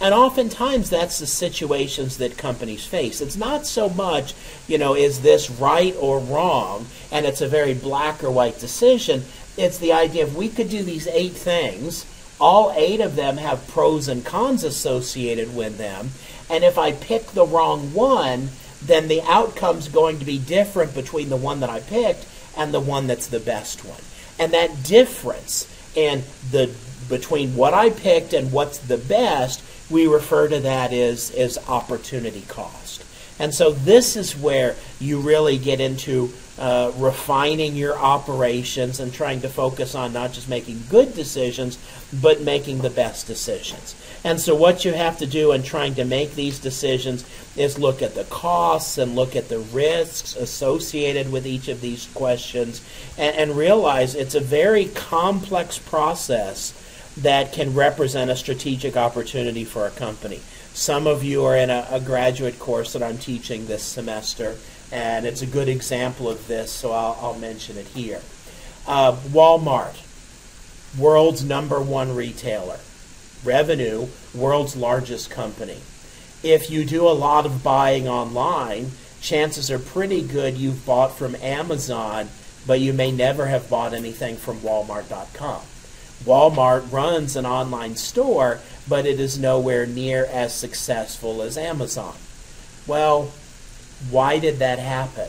And 0.00 0.14
oftentimes 0.14 0.88
that's 0.88 1.18
the 1.18 1.26
situations 1.26 2.16
that 2.16 2.38
companies 2.38 2.86
face. 2.86 3.20
It's 3.20 3.36
not 3.36 3.66
so 3.66 3.90
much, 3.90 4.34
you 4.66 4.78
know, 4.78 4.94
is 4.94 5.20
this 5.20 5.50
right 5.50 5.94
or 6.00 6.20
wrong, 6.20 6.86
and 7.12 7.26
it's 7.26 7.42
a 7.42 7.48
very 7.48 7.74
black 7.74 8.24
or 8.24 8.30
white 8.30 8.58
decision. 8.58 9.24
It's 9.58 9.78
the 9.78 9.92
idea 9.92 10.24
of 10.24 10.36
we 10.36 10.48
could 10.48 10.70
do 10.70 10.82
these 10.82 11.06
eight 11.08 11.34
things, 11.34 12.06
all 12.40 12.72
eight 12.74 13.00
of 13.00 13.14
them 13.14 13.36
have 13.36 13.68
pros 13.68 14.08
and 14.08 14.24
cons 14.24 14.64
associated 14.64 15.54
with 15.54 15.76
them, 15.76 16.10
and 16.48 16.64
if 16.64 16.78
I 16.78 16.92
pick 16.92 17.26
the 17.26 17.44
wrong 17.44 17.92
one, 17.92 18.48
then 18.82 19.08
the 19.08 19.20
outcome's 19.22 19.88
going 19.88 20.18
to 20.18 20.24
be 20.24 20.38
different 20.38 20.94
between 20.94 21.28
the 21.28 21.36
one 21.36 21.60
that 21.60 21.68
I 21.68 21.80
picked 21.80 22.26
and 22.56 22.72
the 22.72 22.80
one 22.80 23.06
that's 23.06 23.26
the 23.26 23.38
best 23.38 23.84
one. 23.84 24.00
And 24.38 24.52
that 24.52 24.82
difference 24.82 25.68
in 25.94 26.22
the 26.50 26.74
between 27.08 27.56
what 27.56 27.74
I 27.74 27.90
picked 27.90 28.32
and 28.32 28.52
what's 28.52 28.78
the 28.78 28.96
best 28.96 29.62
we 29.90 30.06
refer 30.06 30.48
to 30.48 30.60
that 30.60 30.92
as, 30.92 31.30
as 31.32 31.58
opportunity 31.68 32.42
cost. 32.48 33.04
And 33.40 33.54
so 33.54 33.72
this 33.72 34.16
is 34.16 34.36
where 34.36 34.76
you 35.00 35.18
really 35.18 35.56
get 35.56 35.80
into 35.80 36.30
uh, 36.58 36.92
refining 36.96 37.74
your 37.74 37.96
operations 37.96 39.00
and 39.00 39.10
trying 39.14 39.40
to 39.40 39.48
focus 39.48 39.94
on 39.94 40.12
not 40.12 40.34
just 40.34 40.46
making 40.46 40.82
good 40.90 41.14
decisions, 41.14 41.78
but 42.20 42.42
making 42.42 42.78
the 42.78 42.90
best 42.90 43.26
decisions. 43.26 43.94
And 44.24 44.38
so 44.38 44.54
what 44.54 44.84
you 44.84 44.92
have 44.92 45.16
to 45.18 45.26
do 45.26 45.52
in 45.52 45.62
trying 45.62 45.94
to 45.94 46.04
make 46.04 46.34
these 46.34 46.58
decisions 46.58 47.24
is 47.56 47.78
look 47.78 48.02
at 48.02 48.14
the 48.14 48.24
costs 48.24 48.98
and 48.98 49.16
look 49.16 49.34
at 49.34 49.48
the 49.48 49.60
risks 49.60 50.36
associated 50.36 51.32
with 51.32 51.46
each 51.46 51.68
of 51.68 51.80
these 51.80 52.06
questions 52.12 52.82
and, 53.16 53.34
and 53.36 53.56
realize 53.56 54.14
it's 54.14 54.34
a 54.34 54.40
very 54.40 54.84
complex 54.84 55.78
process 55.78 56.74
that 57.18 57.52
can 57.52 57.74
represent 57.74 58.30
a 58.30 58.36
strategic 58.36 58.96
opportunity 58.96 59.64
for 59.64 59.86
a 59.86 59.90
company. 59.90 60.40
Some 60.72 61.06
of 61.06 61.24
you 61.24 61.44
are 61.44 61.56
in 61.56 61.70
a, 61.70 61.86
a, 61.90 62.00
graduate 62.00 62.58
course 62.58 62.92
that 62.92 63.02
I'm 63.02 63.18
teaching 63.18 63.66
this 63.66 63.82
semester, 63.82 64.56
and 64.92 65.26
it's 65.26 65.42
a 65.42 65.46
good 65.46 65.68
example 65.68 66.28
of 66.28 66.46
this, 66.46 66.70
so 66.72 66.92
I'll, 66.92 67.18
I'll 67.20 67.38
mention 67.38 67.76
it 67.76 67.86
here. 67.88 68.20
Uh, 68.86 69.12
Walmart, 69.12 69.96
world's 70.98 71.44
number 71.44 71.80
one 71.80 72.14
retailer. 72.14 72.78
Revenue, 73.44 74.06
world's 74.34 74.76
largest 74.76 75.30
company. 75.30 75.78
If 76.42 76.70
you 76.70 76.84
do 76.84 77.06
a 77.06 77.10
lot 77.10 77.44
of 77.44 77.62
buying 77.62 78.08
online, 78.08 78.92
chances 79.20 79.70
are 79.70 79.78
pretty 79.78 80.22
good 80.22 80.56
you've 80.56 80.86
bought 80.86 81.16
from 81.16 81.34
Amazon, 81.36 82.28
but 82.66 82.80
you 82.80 82.92
may 82.92 83.10
never 83.10 83.46
have 83.46 83.68
bought 83.68 83.92
anything 83.92 84.36
from 84.36 84.58
Walmart.com. 84.58 85.62
Walmart 86.24 86.92
runs 86.92 87.36
an 87.36 87.46
online 87.46 87.96
store, 87.96 88.60
but 88.88 89.06
it 89.06 89.18
is 89.18 89.38
nowhere 89.38 89.86
near 89.86 90.26
as 90.26 90.54
successful 90.54 91.42
as 91.42 91.56
Amazon. 91.56 92.14
Well, 92.86 93.32
why 94.10 94.38
did 94.38 94.58
that 94.58 94.78
happen? 94.78 95.28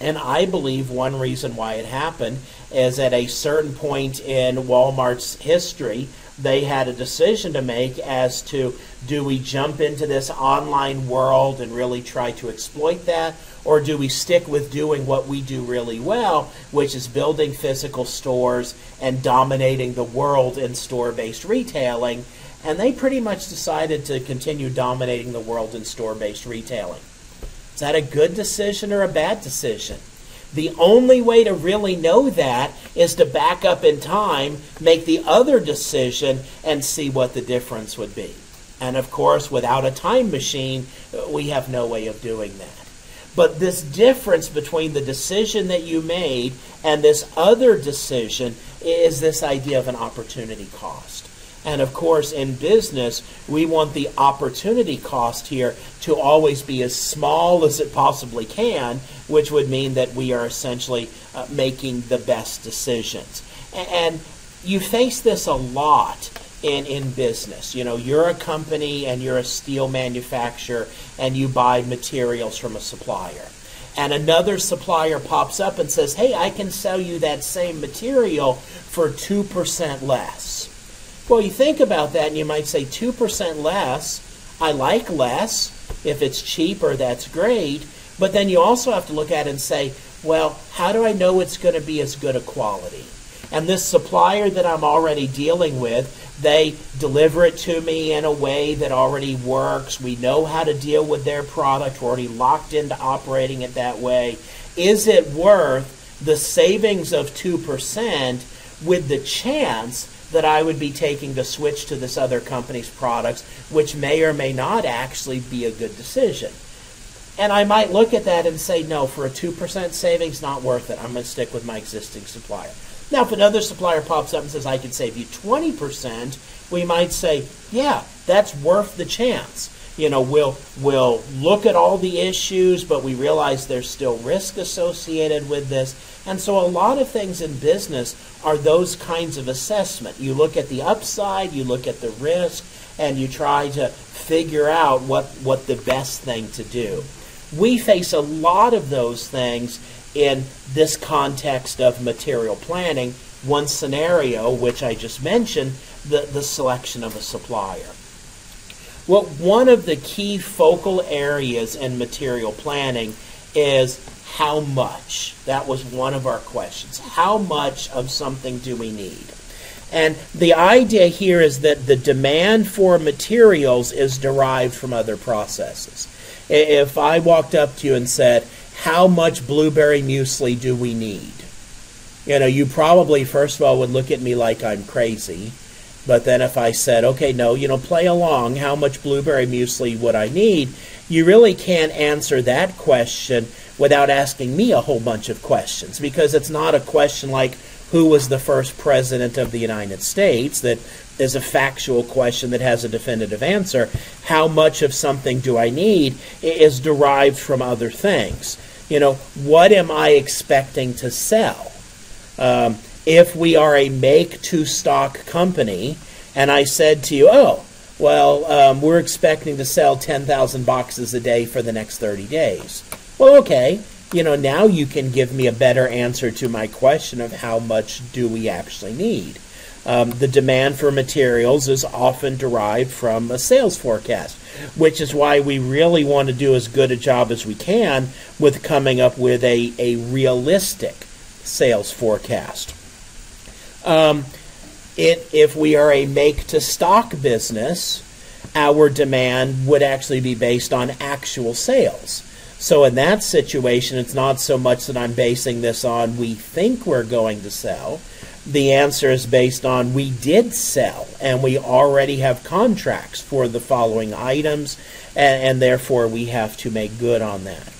And 0.00 0.16
I 0.16 0.46
believe 0.46 0.90
one 0.90 1.18
reason 1.18 1.56
why 1.56 1.74
it 1.74 1.84
happened 1.84 2.38
is 2.72 2.98
at 2.98 3.12
a 3.12 3.26
certain 3.26 3.74
point 3.74 4.18
in 4.20 4.56
Walmart's 4.56 5.36
history, 5.36 6.08
they 6.38 6.64
had 6.64 6.88
a 6.88 6.92
decision 6.92 7.52
to 7.52 7.60
make 7.60 7.98
as 7.98 8.40
to 8.42 8.74
do 9.06 9.22
we 9.22 9.38
jump 9.38 9.80
into 9.80 10.06
this 10.06 10.30
online 10.30 11.06
world 11.06 11.60
and 11.60 11.72
really 11.72 12.00
try 12.02 12.32
to 12.32 12.48
exploit 12.48 13.04
that, 13.06 13.34
or 13.64 13.80
do 13.80 13.98
we 13.98 14.08
stick 14.08 14.48
with 14.48 14.72
doing 14.72 15.06
what 15.06 15.26
we 15.26 15.40
do 15.40 15.62
really 15.62 16.00
well, 16.00 16.52
which 16.70 16.94
is 16.94 17.08
building 17.08 17.52
physical 17.52 18.04
stores 18.04 18.74
and 19.00 19.22
dominating 19.22 19.94
the 19.94 20.04
world 20.04 20.58
in 20.58 20.74
store 20.74 21.12
based 21.12 21.44
retailing? 21.44 22.24
And 22.64 22.78
they 22.78 22.92
pretty 22.92 23.20
much 23.20 23.48
decided 23.48 24.04
to 24.06 24.20
continue 24.20 24.70
dominating 24.70 25.32
the 25.32 25.40
world 25.40 25.74
in 25.74 25.84
store 25.84 26.14
based 26.14 26.46
retailing. 26.46 27.00
Is 27.74 27.80
that 27.80 27.94
a 27.94 28.02
good 28.02 28.34
decision 28.34 28.92
or 28.92 29.02
a 29.02 29.08
bad 29.08 29.40
decision? 29.40 29.98
The 30.52 30.74
only 30.78 31.22
way 31.22 31.44
to 31.44 31.54
really 31.54 31.96
know 31.96 32.28
that 32.30 32.72
is 32.94 33.14
to 33.14 33.24
back 33.24 33.64
up 33.64 33.84
in 33.84 34.00
time, 34.00 34.58
make 34.80 35.04
the 35.04 35.22
other 35.26 35.60
decision, 35.60 36.40
and 36.64 36.84
see 36.84 37.08
what 37.08 37.34
the 37.34 37.40
difference 37.40 37.96
would 37.96 38.14
be. 38.14 38.34
And 38.80 38.96
of 38.96 39.10
course, 39.10 39.50
without 39.50 39.84
a 39.84 39.90
time 39.90 40.30
machine, 40.30 40.86
we 41.28 41.50
have 41.50 41.68
no 41.68 41.86
way 41.86 42.08
of 42.08 42.20
doing 42.20 42.58
that. 42.58 42.79
But 43.36 43.60
this 43.60 43.82
difference 43.82 44.48
between 44.48 44.92
the 44.92 45.00
decision 45.00 45.68
that 45.68 45.82
you 45.82 46.00
made 46.00 46.52
and 46.82 47.02
this 47.02 47.30
other 47.36 47.78
decision 47.78 48.56
is 48.82 49.20
this 49.20 49.42
idea 49.42 49.78
of 49.78 49.88
an 49.88 49.96
opportunity 49.96 50.68
cost. 50.74 51.28
And 51.64 51.82
of 51.82 51.92
course, 51.92 52.32
in 52.32 52.54
business, 52.54 53.22
we 53.46 53.66
want 53.66 53.92
the 53.92 54.08
opportunity 54.16 54.96
cost 54.96 55.48
here 55.48 55.76
to 56.02 56.16
always 56.16 56.62
be 56.62 56.82
as 56.82 56.96
small 56.96 57.64
as 57.64 57.80
it 57.80 57.92
possibly 57.92 58.46
can, 58.46 59.00
which 59.28 59.50
would 59.50 59.68
mean 59.68 59.94
that 59.94 60.14
we 60.14 60.32
are 60.32 60.46
essentially 60.46 61.10
uh, 61.34 61.46
making 61.50 62.00
the 62.02 62.18
best 62.18 62.62
decisions. 62.62 63.42
And 63.74 64.20
you 64.64 64.80
face 64.80 65.20
this 65.20 65.46
a 65.46 65.54
lot 65.54 66.30
in, 66.62 66.86
in 66.86 67.10
business. 67.10 67.74
You 67.74 67.84
know, 67.84 67.96
you're 67.96 68.28
a 68.28 68.34
company 68.34 69.06
and 69.06 69.22
you're 69.22 69.38
a 69.38 69.44
steel 69.44 69.88
manufacturer 69.88 70.86
and 71.18 71.36
you 71.36 71.48
buy 71.48 71.82
materials 71.82 72.58
from 72.58 72.76
a 72.76 72.80
supplier. 72.80 73.46
And 73.96 74.12
another 74.12 74.58
supplier 74.58 75.18
pops 75.18 75.60
up 75.60 75.78
and 75.78 75.90
says, 75.90 76.14
hey, 76.14 76.34
I 76.34 76.50
can 76.50 76.70
sell 76.70 77.00
you 77.00 77.18
that 77.18 77.42
same 77.42 77.80
material 77.80 78.54
for 78.54 79.08
2% 79.08 80.02
less. 80.02 81.26
Well, 81.28 81.40
you 81.40 81.50
think 81.50 81.80
about 81.80 82.12
that 82.12 82.28
and 82.28 82.36
you 82.36 82.44
might 82.44 82.66
say 82.66 82.84
2% 82.84 83.62
less. 83.62 84.26
I 84.60 84.72
like 84.72 85.10
less. 85.10 85.70
If 86.04 86.22
it's 86.22 86.42
cheaper, 86.42 86.96
that's 86.96 87.28
great. 87.28 87.86
But 88.18 88.32
then 88.32 88.48
you 88.48 88.60
also 88.60 88.92
have 88.92 89.06
to 89.06 89.12
look 89.12 89.30
at 89.30 89.46
it 89.46 89.50
and 89.50 89.60
say, 89.60 89.92
well, 90.22 90.58
how 90.72 90.92
do 90.92 91.04
I 91.04 91.12
know 91.12 91.40
it's 91.40 91.56
going 91.56 91.74
to 91.74 91.80
be 91.80 92.00
as 92.00 92.16
good 92.16 92.36
a 92.36 92.40
quality? 92.40 93.04
And 93.52 93.66
this 93.66 93.84
supplier 93.84 94.50
that 94.50 94.66
I'm 94.66 94.84
already 94.84 95.26
dealing 95.26 95.80
with, 95.80 96.19
they 96.40 96.74
deliver 96.98 97.44
it 97.44 97.56
to 97.58 97.80
me 97.80 98.12
in 98.12 98.24
a 98.24 98.32
way 98.32 98.74
that 98.74 98.92
already 98.92 99.34
works. 99.36 100.00
We 100.00 100.16
know 100.16 100.46
how 100.46 100.64
to 100.64 100.74
deal 100.74 101.04
with 101.04 101.24
their 101.24 101.42
product. 101.42 102.00
We're 102.00 102.08
already 102.08 102.28
locked 102.28 102.72
into 102.72 102.98
operating 102.98 103.62
it 103.62 103.74
that 103.74 103.98
way. 103.98 104.38
Is 104.76 105.06
it 105.06 105.28
worth 105.28 106.20
the 106.24 106.36
savings 106.36 107.12
of 107.12 107.30
2% 107.30 108.84
with 108.84 109.08
the 109.08 109.18
chance 109.18 110.06
that 110.30 110.44
I 110.44 110.62
would 110.62 110.78
be 110.78 110.92
taking 110.92 111.34
to 111.34 111.44
switch 111.44 111.86
to 111.86 111.96
this 111.96 112.16
other 112.16 112.40
company's 112.40 112.88
products, 112.88 113.42
which 113.70 113.96
may 113.96 114.22
or 114.22 114.32
may 114.32 114.52
not 114.52 114.84
actually 114.84 115.40
be 115.40 115.64
a 115.64 115.72
good 115.72 115.96
decision? 115.96 116.52
And 117.38 117.52
I 117.52 117.64
might 117.64 117.90
look 117.90 118.12
at 118.14 118.24
that 118.24 118.46
and 118.46 118.60
say, 118.60 118.82
no, 118.82 119.06
for 119.06 119.26
a 119.26 119.30
2% 119.30 119.92
savings, 119.92 120.42
not 120.42 120.62
worth 120.62 120.90
it. 120.90 120.98
I'm 121.02 121.12
going 121.12 121.24
to 121.24 121.28
stick 121.30 121.52
with 121.54 121.64
my 121.64 121.78
existing 121.78 122.22
supplier. 122.26 122.70
Now, 123.10 123.22
if 123.22 123.32
another 123.32 123.60
supplier 123.60 124.00
pops 124.00 124.34
up 124.34 124.42
and 124.42 124.50
says, 124.50 124.66
I 124.66 124.78
can 124.78 124.92
save 124.92 125.16
you 125.16 125.24
20%, 125.24 126.70
we 126.70 126.84
might 126.84 127.12
say, 127.12 127.46
yeah, 127.72 128.04
that's 128.26 128.54
worth 128.54 128.96
the 128.96 129.04
chance. 129.04 129.76
You 129.96 130.08
know, 130.08 130.22
we'll, 130.22 130.56
we'll 130.80 131.22
look 131.34 131.66
at 131.66 131.74
all 131.74 131.98
the 131.98 132.20
issues, 132.20 132.84
but 132.84 133.02
we 133.02 133.14
realize 133.14 133.66
there's 133.66 133.90
still 133.90 134.16
risk 134.18 134.56
associated 134.56 135.50
with 135.50 135.68
this. 135.68 135.94
And 136.26 136.40
so 136.40 136.58
a 136.58 136.66
lot 136.66 136.98
of 136.98 137.08
things 137.08 137.40
in 137.40 137.58
business 137.58 138.14
are 138.44 138.56
those 138.56 138.96
kinds 138.96 139.36
of 139.36 139.48
assessment. 139.48 140.20
You 140.20 140.32
look 140.32 140.56
at 140.56 140.68
the 140.68 140.82
upside, 140.82 141.52
you 141.52 141.64
look 141.64 141.86
at 141.86 142.00
the 142.00 142.10
risk, 142.10 142.64
and 142.98 143.18
you 143.18 143.28
try 143.28 143.68
to 143.70 143.88
figure 143.88 144.68
out 144.68 145.02
what, 145.02 145.24
what 145.42 145.66
the 145.66 145.76
best 145.76 146.20
thing 146.20 146.48
to 146.52 146.64
do. 146.64 147.02
We 147.56 147.78
face 147.78 148.12
a 148.12 148.20
lot 148.20 148.74
of 148.74 148.90
those 148.90 149.28
things 149.28 149.80
in 150.14 150.44
this 150.72 150.96
context 150.96 151.80
of 151.80 152.02
material 152.02 152.56
planning. 152.56 153.14
One 153.42 153.68
scenario, 153.68 154.52
which 154.52 154.82
I 154.82 154.94
just 154.94 155.22
mentioned, 155.22 155.72
the, 156.08 156.28
the 156.32 156.42
selection 156.42 157.02
of 157.02 157.16
a 157.16 157.22
supplier. 157.22 157.90
Well, 159.06 159.24
one 159.24 159.68
of 159.68 159.86
the 159.86 159.96
key 159.96 160.38
focal 160.38 161.02
areas 161.02 161.74
in 161.74 161.98
material 161.98 162.52
planning 162.52 163.14
is 163.54 163.98
how 164.34 164.60
much. 164.60 165.34
That 165.46 165.66
was 165.66 165.84
one 165.84 166.14
of 166.14 166.26
our 166.26 166.38
questions. 166.38 166.98
How 166.98 167.38
much 167.38 167.90
of 167.90 168.10
something 168.10 168.58
do 168.58 168.76
we 168.76 168.92
need? 168.92 169.32
And 169.92 170.14
the 170.34 170.54
idea 170.54 171.08
here 171.08 171.40
is 171.40 171.60
that 171.60 171.86
the 171.86 171.96
demand 171.96 172.68
for 172.68 172.98
materials 172.98 173.90
is 173.90 174.18
derived 174.18 174.74
from 174.74 174.92
other 174.92 175.16
processes. 175.16 176.06
If 176.48 176.96
I 176.96 177.18
walked 177.18 177.54
up 177.54 177.76
to 177.76 177.88
you 177.88 177.94
and 177.94 178.08
said, 178.08 178.46
how 178.84 179.06
much 179.06 179.46
blueberry 179.46 180.00
muesli 180.00 180.58
do 180.58 180.74
we 180.74 180.94
need? 180.94 181.34
You 182.24 182.38
know, 182.38 182.46
you 182.46 182.64
probably, 182.64 183.24
first 183.24 183.56
of 183.60 183.66
all, 183.66 183.78
would 183.80 183.90
look 183.90 184.10
at 184.10 184.22
me 184.22 184.34
like 184.34 184.64
I'm 184.64 184.84
crazy. 184.84 185.52
But 186.06 186.24
then 186.24 186.40
if 186.40 186.56
I 186.56 186.72
said, 186.72 187.04
okay, 187.04 187.30
no, 187.30 187.54
you 187.54 187.68
know, 187.68 187.76
play 187.76 188.06
along, 188.06 188.56
how 188.56 188.74
much 188.74 189.02
blueberry 189.02 189.46
muesli 189.46 189.98
would 190.00 190.14
I 190.14 190.30
need? 190.30 190.70
You 191.10 191.26
really 191.26 191.54
can't 191.54 191.92
answer 191.92 192.40
that 192.40 192.78
question 192.78 193.48
without 193.76 194.08
asking 194.08 194.56
me 194.56 194.72
a 194.72 194.80
whole 194.80 195.00
bunch 195.00 195.28
of 195.28 195.42
questions 195.42 196.00
because 196.00 196.32
it's 196.32 196.50
not 196.50 196.74
a 196.74 196.80
question 196.80 197.30
like 197.30 197.58
who 197.90 198.06
was 198.06 198.28
the 198.28 198.38
first 198.38 198.78
president 198.78 199.36
of 199.36 199.50
the 199.50 199.58
United 199.58 200.00
States 200.00 200.60
that 200.62 200.78
is 201.18 201.34
a 201.34 201.40
factual 201.40 202.02
question 202.02 202.50
that 202.50 202.62
has 202.62 202.82
a 202.82 202.88
definitive 202.88 203.42
answer. 203.42 203.90
How 204.24 204.48
much 204.48 204.80
of 204.80 204.94
something 204.94 205.40
do 205.40 205.58
I 205.58 205.68
need 205.68 206.16
is 206.40 206.80
derived 206.80 207.38
from 207.38 207.60
other 207.60 207.90
things 207.90 208.56
you 208.90 209.00
know, 209.00 209.14
what 209.42 209.72
am 209.72 209.90
I 209.90 210.10
expecting 210.10 210.92
to 210.94 211.10
sell? 211.10 211.72
Um, 212.38 212.76
if 213.06 213.34
we 213.34 213.56
are 213.56 213.76
a 213.76 213.88
make 213.88 214.42
to 214.42 214.66
stock 214.66 215.24
company, 215.26 215.96
and 216.34 216.50
I 216.50 216.64
said 216.64 217.04
to 217.04 217.14
you, 217.14 217.28
oh, 217.30 217.64
well, 217.98 218.44
um, 218.50 218.82
we're 218.82 218.98
expecting 218.98 219.56
to 219.58 219.64
sell 219.64 219.96
10,000 219.96 220.66
boxes 220.66 221.14
a 221.14 221.20
day 221.20 221.46
for 221.46 221.62
the 221.62 221.72
next 221.72 221.98
30 221.98 222.26
days. 222.26 222.82
Well, 223.18 223.36
okay. 223.42 223.80
You 224.12 224.24
know, 224.24 224.34
now 224.34 224.64
you 224.64 224.86
can 224.86 225.10
give 225.10 225.32
me 225.32 225.46
a 225.46 225.52
better 225.52 225.86
answer 225.86 226.30
to 226.32 226.48
my 226.48 226.66
question 226.66 227.20
of 227.20 227.32
how 227.32 227.60
much 227.60 228.00
do 228.12 228.26
we 228.26 228.48
actually 228.48 228.94
need. 228.94 229.38
Um, 229.86 230.10
the 230.10 230.28
demand 230.28 230.78
for 230.78 230.90
materials 230.90 231.68
is 231.68 231.84
often 231.84 232.36
derived 232.36 232.90
from 232.90 233.30
a 233.30 233.38
sales 233.38 233.78
forecast, 233.78 234.36
which 234.76 235.00
is 235.00 235.14
why 235.14 235.40
we 235.40 235.58
really 235.58 236.04
want 236.04 236.28
to 236.28 236.34
do 236.34 236.54
as 236.54 236.68
good 236.68 236.90
a 236.90 236.96
job 236.96 237.30
as 237.30 237.46
we 237.46 237.54
can 237.54 238.08
with 238.38 238.62
coming 238.62 239.00
up 239.00 239.16
with 239.16 239.42
a, 239.42 239.72
a 239.78 239.96
realistic 239.96 240.94
sales 241.42 241.90
forecast. 241.92 242.74
Um, 243.84 244.26
it, 244.98 245.28
if 245.32 245.56
we 245.56 245.76
are 245.76 245.90
a 245.90 246.06
make 246.06 246.46
to 246.48 246.60
stock 246.60 247.20
business, 247.22 248.06
our 248.54 248.90
demand 248.90 249.66
would 249.66 249.82
actually 249.82 250.20
be 250.20 250.34
based 250.34 250.74
on 250.74 250.90
actual 251.00 251.54
sales. 251.54 252.22
So 252.58 252.84
in 252.84 252.96
that 252.96 253.22
situation, 253.22 253.98
it's 253.98 254.12
not 254.12 254.38
so 254.38 254.58
much 254.58 254.86
that 254.86 254.96
I'm 254.96 255.14
basing 255.14 255.62
this 255.62 255.82
on 255.82 256.18
we 256.18 256.34
think 256.34 256.84
we're 256.84 257.04
going 257.04 257.40
to 257.40 257.50
sell 257.50 258.00
the 258.46 258.72
answer 258.72 259.10
is 259.10 259.26
based 259.26 259.66
on 259.66 259.92
we 259.92 260.10
did 260.10 260.54
sell 260.54 261.06
and 261.20 261.42
we 261.42 261.58
already 261.58 262.18
have 262.18 262.42
contracts 262.42 263.20
for 263.20 263.46
the 263.46 263.60
following 263.60 264.14
items, 264.14 264.78
and, 265.14 265.42
and, 265.42 265.62
therefore 265.62 266.08
we 266.08 266.26
have 266.26 266.56
to 266.56 266.70
make 266.70 266.98
good 266.98 267.20
on 267.20 267.44
that. 267.44 267.72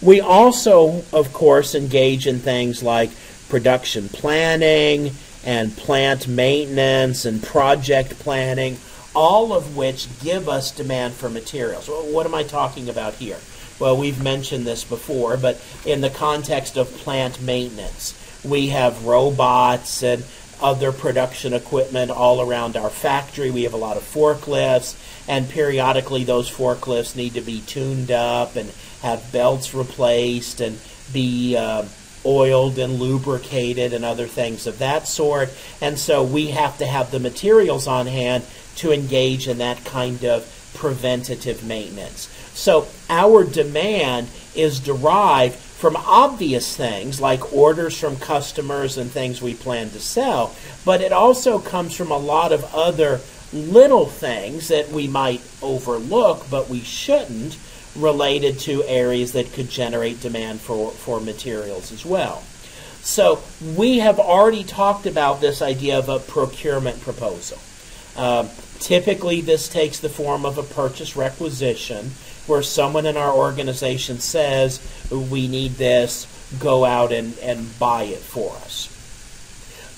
We 0.00 0.20
also, 0.20 1.04
of 1.12 1.32
course, 1.32 1.74
engage 1.74 2.26
in 2.26 2.38
things 2.38 2.82
like 2.82 3.10
production 3.48 4.08
planning 4.08 5.12
and 5.44 5.76
plant 5.76 6.26
maintenance 6.26 7.24
and 7.24 7.42
project 7.42 8.18
planning, 8.18 8.78
all 9.14 9.52
of 9.52 9.76
which 9.76 10.08
give 10.20 10.48
us 10.48 10.70
demand 10.70 11.14
for 11.14 11.28
materials. 11.28 11.88
What 11.88 12.26
am 12.26 12.34
I 12.34 12.42
talking 12.42 12.88
about 12.88 13.14
here? 13.14 13.38
Well, 13.78 13.96
we've 13.96 14.22
mentioned 14.22 14.66
this 14.66 14.84
before, 14.84 15.36
but 15.36 15.62
in 15.84 16.00
the 16.00 16.10
context 16.10 16.76
of 16.76 16.90
plant 16.96 17.42
maintenance 17.42 18.14
we 18.46 18.68
have 18.68 19.04
robots 19.04 20.02
and 20.02 20.24
other 20.60 20.92
production 20.92 21.52
equipment 21.52 22.10
all 22.10 22.40
around 22.40 22.76
our 22.76 22.90
factory. 22.90 23.50
We 23.50 23.64
have 23.64 23.74
a 23.74 23.78
lot 23.78 23.96
of 23.96 24.02
forklifts, 24.02 24.96
and 25.28 25.48
periodically 25.48 26.24
those 26.24 26.50
forklifts 26.50 27.14
need 27.14 27.34
to 27.34 27.42
be 27.42 27.60
tuned 27.60 28.10
up 28.10 28.56
and 28.56 28.72
have 29.02 29.30
belts 29.32 29.74
replaced 29.74 30.60
and 30.60 30.78
be 31.12 31.56
uh, 31.56 31.84
oiled 32.24 32.78
and 32.78 32.94
lubricated 32.94 33.92
and 33.92 34.04
other 34.04 34.26
things 34.26 34.66
of 34.66 34.78
that 34.78 35.06
sort. 35.06 35.50
And 35.80 35.98
so 35.98 36.24
we 36.24 36.48
have 36.48 36.78
to 36.78 36.86
have 36.86 37.10
the 37.10 37.20
materials 37.20 37.86
on 37.86 38.06
hand 38.06 38.44
to 38.76 38.92
engage 38.92 39.48
in 39.48 39.58
that 39.58 39.84
kind 39.84 40.24
of 40.24 40.52
preventative 40.74 41.64
maintenance. 41.64 42.28
So 42.54 42.88
our 43.08 43.44
demand 43.44 44.28
is 44.54 44.80
derived 44.80 45.58
from 45.76 45.94
obvious 45.96 46.74
things 46.74 47.20
like 47.20 47.52
orders 47.52 47.98
from 47.98 48.16
customers 48.16 48.96
and 48.96 49.10
things 49.10 49.42
we 49.42 49.54
plan 49.54 49.90
to 49.90 50.00
sell, 50.00 50.54
but 50.84 51.02
it 51.02 51.12
also 51.12 51.58
comes 51.58 51.94
from 51.94 52.10
a 52.10 52.16
lot 52.16 52.50
of 52.50 52.64
other 52.74 53.20
little 53.52 54.06
things 54.06 54.68
that 54.68 54.88
we 54.90 55.06
might 55.06 55.42
overlook, 55.60 56.46
but 56.50 56.68
we 56.68 56.80
shouldn't, 56.80 57.58
related 57.94 58.58
to 58.58 58.82
areas 58.84 59.32
that 59.32 59.52
could 59.52 59.70
generate 59.70 60.20
demand 60.20 60.60
for, 60.60 60.90
for 60.90 61.20
materials 61.20 61.92
as 61.92 62.04
well. 62.04 62.42
So 63.00 63.40
we 63.76 63.98
have 63.98 64.18
already 64.18 64.64
talked 64.64 65.06
about 65.06 65.40
this 65.40 65.62
idea 65.62 65.98
of 65.98 66.08
a 66.08 66.18
procurement 66.18 67.00
proposal. 67.00 67.58
Um, 68.16 68.48
typically, 68.80 69.42
this 69.42 69.68
takes 69.68 70.00
the 70.00 70.08
form 70.08 70.44
of 70.44 70.58
a 70.58 70.62
purchase 70.62 71.16
requisition 71.16 72.10
where 72.46 72.62
someone 72.62 73.06
in 73.06 73.16
our 73.16 73.32
organization 73.32 74.18
says, 74.20 74.80
We 75.10 75.48
need 75.48 75.72
this, 75.72 76.26
go 76.58 76.84
out 76.84 77.12
and, 77.12 77.38
and 77.38 77.78
buy 77.78 78.04
it 78.04 78.18
for 78.18 78.54
us. 78.56 78.92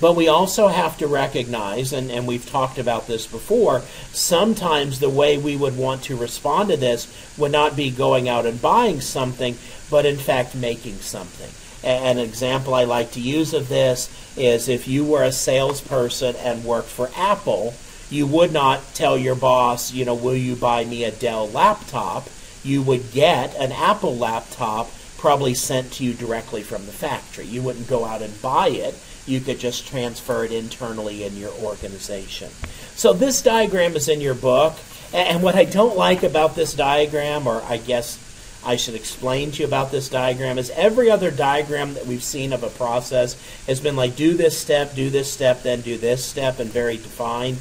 But 0.00 0.14
we 0.14 0.28
also 0.28 0.68
have 0.68 0.96
to 0.98 1.08
recognize, 1.08 1.92
and, 1.92 2.10
and 2.10 2.26
we've 2.26 2.48
talked 2.48 2.78
about 2.78 3.08
this 3.08 3.26
before, 3.26 3.80
sometimes 4.12 5.00
the 5.00 5.08
way 5.08 5.38
we 5.38 5.56
would 5.56 5.76
want 5.76 6.04
to 6.04 6.16
respond 6.16 6.68
to 6.68 6.76
this 6.76 7.12
would 7.36 7.50
not 7.50 7.74
be 7.74 7.90
going 7.90 8.28
out 8.28 8.46
and 8.46 8.62
buying 8.62 9.00
something, 9.00 9.56
but 9.90 10.06
in 10.06 10.16
fact 10.16 10.54
making 10.54 10.98
something. 10.98 11.50
An 11.82 12.18
example 12.18 12.74
I 12.74 12.84
like 12.84 13.12
to 13.12 13.20
use 13.20 13.54
of 13.54 13.68
this 13.68 14.08
is 14.36 14.68
if 14.68 14.86
you 14.86 15.04
were 15.04 15.24
a 15.24 15.32
salesperson 15.32 16.36
and 16.36 16.64
worked 16.64 16.88
for 16.88 17.10
Apple, 17.16 17.74
you 18.08 18.26
would 18.26 18.52
not 18.52 18.94
tell 18.94 19.18
your 19.18 19.34
boss, 19.34 19.92
you 19.92 20.04
know, 20.04 20.14
will 20.14 20.36
you 20.36 20.54
buy 20.54 20.84
me 20.84 21.04
a 21.04 21.10
Dell 21.10 21.48
laptop? 21.48 22.28
You 22.62 22.82
would 22.82 23.12
get 23.12 23.54
an 23.56 23.72
Apple 23.72 24.16
laptop 24.16 24.90
probably 25.16 25.54
sent 25.54 25.92
to 25.94 26.04
you 26.04 26.14
directly 26.14 26.62
from 26.62 26.86
the 26.86 26.92
factory. 26.92 27.46
You 27.46 27.62
wouldn't 27.62 27.88
go 27.88 28.04
out 28.04 28.22
and 28.22 28.40
buy 28.40 28.68
it 28.68 28.94
you 29.28 29.40
could 29.40 29.60
just 29.60 29.86
transfer 29.86 30.44
it 30.44 30.52
internally 30.52 31.24
in 31.24 31.36
your 31.36 31.52
organization. 31.62 32.50
So 32.94 33.12
this 33.12 33.42
diagram 33.42 33.94
is 33.94 34.08
in 34.08 34.20
your 34.20 34.34
book. 34.34 34.74
And 35.12 35.42
what 35.42 35.54
I 35.54 35.64
don't 35.64 35.96
like 35.96 36.22
about 36.22 36.54
this 36.54 36.74
diagram, 36.74 37.46
or 37.46 37.62
I 37.62 37.76
guess 37.76 38.18
I 38.64 38.76
should 38.76 38.94
explain 38.94 39.52
to 39.52 39.60
you 39.60 39.66
about 39.66 39.90
this 39.90 40.08
diagram, 40.08 40.58
is 40.58 40.70
every 40.70 41.10
other 41.10 41.30
diagram 41.30 41.94
that 41.94 42.06
we've 42.06 42.22
seen 42.22 42.52
of 42.52 42.62
a 42.62 42.68
process 42.68 43.36
has 43.66 43.80
been 43.80 43.96
like 43.96 44.16
do 44.16 44.34
this 44.34 44.58
step, 44.58 44.94
do 44.94 45.08
this 45.10 45.32
step, 45.32 45.62
then 45.62 45.80
do 45.80 45.96
this 45.96 46.24
step, 46.24 46.58
and 46.58 46.70
very 46.70 46.96
defined. 46.96 47.58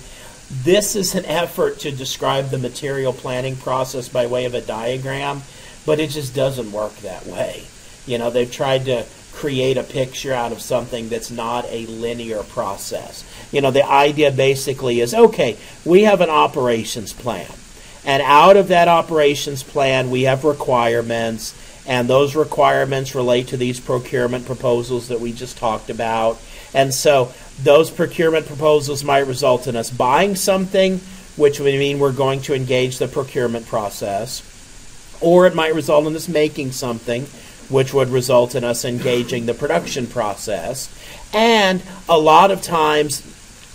This 0.49 0.95
is 0.95 1.13
an 1.13 1.25
effort 1.25 1.79
to 1.79 1.91
describe 1.91 2.49
the 2.49 2.57
material 2.57 3.11
planning 3.11 3.57
process 3.57 4.07
by 4.07 4.27
way 4.27 4.45
of 4.45 4.53
a 4.53 4.61
diagram, 4.61 5.41
but 5.85 5.99
it 5.99 6.09
just 6.09 6.33
doesn't 6.33 6.71
work 6.71 6.95
that 6.97 7.25
way. 7.25 7.63
You 8.05 8.17
know, 8.17 8.29
they've 8.29 8.51
tried 8.51 8.85
to 8.85 9.05
create 9.33 9.77
a 9.77 9.83
picture 9.83 10.33
out 10.33 10.51
of 10.51 10.61
something 10.61 11.09
that's 11.09 11.29
not 11.29 11.65
a 11.65 11.85
linear 11.85 12.43
process. 12.43 13.23
You 13.51 13.61
know, 13.61 13.71
the 13.71 13.85
idea 13.85 14.31
basically 14.31 15.01
is 15.01 15.13
okay, 15.13 15.57
we 15.85 16.03
have 16.03 16.21
an 16.21 16.29
operations 16.29 17.13
plan. 17.13 17.51
And 18.05 18.23
out 18.23 18.55
of 18.55 18.69
that 18.69 18.87
operations 18.87 19.63
plan, 19.63 20.09
we 20.09 20.23
have 20.23 20.45
requirements, 20.45 21.53
and 21.85 22.09
those 22.09 22.35
requirements 22.35 23.13
relate 23.13 23.49
to 23.49 23.57
these 23.57 23.81
procurement 23.81 24.45
proposals 24.45 25.09
that 25.09 25.19
we 25.19 25.33
just 25.33 25.57
talked 25.57 25.89
about. 25.89 26.39
And 26.73 26.93
so 26.93 27.33
those 27.61 27.89
procurement 27.89 28.45
proposals 28.45 29.03
might 29.03 29.27
result 29.27 29.67
in 29.67 29.75
us 29.75 29.89
buying 29.89 30.35
something, 30.35 30.99
which 31.35 31.59
would 31.59 31.73
mean 31.73 31.99
we're 31.99 32.11
going 32.11 32.41
to 32.41 32.53
engage 32.53 32.97
the 32.97 33.07
procurement 33.07 33.65
process, 33.67 34.43
or 35.21 35.47
it 35.47 35.55
might 35.55 35.75
result 35.75 36.05
in 36.05 36.15
us 36.15 36.27
making 36.27 36.71
something, 36.71 37.23
which 37.69 37.93
would 37.93 38.09
result 38.09 38.55
in 38.55 38.63
us 38.63 38.85
engaging 38.85 39.45
the 39.45 39.53
production 39.53 40.07
process. 40.07 40.89
And 41.33 41.81
a 42.07 42.17
lot 42.17 42.51
of 42.51 42.61
times, 42.61 43.21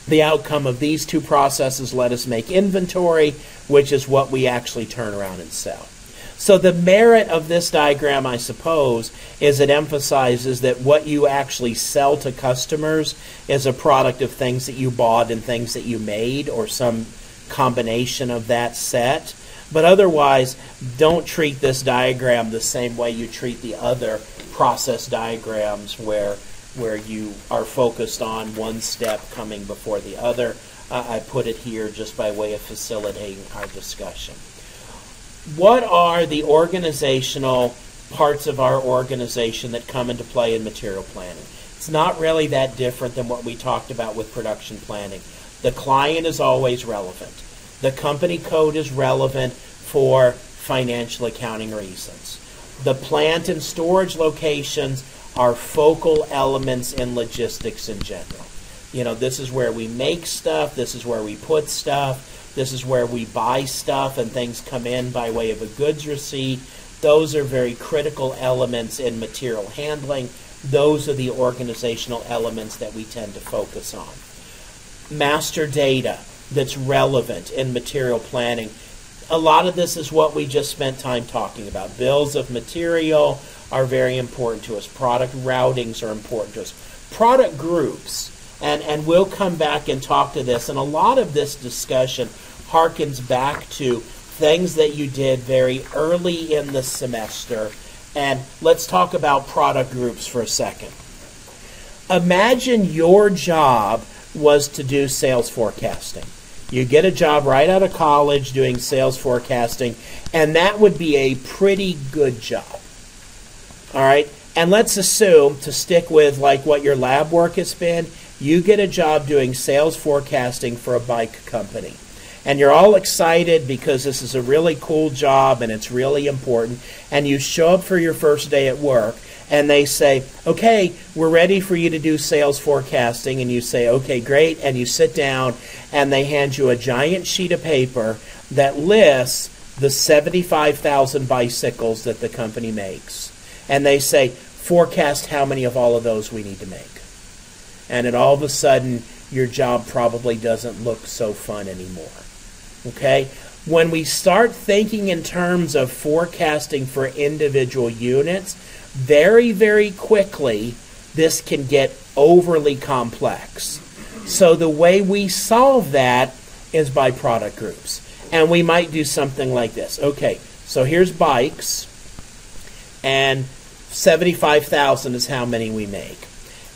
the 0.07 0.23
outcome 0.23 0.67
of 0.67 0.81
these 0.81 1.07
two 1.07 1.21
processes 1.21 1.95
let 1.95 2.13
us 2.13 2.27
make 2.27 2.51
inventory, 2.51 3.33
which 3.69 3.93
is 3.93 4.09
what 4.09 4.31
we 4.31 4.47
actually 4.47 4.87
turn 4.87 5.15
around 5.15 5.41
and 5.41 5.51
sell. 5.51 5.89
So, 6.43 6.59
the 6.59 6.73
merit 6.73 7.29
of 7.29 7.47
this 7.47 7.71
diagram, 7.71 8.27
I 8.27 8.37
suppose, 8.37 9.13
is 9.39 9.61
it 9.61 9.71
emphasizes 9.71 10.63
that 10.63 10.81
what 10.81 11.07
you 11.07 11.29
actually 11.29 11.75
sell 11.75 12.17
to 12.17 12.33
customers 12.33 13.15
is 13.47 13.65
a 13.65 13.73
product 13.73 14.23
of 14.23 14.33
things 14.33 14.67
that 14.67 14.73
you 14.73 14.91
bought 14.91 15.31
and 15.31 15.41
things 15.41 15.75
that 15.75 15.85
you 15.85 16.01
made, 16.01 16.49
or 16.49 16.67
some 16.67 17.07
combination 17.49 18.29
of 18.29 18.49
that 18.49 18.75
set. 18.75 19.37
But 19.73 19.85
otherwise, 19.85 20.57
don't 20.99 21.25
treat 21.25 21.61
this 21.61 21.81
diagram 21.81 22.51
the 22.51 22.61
same 22.61 22.97
way 22.97 23.13
you 23.13 23.29
treat 23.29 23.63
the 23.63 23.77
other 23.77 24.21
process 24.51 25.07
diagrams 25.07 25.97
where 25.97 26.35
where 26.75 26.97
you 26.97 27.35
are 27.53 27.65
focused 27.65 28.21
on 28.21 28.57
one 28.57 28.81
step 28.81 29.31
coming 29.31 29.63
before 29.63 30.01
the 30.01 30.17
other. 30.17 30.57
Uh, 30.91 31.07
I 31.09 31.21
put 31.21 31.47
it 31.47 31.55
here 31.55 31.89
just 31.89 32.17
by 32.17 32.33
way 32.33 32.53
of 32.53 32.61
facilitating 32.61 33.45
our 33.55 33.69
discussion. 33.69 34.35
What 35.57 35.83
are 35.83 36.25
the 36.25 36.45
organizational 36.45 37.75
parts 38.11 38.47
of 38.47 38.61
our 38.61 38.81
organization 38.81 39.73
that 39.73 39.89
come 39.89 40.09
into 40.09 40.23
play 40.23 40.55
in 40.55 40.63
material 40.63 41.03
planning? 41.03 41.43
It's 41.77 41.91
not 41.91 42.21
really 42.21 42.47
that 42.49 42.77
different 42.77 43.17
than 43.17 43.27
what 43.27 43.45
we 43.45 43.57
talked 43.57 43.91
about 43.91 44.15
with 44.15 44.33
production 44.33 44.77
planning. 44.77 45.21
The 45.63 45.73
client 45.73 46.29
is 46.29 46.39
always 46.39 46.85
relevant. 46.85 47.43
The 47.81 47.91
company 47.91 48.39
code 48.39 48.77
is 48.77 48.93
relevant 48.93 49.53
for 49.53 50.31
financial 50.31 51.27
accounting 51.27 51.75
reasons. 51.75 52.39
The 52.85 52.95
plant 52.95 53.49
and 53.49 53.61
storage 53.61 54.17
locations 54.17 55.03
are 55.37 55.57
focal 55.57 56.25
elements 56.31 56.93
in 56.93 57.17
logistics 57.17 57.89
in 57.89 58.01
general. 58.01 58.47
You 58.93 59.03
know, 59.03 59.17
this 59.17 59.41
is 59.41 59.51
where 59.51 59.73
we 59.73 59.89
make 59.89 60.27
stuff, 60.27 60.77
this 60.77 60.95
is 60.95 61.05
where 61.05 61.23
we 61.23 61.35
put 61.35 61.69
stuff, 61.69 62.29
this 62.55 62.73
is 62.73 62.85
where 62.85 63.07
we 63.07 63.25
buy 63.25 63.65
stuff 63.65 64.19
and 64.19 64.31
things 64.31 64.61
come 64.61 64.87
in 64.87 65.11
by 65.11 65.31
way 65.31 65.51
of 65.51 65.63
a 65.63 65.67
goods 65.67 66.07
receipt. 66.07 66.61
Those 67.01 67.35
are 67.35 67.43
very 67.43 67.75
critical 67.75 68.35
elements 68.39 69.01
in 69.01 69.19
material 69.19 69.69
handling. 69.71 70.29
Those 70.65 71.09
are 71.09 71.15
the 71.15 71.31
organizational 71.31 72.25
elements 72.29 72.77
that 72.77 72.95
we 72.95 73.05
tend 73.05 73.35
to 73.35 73.41
focus 73.41 73.95
on. 73.95 74.09
Master 75.17 75.67
data 75.67 76.19
that's 76.53 76.77
relevant 76.77 77.51
in 77.51 77.73
material 77.73 78.19
planning. 78.19 78.71
A 79.31 79.39
lot 79.39 79.67
of 79.67 79.75
this 79.75 79.97
is 79.97 80.13
what 80.13 80.35
we 80.35 80.47
just 80.47 80.71
spent 80.71 80.99
time 80.99 81.27
talking 81.27 81.69
about. 81.69 81.97
Bills 81.99 82.37
of 82.37 82.51
material 82.51 83.41
are 83.71 83.87
very 83.87 84.19
important 84.19 84.65
to 84.65 84.77
us. 84.77 84.87
Product 84.87 85.35
routings 85.37 86.07
are 86.07 86.13
important 86.13 86.55
to 86.55 86.63
us. 86.63 87.09
Product 87.13 87.57
groups, 87.57 88.31
and, 88.63 88.81
and 88.83 89.07
we'll 89.07 89.27
come 89.27 89.57
back 89.57 89.89
and 89.89 90.03
talk 90.03 90.33
to 90.35 90.43
this. 90.43 90.69
And 90.69 90.79
a 90.79 90.83
lot 90.83 91.19
of 91.19 91.35
this 91.35 91.57
discussion 91.57 92.29
harkens 92.69 93.27
back 93.27 93.69
to 93.71 94.01
things 94.01 94.77
that 94.77 94.95
you 94.95 95.09
did 95.09 95.41
very 95.41 95.85
early 95.95 96.55
in 96.55 96.73
the 96.73 96.83
semester. 96.83 97.71
And 98.15 98.41
let's 98.63 98.87
talk 98.87 99.15
about 99.15 99.49
product 99.49 99.91
groups 99.91 100.27
for 100.27 100.41
a 100.41 100.47
second. 100.47 100.93
Imagine 102.09 102.85
your 102.85 103.31
job 103.31 104.05
was 104.35 104.69
to 104.69 104.83
do 104.83 105.09
sales 105.09 105.51
forecasting. 105.51 106.25
You 106.71 106.85
get 106.87 107.05
a 107.05 107.11
job 107.11 107.45
right 107.45 107.69
out 107.69 107.83
of 107.83 107.93
college 107.93 108.53
doing 108.53 108.79
sales 108.79 109.19
forecasting, 109.19 109.95
and 110.33 110.57
that 110.57 110.79
would 110.79 110.97
be 110.97 111.17
a 111.17 111.35
pretty 111.35 111.99
good 112.13 112.41
job. 112.41 112.81
All 113.93 114.01
right? 114.01 114.27
And 114.57 114.71
let's 114.71 114.97
assume, 114.97 115.59
to 115.61 115.73
stick 115.73 116.11
with 116.11 116.39
like 116.39 116.65
what 116.65 116.83
your 116.83 116.97
lab 116.97 117.31
work 117.31 117.55
has 117.55 117.75
been, 117.75 118.07
you 118.43 118.61
get 118.61 118.81
a 118.81 118.87
job 118.87 119.27
doing 119.27 119.55
sales 119.55 119.97
forecasting 119.97 120.77
for 120.77 120.95
a 120.95 121.01
bike 121.01 121.47
company. 121.47 121.95
And 122.45 122.59
you're 122.59 122.73
all 122.73 122.97
excited 122.97 123.69
because 123.69 124.03
this 124.03 124.21
is 124.21 124.35
a 124.35 124.43
really 124.43 124.77
cool 124.81 125.11
job 125.11 125.63
and 125.63 125.71
it's 125.71 125.93
really 125.93 126.27
important. 126.27 126.81
And 127.11 127.27
you 127.27 127.39
show 127.39 127.69
up 127.69 127.85
for 127.85 127.97
your 127.97 128.15
first 128.15 128.51
day 128.51 128.67
at 128.67 128.79
work 128.79 129.15
and 129.49 129.71
they 129.71 129.85
say, 129.85 130.25
okay, 130.47 130.93
we're 131.15 131.29
ready 131.29 131.61
for 131.61 131.77
you 131.77 131.91
to 131.91 131.99
do 131.99 132.19
sales 132.19 132.59
forecasting. 132.59 133.41
And 133.41 133.51
you 133.51 133.61
say, 133.61 133.89
okay, 133.89 134.21
great. 134.21 134.59
And 134.61 134.77
you 134.77 134.87
sit 134.87 135.15
down 135.15 135.55
and 135.93 136.13
they 136.13 136.25
hand 136.25 136.59
you 136.59 136.71
a 136.71 136.77
giant 136.77 137.27
sheet 137.27 137.53
of 137.53 137.63
paper 137.63 138.19
that 138.51 138.77
lists 138.77 139.77
the 139.77 139.91
75,000 139.91 141.29
bicycles 141.29 142.05
that 142.05 142.21
the 142.21 142.29
company 142.29 142.73
makes. 142.73 143.31
And 143.69 143.87
they 143.87 144.01
say, 144.01 144.29
forecast 144.29 145.27
how 145.27 145.45
many 145.45 145.65
of 145.65 145.77
all 145.77 145.97
of 145.97 146.03
those 146.03 146.33
we 146.33 146.43
need 146.43 146.59
to 146.61 146.67
make. 146.67 146.92
And 147.93 148.07
then 148.07 148.15
all 148.17 148.35
of 148.35 148.43
a 148.43 148.49
sudden, 148.49 149.03
your 149.31 149.47
job 149.47 149.87
probably 149.87 150.35
doesn't 150.35 150.83
look 150.83 151.07
so 151.07 151.33
fun 151.33 151.69
anymore. 151.69 152.09
Okay? 152.87 153.29
When 153.67 153.93
we 153.93 154.03
start 154.03 154.53
thinking 154.53 155.09
in 155.09 155.23
terms 155.23 155.77
of 155.77 155.93
forecasting 155.93 156.87
for 156.87 157.07
individual 157.07 157.91
units, 157.91 158.55
very, 158.95 159.53
very 159.53 159.91
quickly, 159.93 160.75
this 161.15 161.41
can 161.41 161.67
get 161.67 161.95
overly 162.17 162.77
complex. 162.77 163.79
So 164.27 164.57
the 164.57 164.71
way 164.71 165.01
we 165.01 165.29
solve 165.29 165.93
that 165.93 166.35
is 166.73 166.91
by 166.91 167.11
product 167.11 167.57
groups. 167.57 168.01
And 168.33 168.51
we 168.51 168.63
might 168.63 168.91
do 168.91 169.05
something 169.05 169.53
like 169.53 169.75
this. 169.75 169.99
Okay, 169.99 170.41
so 170.65 170.85
here's 170.85 171.13
bikes, 171.13 171.87
and 173.05 173.45
75,000 173.91 175.15
is 175.15 175.27
how 175.27 175.45
many 175.45 175.71
we 175.71 175.87
make. 175.87 176.19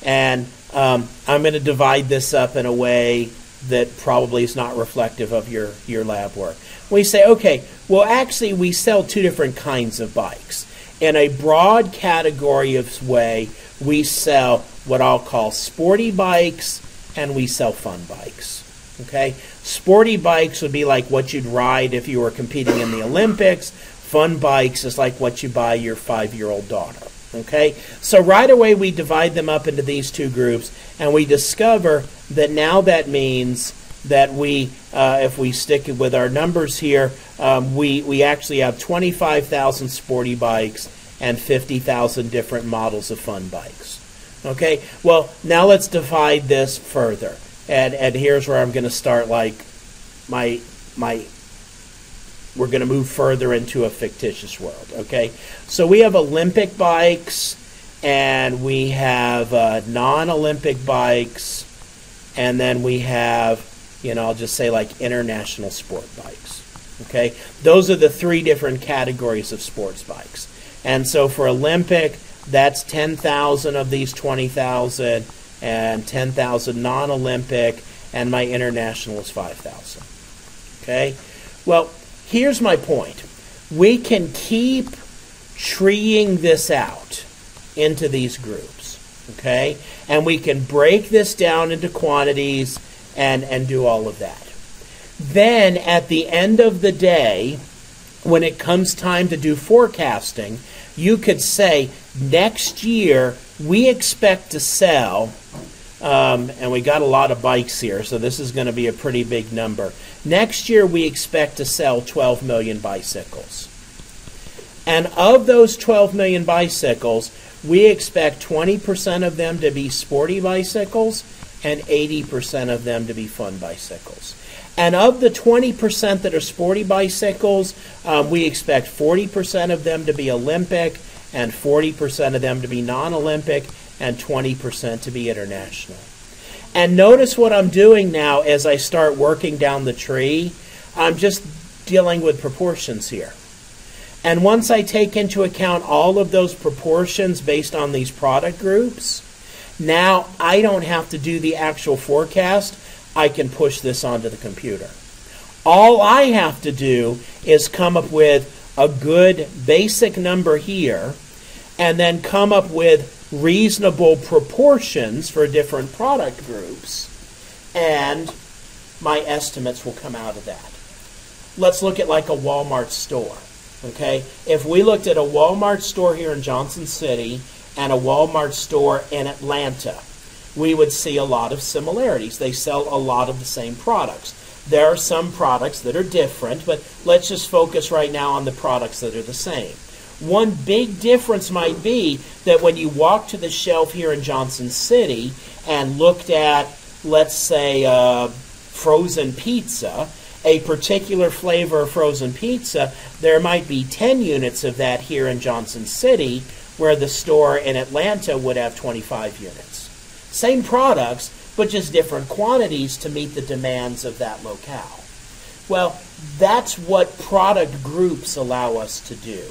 And 0.06 0.46
um, 0.72 1.06
I'm 1.28 1.42
going 1.42 1.52
to 1.52 1.60
divide 1.60 2.08
this 2.08 2.32
up 2.32 2.56
in 2.56 2.64
a 2.64 2.72
way 2.72 3.30
that 3.68 3.98
probably 3.98 4.44
is 4.44 4.56
not 4.56 4.76
reflective 4.76 5.32
of 5.32 5.50
your, 5.50 5.72
your 5.86 6.04
lab 6.04 6.34
work. 6.36 6.56
We 6.88 7.04
say, 7.04 7.26
okay, 7.26 7.64
well, 7.88 8.04
actually, 8.04 8.54
we 8.54 8.72
sell 8.72 9.02
two 9.02 9.20
different 9.20 9.56
kinds 9.56 10.00
of 10.00 10.14
bikes 10.14 10.66
in 11.00 11.16
a 11.16 11.28
broad 11.28 11.92
category 11.92 12.76
of 12.76 13.06
way, 13.06 13.48
we 13.84 14.02
sell 14.02 14.58
what 14.86 15.00
I'll 15.00 15.18
call 15.18 15.50
sporty 15.50 16.10
bikes 16.10 16.82
and 17.16 17.34
we 17.34 17.46
sell 17.46 17.72
fun 17.72 18.02
bikes. 18.04 18.62
Okay? 19.02 19.32
Sporty 19.62 20.16
bikes 20.16 20.62
would 20.62 20.72
be 20.72 20.84
like 20.84 21.06
what 21.06 21.32
you'd 21.32 21.44
ride 21.44 21.92
if 21.92 22.08
you 22.08 22.20
were 22.20 22.30
competing 22.30 22.80
in 22.80 22.92
the 22.92 23.02
Olympics. 23.02 23.70
Fun 23.70 24.38
bikes 24.38 24.84
is 24.84 24.96
like 24.96 25.20
what 25.20 25.42
you 25.42 25.48
buy 25.48 25.74
your 25.74 25.96
five 25.96 26.34
year 26.34 26.48
old 26.48 26.68
daughter. 26.68 27.06
Okay? 27.36 27.72
So 28.00 28.20
right 28.20 28.50
away 28.50 28.74
we 28.74 28.90
divide 28.90 29.34
them 29.34 29.48
up 29.48 29.68
into 29.68 29.82
these 29.82 30.10
two 30.10 30.30
groups 30.30 30.76
and 30.98 31.12
we 31.12 31.24
discover 31.24 32.04
that 32.30 32.50
now 32.50 32.80
that 32.82 33.08
means 33.08 33.72
that 34.08 34.32
we, 34.32 34.70
uh, 34.92 35.20
if 35.22 35.38
we 35.38 35.52
stick 35.52 35.86
with 35.98 36.14
our 36.14 36.28
numbers 36.28 36.78
here, 36.78 37.12
um, 37.38 37.74
we, 37.74 38.02
we 38.02 38.22
actually 38.22 38.58
have 38.58 38.78
25,000 38.78 39.88
sporty 39.88 40.34
bikes 40.34 40.88
and 41.20 41.38
50,000 41.38 42.30
different 42.30 42.66
models 42.66 43.10
of 43.10 43.18
fun 43.18 43.48
bikes. 43.48 44.02
Okay, 44.44 44.82
well, 45.02 45.30
now 45.42 45.66
let's 45.66 45.88
divide 45.88 46.42
this 46.42 46.78
further. 46.78 47.36
And, 47.68 47.94
and 47.94 48.14
here's 48.14 48.46
where 48.46 48.62
I'm 48.62 48.70
going 48.70 48.84
to 48.84 48.90
start 48.90 49.28
like 49.28 49.54
my, 50.28 50.60
my, 50.96 51.24
we're 52.56 52.68
going 52.68 52.80
to 52.80 52.86
move 52.86 53.08
further 53.08 53.52
into 53.52 53.84
a 53.84 53.90
fictitious 53.90 54.60
world. 54.60 54.92
Okay, 54.94 55.30
so 55.66 55.86
we 55.86 56.00
have 56.00 56.14
Olympic 56.16 56.76
bikes 56.76 57.62
and 58.02 58.64
we 58.64 58.90
have 58.90 59.52
uh, 59.52 59.80
non 59.86 60.30
Olympic 60.30 60.84
bikes, 60.84 61.64
and 62.36 62.60
then 62.60 62.82
we 62.82 63.00
have 63.00 63.60
you 64.02 64.14
know, 64.14 64.26
I'll 64.26 64.34
just 64.34 64.54
say 64.54 64.70
like 64.70 65.00
international 65.00 65.70
sport 65.70 66.06
bikes. 66.16 66.62
Okay, 67.02 67.34
those 67.62 67.90
are 67.90 67.96
the 67.96 68.08
three 68.08 68.42
different 68.42 68.80
categories 68.80 69.52
of 69.52 69.60
sports 69.60 70.02
bikes. 70.02 70.48
And 70.84 71.06
so 71.06 71.28
for 71.28 71.48
Olympic, 71.48 72.18
that's 72.48 72.84
10,000 72.84 73.76
of 73.76 73.90
these 73.90 74.12
20,000 74.12 75.24
and 75.60 76.06
10,000 76.06 76.82
non-Olympic 76.82 77.82
and 78.12 78.30
my 78.30 78.46
international 78.46 79.18
is 79.18 79.30
5,000. 79.30 80.02
Okay? 80.82 81.16
Well, 81.66 81.90
here's 82.26 82.60
my 82.60 82.76
point. 82.76 83.24
We 83.70 83.98
can 83.98 84.32
keep 84.32 84.88
treeing 85.56 86.36
this 86.38 86.70
out 86.70 87.24
into 87.74 88.08
these 88.08 88.38
groups. 88.38 88.98
Okay? 89.38 89.76
And 90.08 90.24
we 90.24 90.38
can 90.38 90.62
break 90.62 91.08
this 91.08 91.34
down 91.34 91.72
into 91.72 91.88
quantities 91.88 92.78
and, 93.16 93.44
and 93.44 93.66
do 93.66 93.86
all 93.86 94.08
of 94.08 94.18
that. 94.18 94.42
Then 95.18 95.76
at 95.78 96.08
the 96.08 96.28
end 96.28 96.60
of 96.60 96.80
the 96.80 96.92
day, 96.92 97.58
when 98.22 98.42
it 98.42 98.58
comes 98.58 98.94
time 98.94 99.28
to 99.28 99.36
do 99.36 99.56
forecasting, 99.56 100.58
you 100.96 101.16
could 101.16 101.40
say 101.40 101.90
next 102.20 102.84
year 102.84 103.36
we 103.62 103.88
expect 103.88 104.50
to 104.50 104.60
sell, 104.60 105.32
um, 106.02 106.50
and 106.60 106.70
we 106.70 106.80
got 106.80 107.02
a 107.02 107.06
lot 107.06 107.30
of 107.30 107.40
bikes 107.40 107.80
here, 107.80 108.02
so 108.02 108.18
this 108.18 108.38
is 108.40 108.52
going 108.52 108.66
to 108.66 108.72
be 108.72 108.88
a 108.88 108.92
pretty 108.92 109.24
big 109.24 109.52
number. 109.52 109.92
Next 110.26 110.68
year 110.68 110.84
we 110.84 111.06
expect 111.06 111.58
to 111.58 111.64
sell 111.64 112.00
12 112.00 112.42
million 112.42 112.80
bicycles. 112.80 113.68
And 114.84 115.06
of 115.16 115.46
those 115.46 115.76
12 115.76 116.16
million 116.16 116.44
bicycles, 116.44 117.30
we 117.64 117.86
expect 117.86 118.44
20% 118.44 119.24
of 119.24 119.36
them 119.36 119.60
to 119.60 119.70
be 119.70 119.88
sporty 119.88 120.40
bicycles 120.40 121.22
and 121.62 121.80
80% 121.82 122.74
of 122.74 122.82
them 122.82 123.06
to 123.06 123.14
be 123.14 123.28
fun 123.28 123.58
bicycles. 123.58 124.34
And 124.76 124.96
of 124.96 125.20
the 125.20 125.30
20% 125.30 126.22
that 126.22 126.34
are 126.34 126.40
sporty 126.40 126.82
bicycles, 126.82 127.74
um, 128.04 128.28
we 128.28 128.46
expect 128.46 128.88
40% 128.88 129.72
of 129.72 129.84
them 129.84 130.06
to 130.06 130.12
be 130.12 130.28
Olympic, 130.32 130.98
and 131.32 131.52
40% 131.52 132.34
of 132.34 132.42
them 132.42 132.62
to 132.62 132.68
be 132.68 132.82
non 132.82 133.14
Olympic, 133.14 133.64
and 134.00 134.16
20% 134.18 135.02
to 135.02 135.10
be 135.12 135.30
international. 135.30 135.98
And 136.76 136.94
notice 136.94 137.38
what 137.38 137.54
I'm 137.54 137.70
doing 137.70 138.12
now 138.12 138.42
as 138.42 138.66
I 138.66 138.76
start 138.76 139.16
working 139.16 139.56
down 139.56 139.86
the 139.86 139.94
tree. 139.94 140.52
I'm 140.94 141.16
just 141.16 141.42
dealing 141.86 142.20
with 142.20 142.42
proportions 142.42 143.08
here. 143.08 143.32
And 144.22 144.44
once 144.44 144.70
I 144.70 144.82
take 144.82 145.16
into 145.16 145.42
account 145.42 145.88
all 145.88 146.18
of 146.18 146.32
those 146.32 146.54
proportions 146.54 147.40
based 147.40 147.74
on 147.74 147.92
these 147.92 148.10
product 148.10 148.58
groups, 148.58 149.22
now 149.80 150.28
I 150.38 150.60
don't 150.60 150.84
have 150.84 151.08
to 151.10 151.18
do 151.18 151.40
the 151.40 151.56
actual 151.56 151.96
forecast. 151.96 152.78
I 153.16 153.30
can 153.30 153.48
push 153.48 153.80
this 153.80 154.04
onto 154.04 154.28
the 154.28 154.36
computer. 154.36 154.90
All 155.64 156.02
I 156.02 156.24
have 156.24 156.60
to 156.60 156.72
do 156.72 157.20
is 157.42 157.68
come 157.68 157.96
up 157.96 158.12
with 158.12 158.52
a 158.76 158.88
good 158.88 159.48
basic 159.64 160.18
number 160.18 160.58
here 160.58 161.14
and 161.78 161.98
then 161.98 162.20
come 162.20 162.52
up 162.52 162.70
with 162.70 163.15
reasonable 163.32 164.16
proportions 164.16 165.28
for 165.30 165.46
different 165.46 165.92
product 165.92 166.46
groups 166.46 167.12
and 167.74 168.32
my 169.00 169.20
estimates 169.20 169.84
will 169.84 169.92
come 169.92 170.16
out 170.16 170.36
of 170.36 170.44
that. 170.46 170.72
Let's 171.58 171.82
look 171.82 172.00
at 172.00 172.08
like 172.08 172.28
a 172.28 172.36
Walmart 172.36 172.88
store. 172.88 173.36
Okay? 173.84 174.24
If 174.46 174.64
we 174.64 174.82
looked 174.82 175.06
at 175.06 175.16
a 175.16 175.20
Walmart 175.20 175.82
store 175.82 176.14
here 176.14 176.32
in 176.32 176.42
Johnson 176.42 176.86
City 176.86 177.40
and 177.76 177.92
a 177.92 177.96
Walmart 177.96 178.52
store 178.52 179.04
in 179.10 179.26
Atlanta, 179.26 180.00
we 180.56 180.74
would 180.74 180.92
see 180.92 181.18
a 181.18 181.24
lot 181.24 181.52
of 181.52 181.60
similarities. 181.60 182.38
They 182.38 182.52
sell 182.52 182.82
a 182.88 182.96
lot 182.96 183.28
of 183.28 183.38
the 183.38 183.44
same 183.44 183.76
products. 183.76 184.32
There 184.68 184.86
are 184.86 184.96
some 184.96 185.30
products 185.32 185.80
that 185.82 185.94
are 185.94 186.02
different, 186.02 186.64
but 186.64 186.82
let's 187.04 187.28
just 187.28 187.50
focus 187.50 187.90
right 187.90 188.10
now 188.10 188.32
on 188.32 188.46
the 188.46 188.52
products 188.52 189.00
that 189.00 189.14
are 189.14 189.22
the 189.22 189.34
same. 189.34 189.74
One 190.20 190.54
big 190.54 190.98
difference 190.98 191.50
might 191.50 191.82
be 191.82 192.20
that 192.44 192.62
when 192.62 192.76
you 192.76 192.88
walk 192.88 193.28
to 193.28 193.36
the 193.36 193.50
shelf 193.50 193.92
here 193.92 194.12
in 194.12 194.22
Johnson 194.22 194.70
City 194.70 195.32
and 195.68 195.98
looked 195.98 196.30
at, 196.30 196.68
let's 197.04 197.34
say, 197.34 197.84
uh, 197.84 198.28
frozen 198.28 199.32
pizza, 199.32 200.08
a 200.44 200.60
particular 200.60 201.28
flavor 201.28 201.80
of 201.80 201.90
frozen 201.90 202.32
pizza, 202.32 202.92
there 203.20 203.40
might 203.40 203.68
be 203.68 203.84
10 203.84 204.22
units 204.22 204.64
of 204.64 204.78
that 204.78 205.00
here 205.00 205.28
in 205.28 205.40
Johnson 205.40 205.84
City, 205.84 206.42
where 206.78 206.96
the 206.96 207.08
store 207.08 207.58
in 207.58 207.76
Atlanta 207.76 208.38
would 208.38 208.56
have 208.56 208.76
25 208.76 209.38
units. 209.38 209.90
Same 210.30 210.62
products, 210.62 211.30
but 211.56 211.68
just 211.68 211.92
different 211.92 212.28
quantities 212.28 212.96
to 212.98 213.08
meet 213.08 213.34
the 213.34 213.42
demands 213.42 214.04
of 214.04 214.18
that 214.18 214.42
locale. 214.44 215.00
Well, 215.68 216.00
that's 216.38 216.78
what 216.78 217.18
product 217.18 217.82
groups 217.82 218.36
allow 218.36 218.76
us 218.76 219.00
to 219.08 219.14
do. 219.16 219.42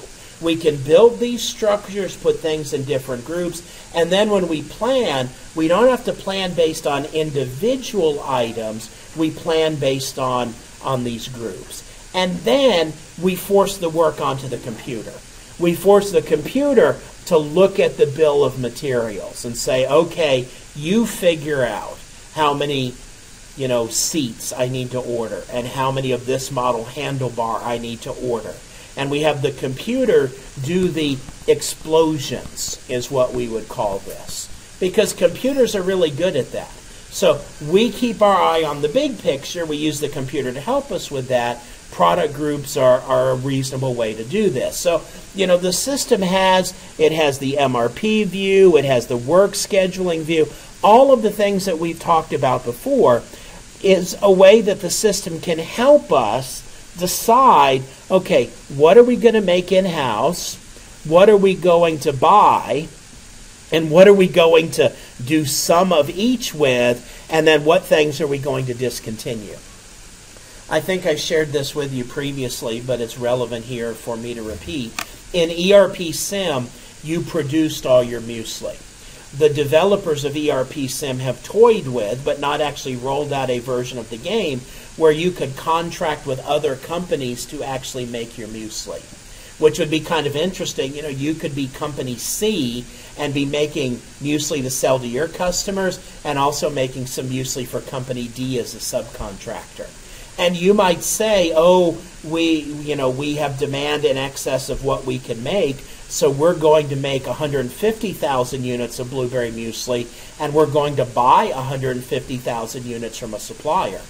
We 0.42 0.56
can 0.56 0.76
build 0.78 1.20
these 1.20 1.42
structures, 1.42 2.18
put 2.18 2.40
things 2.40 2.74
in 2.74 2.84
different 2.84 3.26
groups, 3.26 3.64
and 3.94 4.12
then 4.12 4.30
when 4.30 4.48
we 4.48 4.62
plan, 4.62 5.30
we 5.56 5.68
don't 5.68 5.88
have 5.88 6.06
to 6.06 6.14
plan 6.14 6.54
based 6.54 6.86
on 6.86 7.06
individual 7.06 8.22
items, 8.22 8.90
we 9.16 9.32
plan 9.32 9.76
based 9.76 10.20
on, 10.20 10.54
on 10.84 11.04
these 11.04 11.28
groups. 11.30 11.84
And 12.14 12.34
then 12.40 12.94
we 13.22 13.36
force 13.36 13.78
the 13.78 13.90
work 13.90 14.22
onto 14.22 14.48
the 14.48 14.58
computer. 14.58 15.14
We 15.58 15.74
force 15.74 16.12
the 16.12 16.22
computer 16.22 16.98
to 17.26 17.38
look 17.38 17.80
at 17.80 17.98
the 17.98 18.08
bill 18.08 18.44
of 18.44 18.60
materials 18.60 19.46
and 19.46 19.58
say, 19.58 19.88
okay, 19.88 20.48
you 20.76 21.06
figure 21.06 21.64
out 21.64 21.98
how 22.34 22.54
many 22.54 22.94
you 23.58 23.68
know 23.68 23.88
seats 23.88 24.52
I 24.52 24.68
need 24.68 24.92
to 24.92 25.00
order 25.00 25.44
and 25.50 25.66
how 25.66 25.92
many 25.92 26.12
of 26.12 26.26
this 26.26 26.52
model 26.52 26.84
handlebar 26.84 27.64
I 27.64 27.78
need 27.78 28.02
to 28.02 28.12
order. 28.12 28.54
And 28.98 29.12
we 29.12 29.22
have 29.22 29.42
the 29.42 29.52
computer 29.52 30.32
do 30.64 30.88
the 30.88 31.18
explosions 31.48 32.84
is 32.90 33.12
what 33.12 33.34
we 33.34 33.48
would 33.48 33.68
call 33.68 34.00
this. 34.00 34.50
Because 34.80 35.14
computers 35.14 35.76
are 35.76 35.82
really 35.82 36.12
good 36.12 36.36
at 36.36 36.52
that. 36.52 36.72
So 37.10 37.42
we 37.66 37.92
keep 37.92 38.22
our 38.22 38.36
eye 38.36 38.64
on 38.64 38.82
the 38.82 38.90
big 38.90 39.20
picture. 39.20 39.66
We 39.66 39.78
use 39.78 40.00
the 40.00 40.10
computer 40.10 40.52
to 40.52 40.60
help 40.60 40.92
us 40.92 41.10
with 41.10 41.30
that 41.30 41.64
product 41.92 42.34
groups 42.34 42.76
are, 42.76 43.00
are 43.02 43.32
a 43.32 43.36
reasonable 43.36 43.94
way 43.94 44.14
to 44.14 44.24
do 44.24 44.50
this. 44.50 44.76
So, 44.78 45.02
you 45.34 45.48
know, 45.48 45.58
the 45.58 45.72
system 45.72 46.22
has 46.22 46.74
it 46.98 47.14
has 47.14 47.40
the 47.40 47.54
MRP 47.54 48.26
view, 48.26 48.76
it 48.76 48.84
has 48.84 49.08
the 49.08 49.16
work 49.16 49.52
scheduling 49.52 50.22
view, 50.22 50.48
all 50.84 51.14
of 51.14 51.22
the 51.22 51.32
things 51.32 51.66
that 51.66 51.80
we've 51.80 52.00
talked 52.00 52.34
about 52.34 52.66
before 52.66 53.24
is 53.82 54.18
a 54.22 54.32
way 54.32 54.62
that 54.62 54.82
the 54.82 54.90
system 54.90 55.40
can 55.40 55.60
help 55.60 56.12
us 56.12 56.62
decide, 56.98 57.84
okay, 58.10 58.48
what 58.76 58.98
are 58.98 59.04
we 59.04 59.16
going 59.16 59.36
to 59.36 59.42
make 59.42 59.72
in-house? 59.72 60.56
What 61.06 61.30
are 61.30 61.38
we 61.38 61.56
going 61.56 62.00
to 62.00 62.14
buy? 62.14 62.88
And 63.72 63.92
what 63.92 64.08
are 64.08 64.14
we 64.14 64.28
going 64.28 64.72
to 64.72 64.94
do 65.24 65.46
some 65.46 65.92
of 65.92 66.10
each 66.10 66.54
with? 66.54 67.28
And 67.30 67.48
then 67.48 67.66
what 67.66 67.84
things 67.84 68.22
are 68.22 68.28
we 68.28 68.38
going 68.38 68.68
to 68.68 68.74
discontinue? 68.74 69.58
I 70.68 70.80
think 70.80 71.06
I 71.06 71.16
shared 71.16 71.50
this 71.50 71.76
with 71.76 71.94
you 71.94 72.04
previously, 72.04 72.82
but 72.82 73.02
it's 73.02 73.18
relevant 73.18 73.66
here 73.66 73.94
for 73.94 74.18
me 74.18 74.34
to 74.34 74.42
repeat. 74.42 74.94
In 75.32 75.52
ERP 75.72 76.14
Sim, 76.14 76.68
you 77.04 77.22
produced 77.22 77.86
all 77.86 78.04
your 78.04 78.22
muesli. 78.22 78.78
The 79.38 79.50
developers 79.50 80.24
of 80.26 80.36
ERP 80.36 80.90
Sim 80.90 81.20
have 81.20 81.44
toyed 81.44 81.88
with, 81.88 82.24
but 82.24 82.40
not 82.40 82.62
actually 82.62 82.96
rolled 82.96 83.34
out 83.34 83.50
a 83.50 83.60
version 83.60 84.00
of 84.00 84.10
the 84.10 84.18
game 84.18 84.62
where 84.98 85.12
you 85.12 85.32
could 85.32 85.56
contract 85.58 86.26
with 86.26 86.40
other 86.46 86.76
companies 86.76 87.46
to 87.46 87.64
actually 87.64 88.06
make 88.06 88.38
your 88.38 88.48
muesli, 88.48 89.02
which 89.60 89.80
would 89.80 89.92
be 89.92 90.00
kind 90.00 90.26
of 90.26 90.36
interesting. 90.36 90.96
You 90.96 91.02
know, 91.02 91.10
you 91.10 91.34
could 91.34 91.56
be 91.56 91.68
company 91.68 92.16
C 92.16 92.86
and 93.18 93.34
be 93.34 93.46
making 93.46 93.96
muesli 94.22 94.62
to 94.62 94.70
sell 94.70 95.00
to 95.00 95.08
your 95.08 95.28
customers 95.28 96.00
and 96.24 96.40
also 96.40 96.70
making 96.70 97.08
some 97.08 97.28
muesli 97.28 97.68
for 97.68 97.82
company 97.82 98.28
D 98.28 98.60
as 98.60 98.74
a 98.74 98.78
subcontractor. 98.78 99.90
And 100.38 100.58
you 100.58 100.74
might 100.74 101.02
say, 101.02 101.54
oh, 101.56 101.98
we, 102.24 102.60
you 102.60 102.96
know, 102.98 103.10
we 103.10 103.36
have 103.36 103.58
demand 103.58 104.04
in 104.04 104.18
excess 104.18 104.70
of 104.70 104.84
what 104.84 105.06
we 105.06 105.18
can 105.18 105.44
make, 105.44 105.78
so 106.08 106.30
we're 106.30 106.58
going 106.58 106.90
to 106.90 106.98
make 106.98 107.26
150,000 107.26 108.64
units 108.64 109.00
of 109.00 109.10
blueberry 109.10 109.52
muesli, 109.52 110.08
and 110.40 110.54
we're 110.54 110.66
going 110.66 110.98
to 110.98 111.06
buy 111.06 111.52
150,000 111.54 112.86
units 112.86 113.18
from 113.18 113.34
a 113.34 113.40
supplier. 113.40 114.02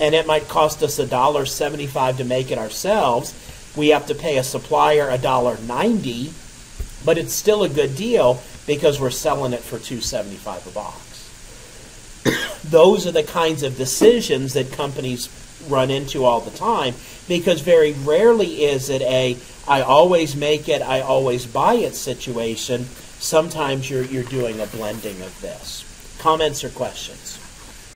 And 0.00 0.14
it 0.14 0.26
might 0.26 0.48
cost 0.48 0.82
us 0.82 0.98
$1.75 0.98 2.16
to 2.16 2.24
make 2.24 2.50
it 2.50 2.58
ourselves. 2.58 3.34
We 3.76 3.88
have 3.88 4.06
to 4.06 4.14
pay 4.14 4.38
a 4.38 4.42
supplier 4.44 5.06
$1.90, 5.08 7.04
but 7.04 7.18
it's 7.18 7.32
still 7.32 7.62
a 7.62 7.68
good 7.68 7.96
deal 7.96 8.42
because 8.66 9.00
we're 9.00 9.10
selling 9.10 9.52
it 9.52 9.60
for 9.60 9.78
275 9.78 10.66
a 10.66 10.70
box. 10.70 12.62
Those 12.64 13.06
are 13.06 13.12
the 13.12 13.22
kinds 13.22 13.62
of 13.62 13.76
decisions 13.76 14.54
that 14.54 14.72
companies 14.72 15.28
run 15.68 15.90
into 15.90 16.24
all 16.24 16.40
the 16.40 16.56
time 16.56 16.94
because 17.28 17.60
very 17.60 17.92
rarely 17.92 18.64
is 18.64 18.90
it 18.90 19.02
a 19.02 19.36
I 19.66 19.82
always 19.82 20.34
make 20.34 20.68
it, 20.68 20.82
I 20.82 21.00
always 21.02 21.46
buy 21.46 21.74
it 21.74 21.94
situation. 21.94 22.84
Sometimes 22.84 23.88
you're, 23.88 24.04
you're 24.04 24.24
doing 24.24 24.60
a 24.60 24.66
blending 24.66 25.22
of 25.22 25.40
this. 25.40 25.84
Comments 26.18 26.64
or 26.64 26.70
questions? 26.70 27.38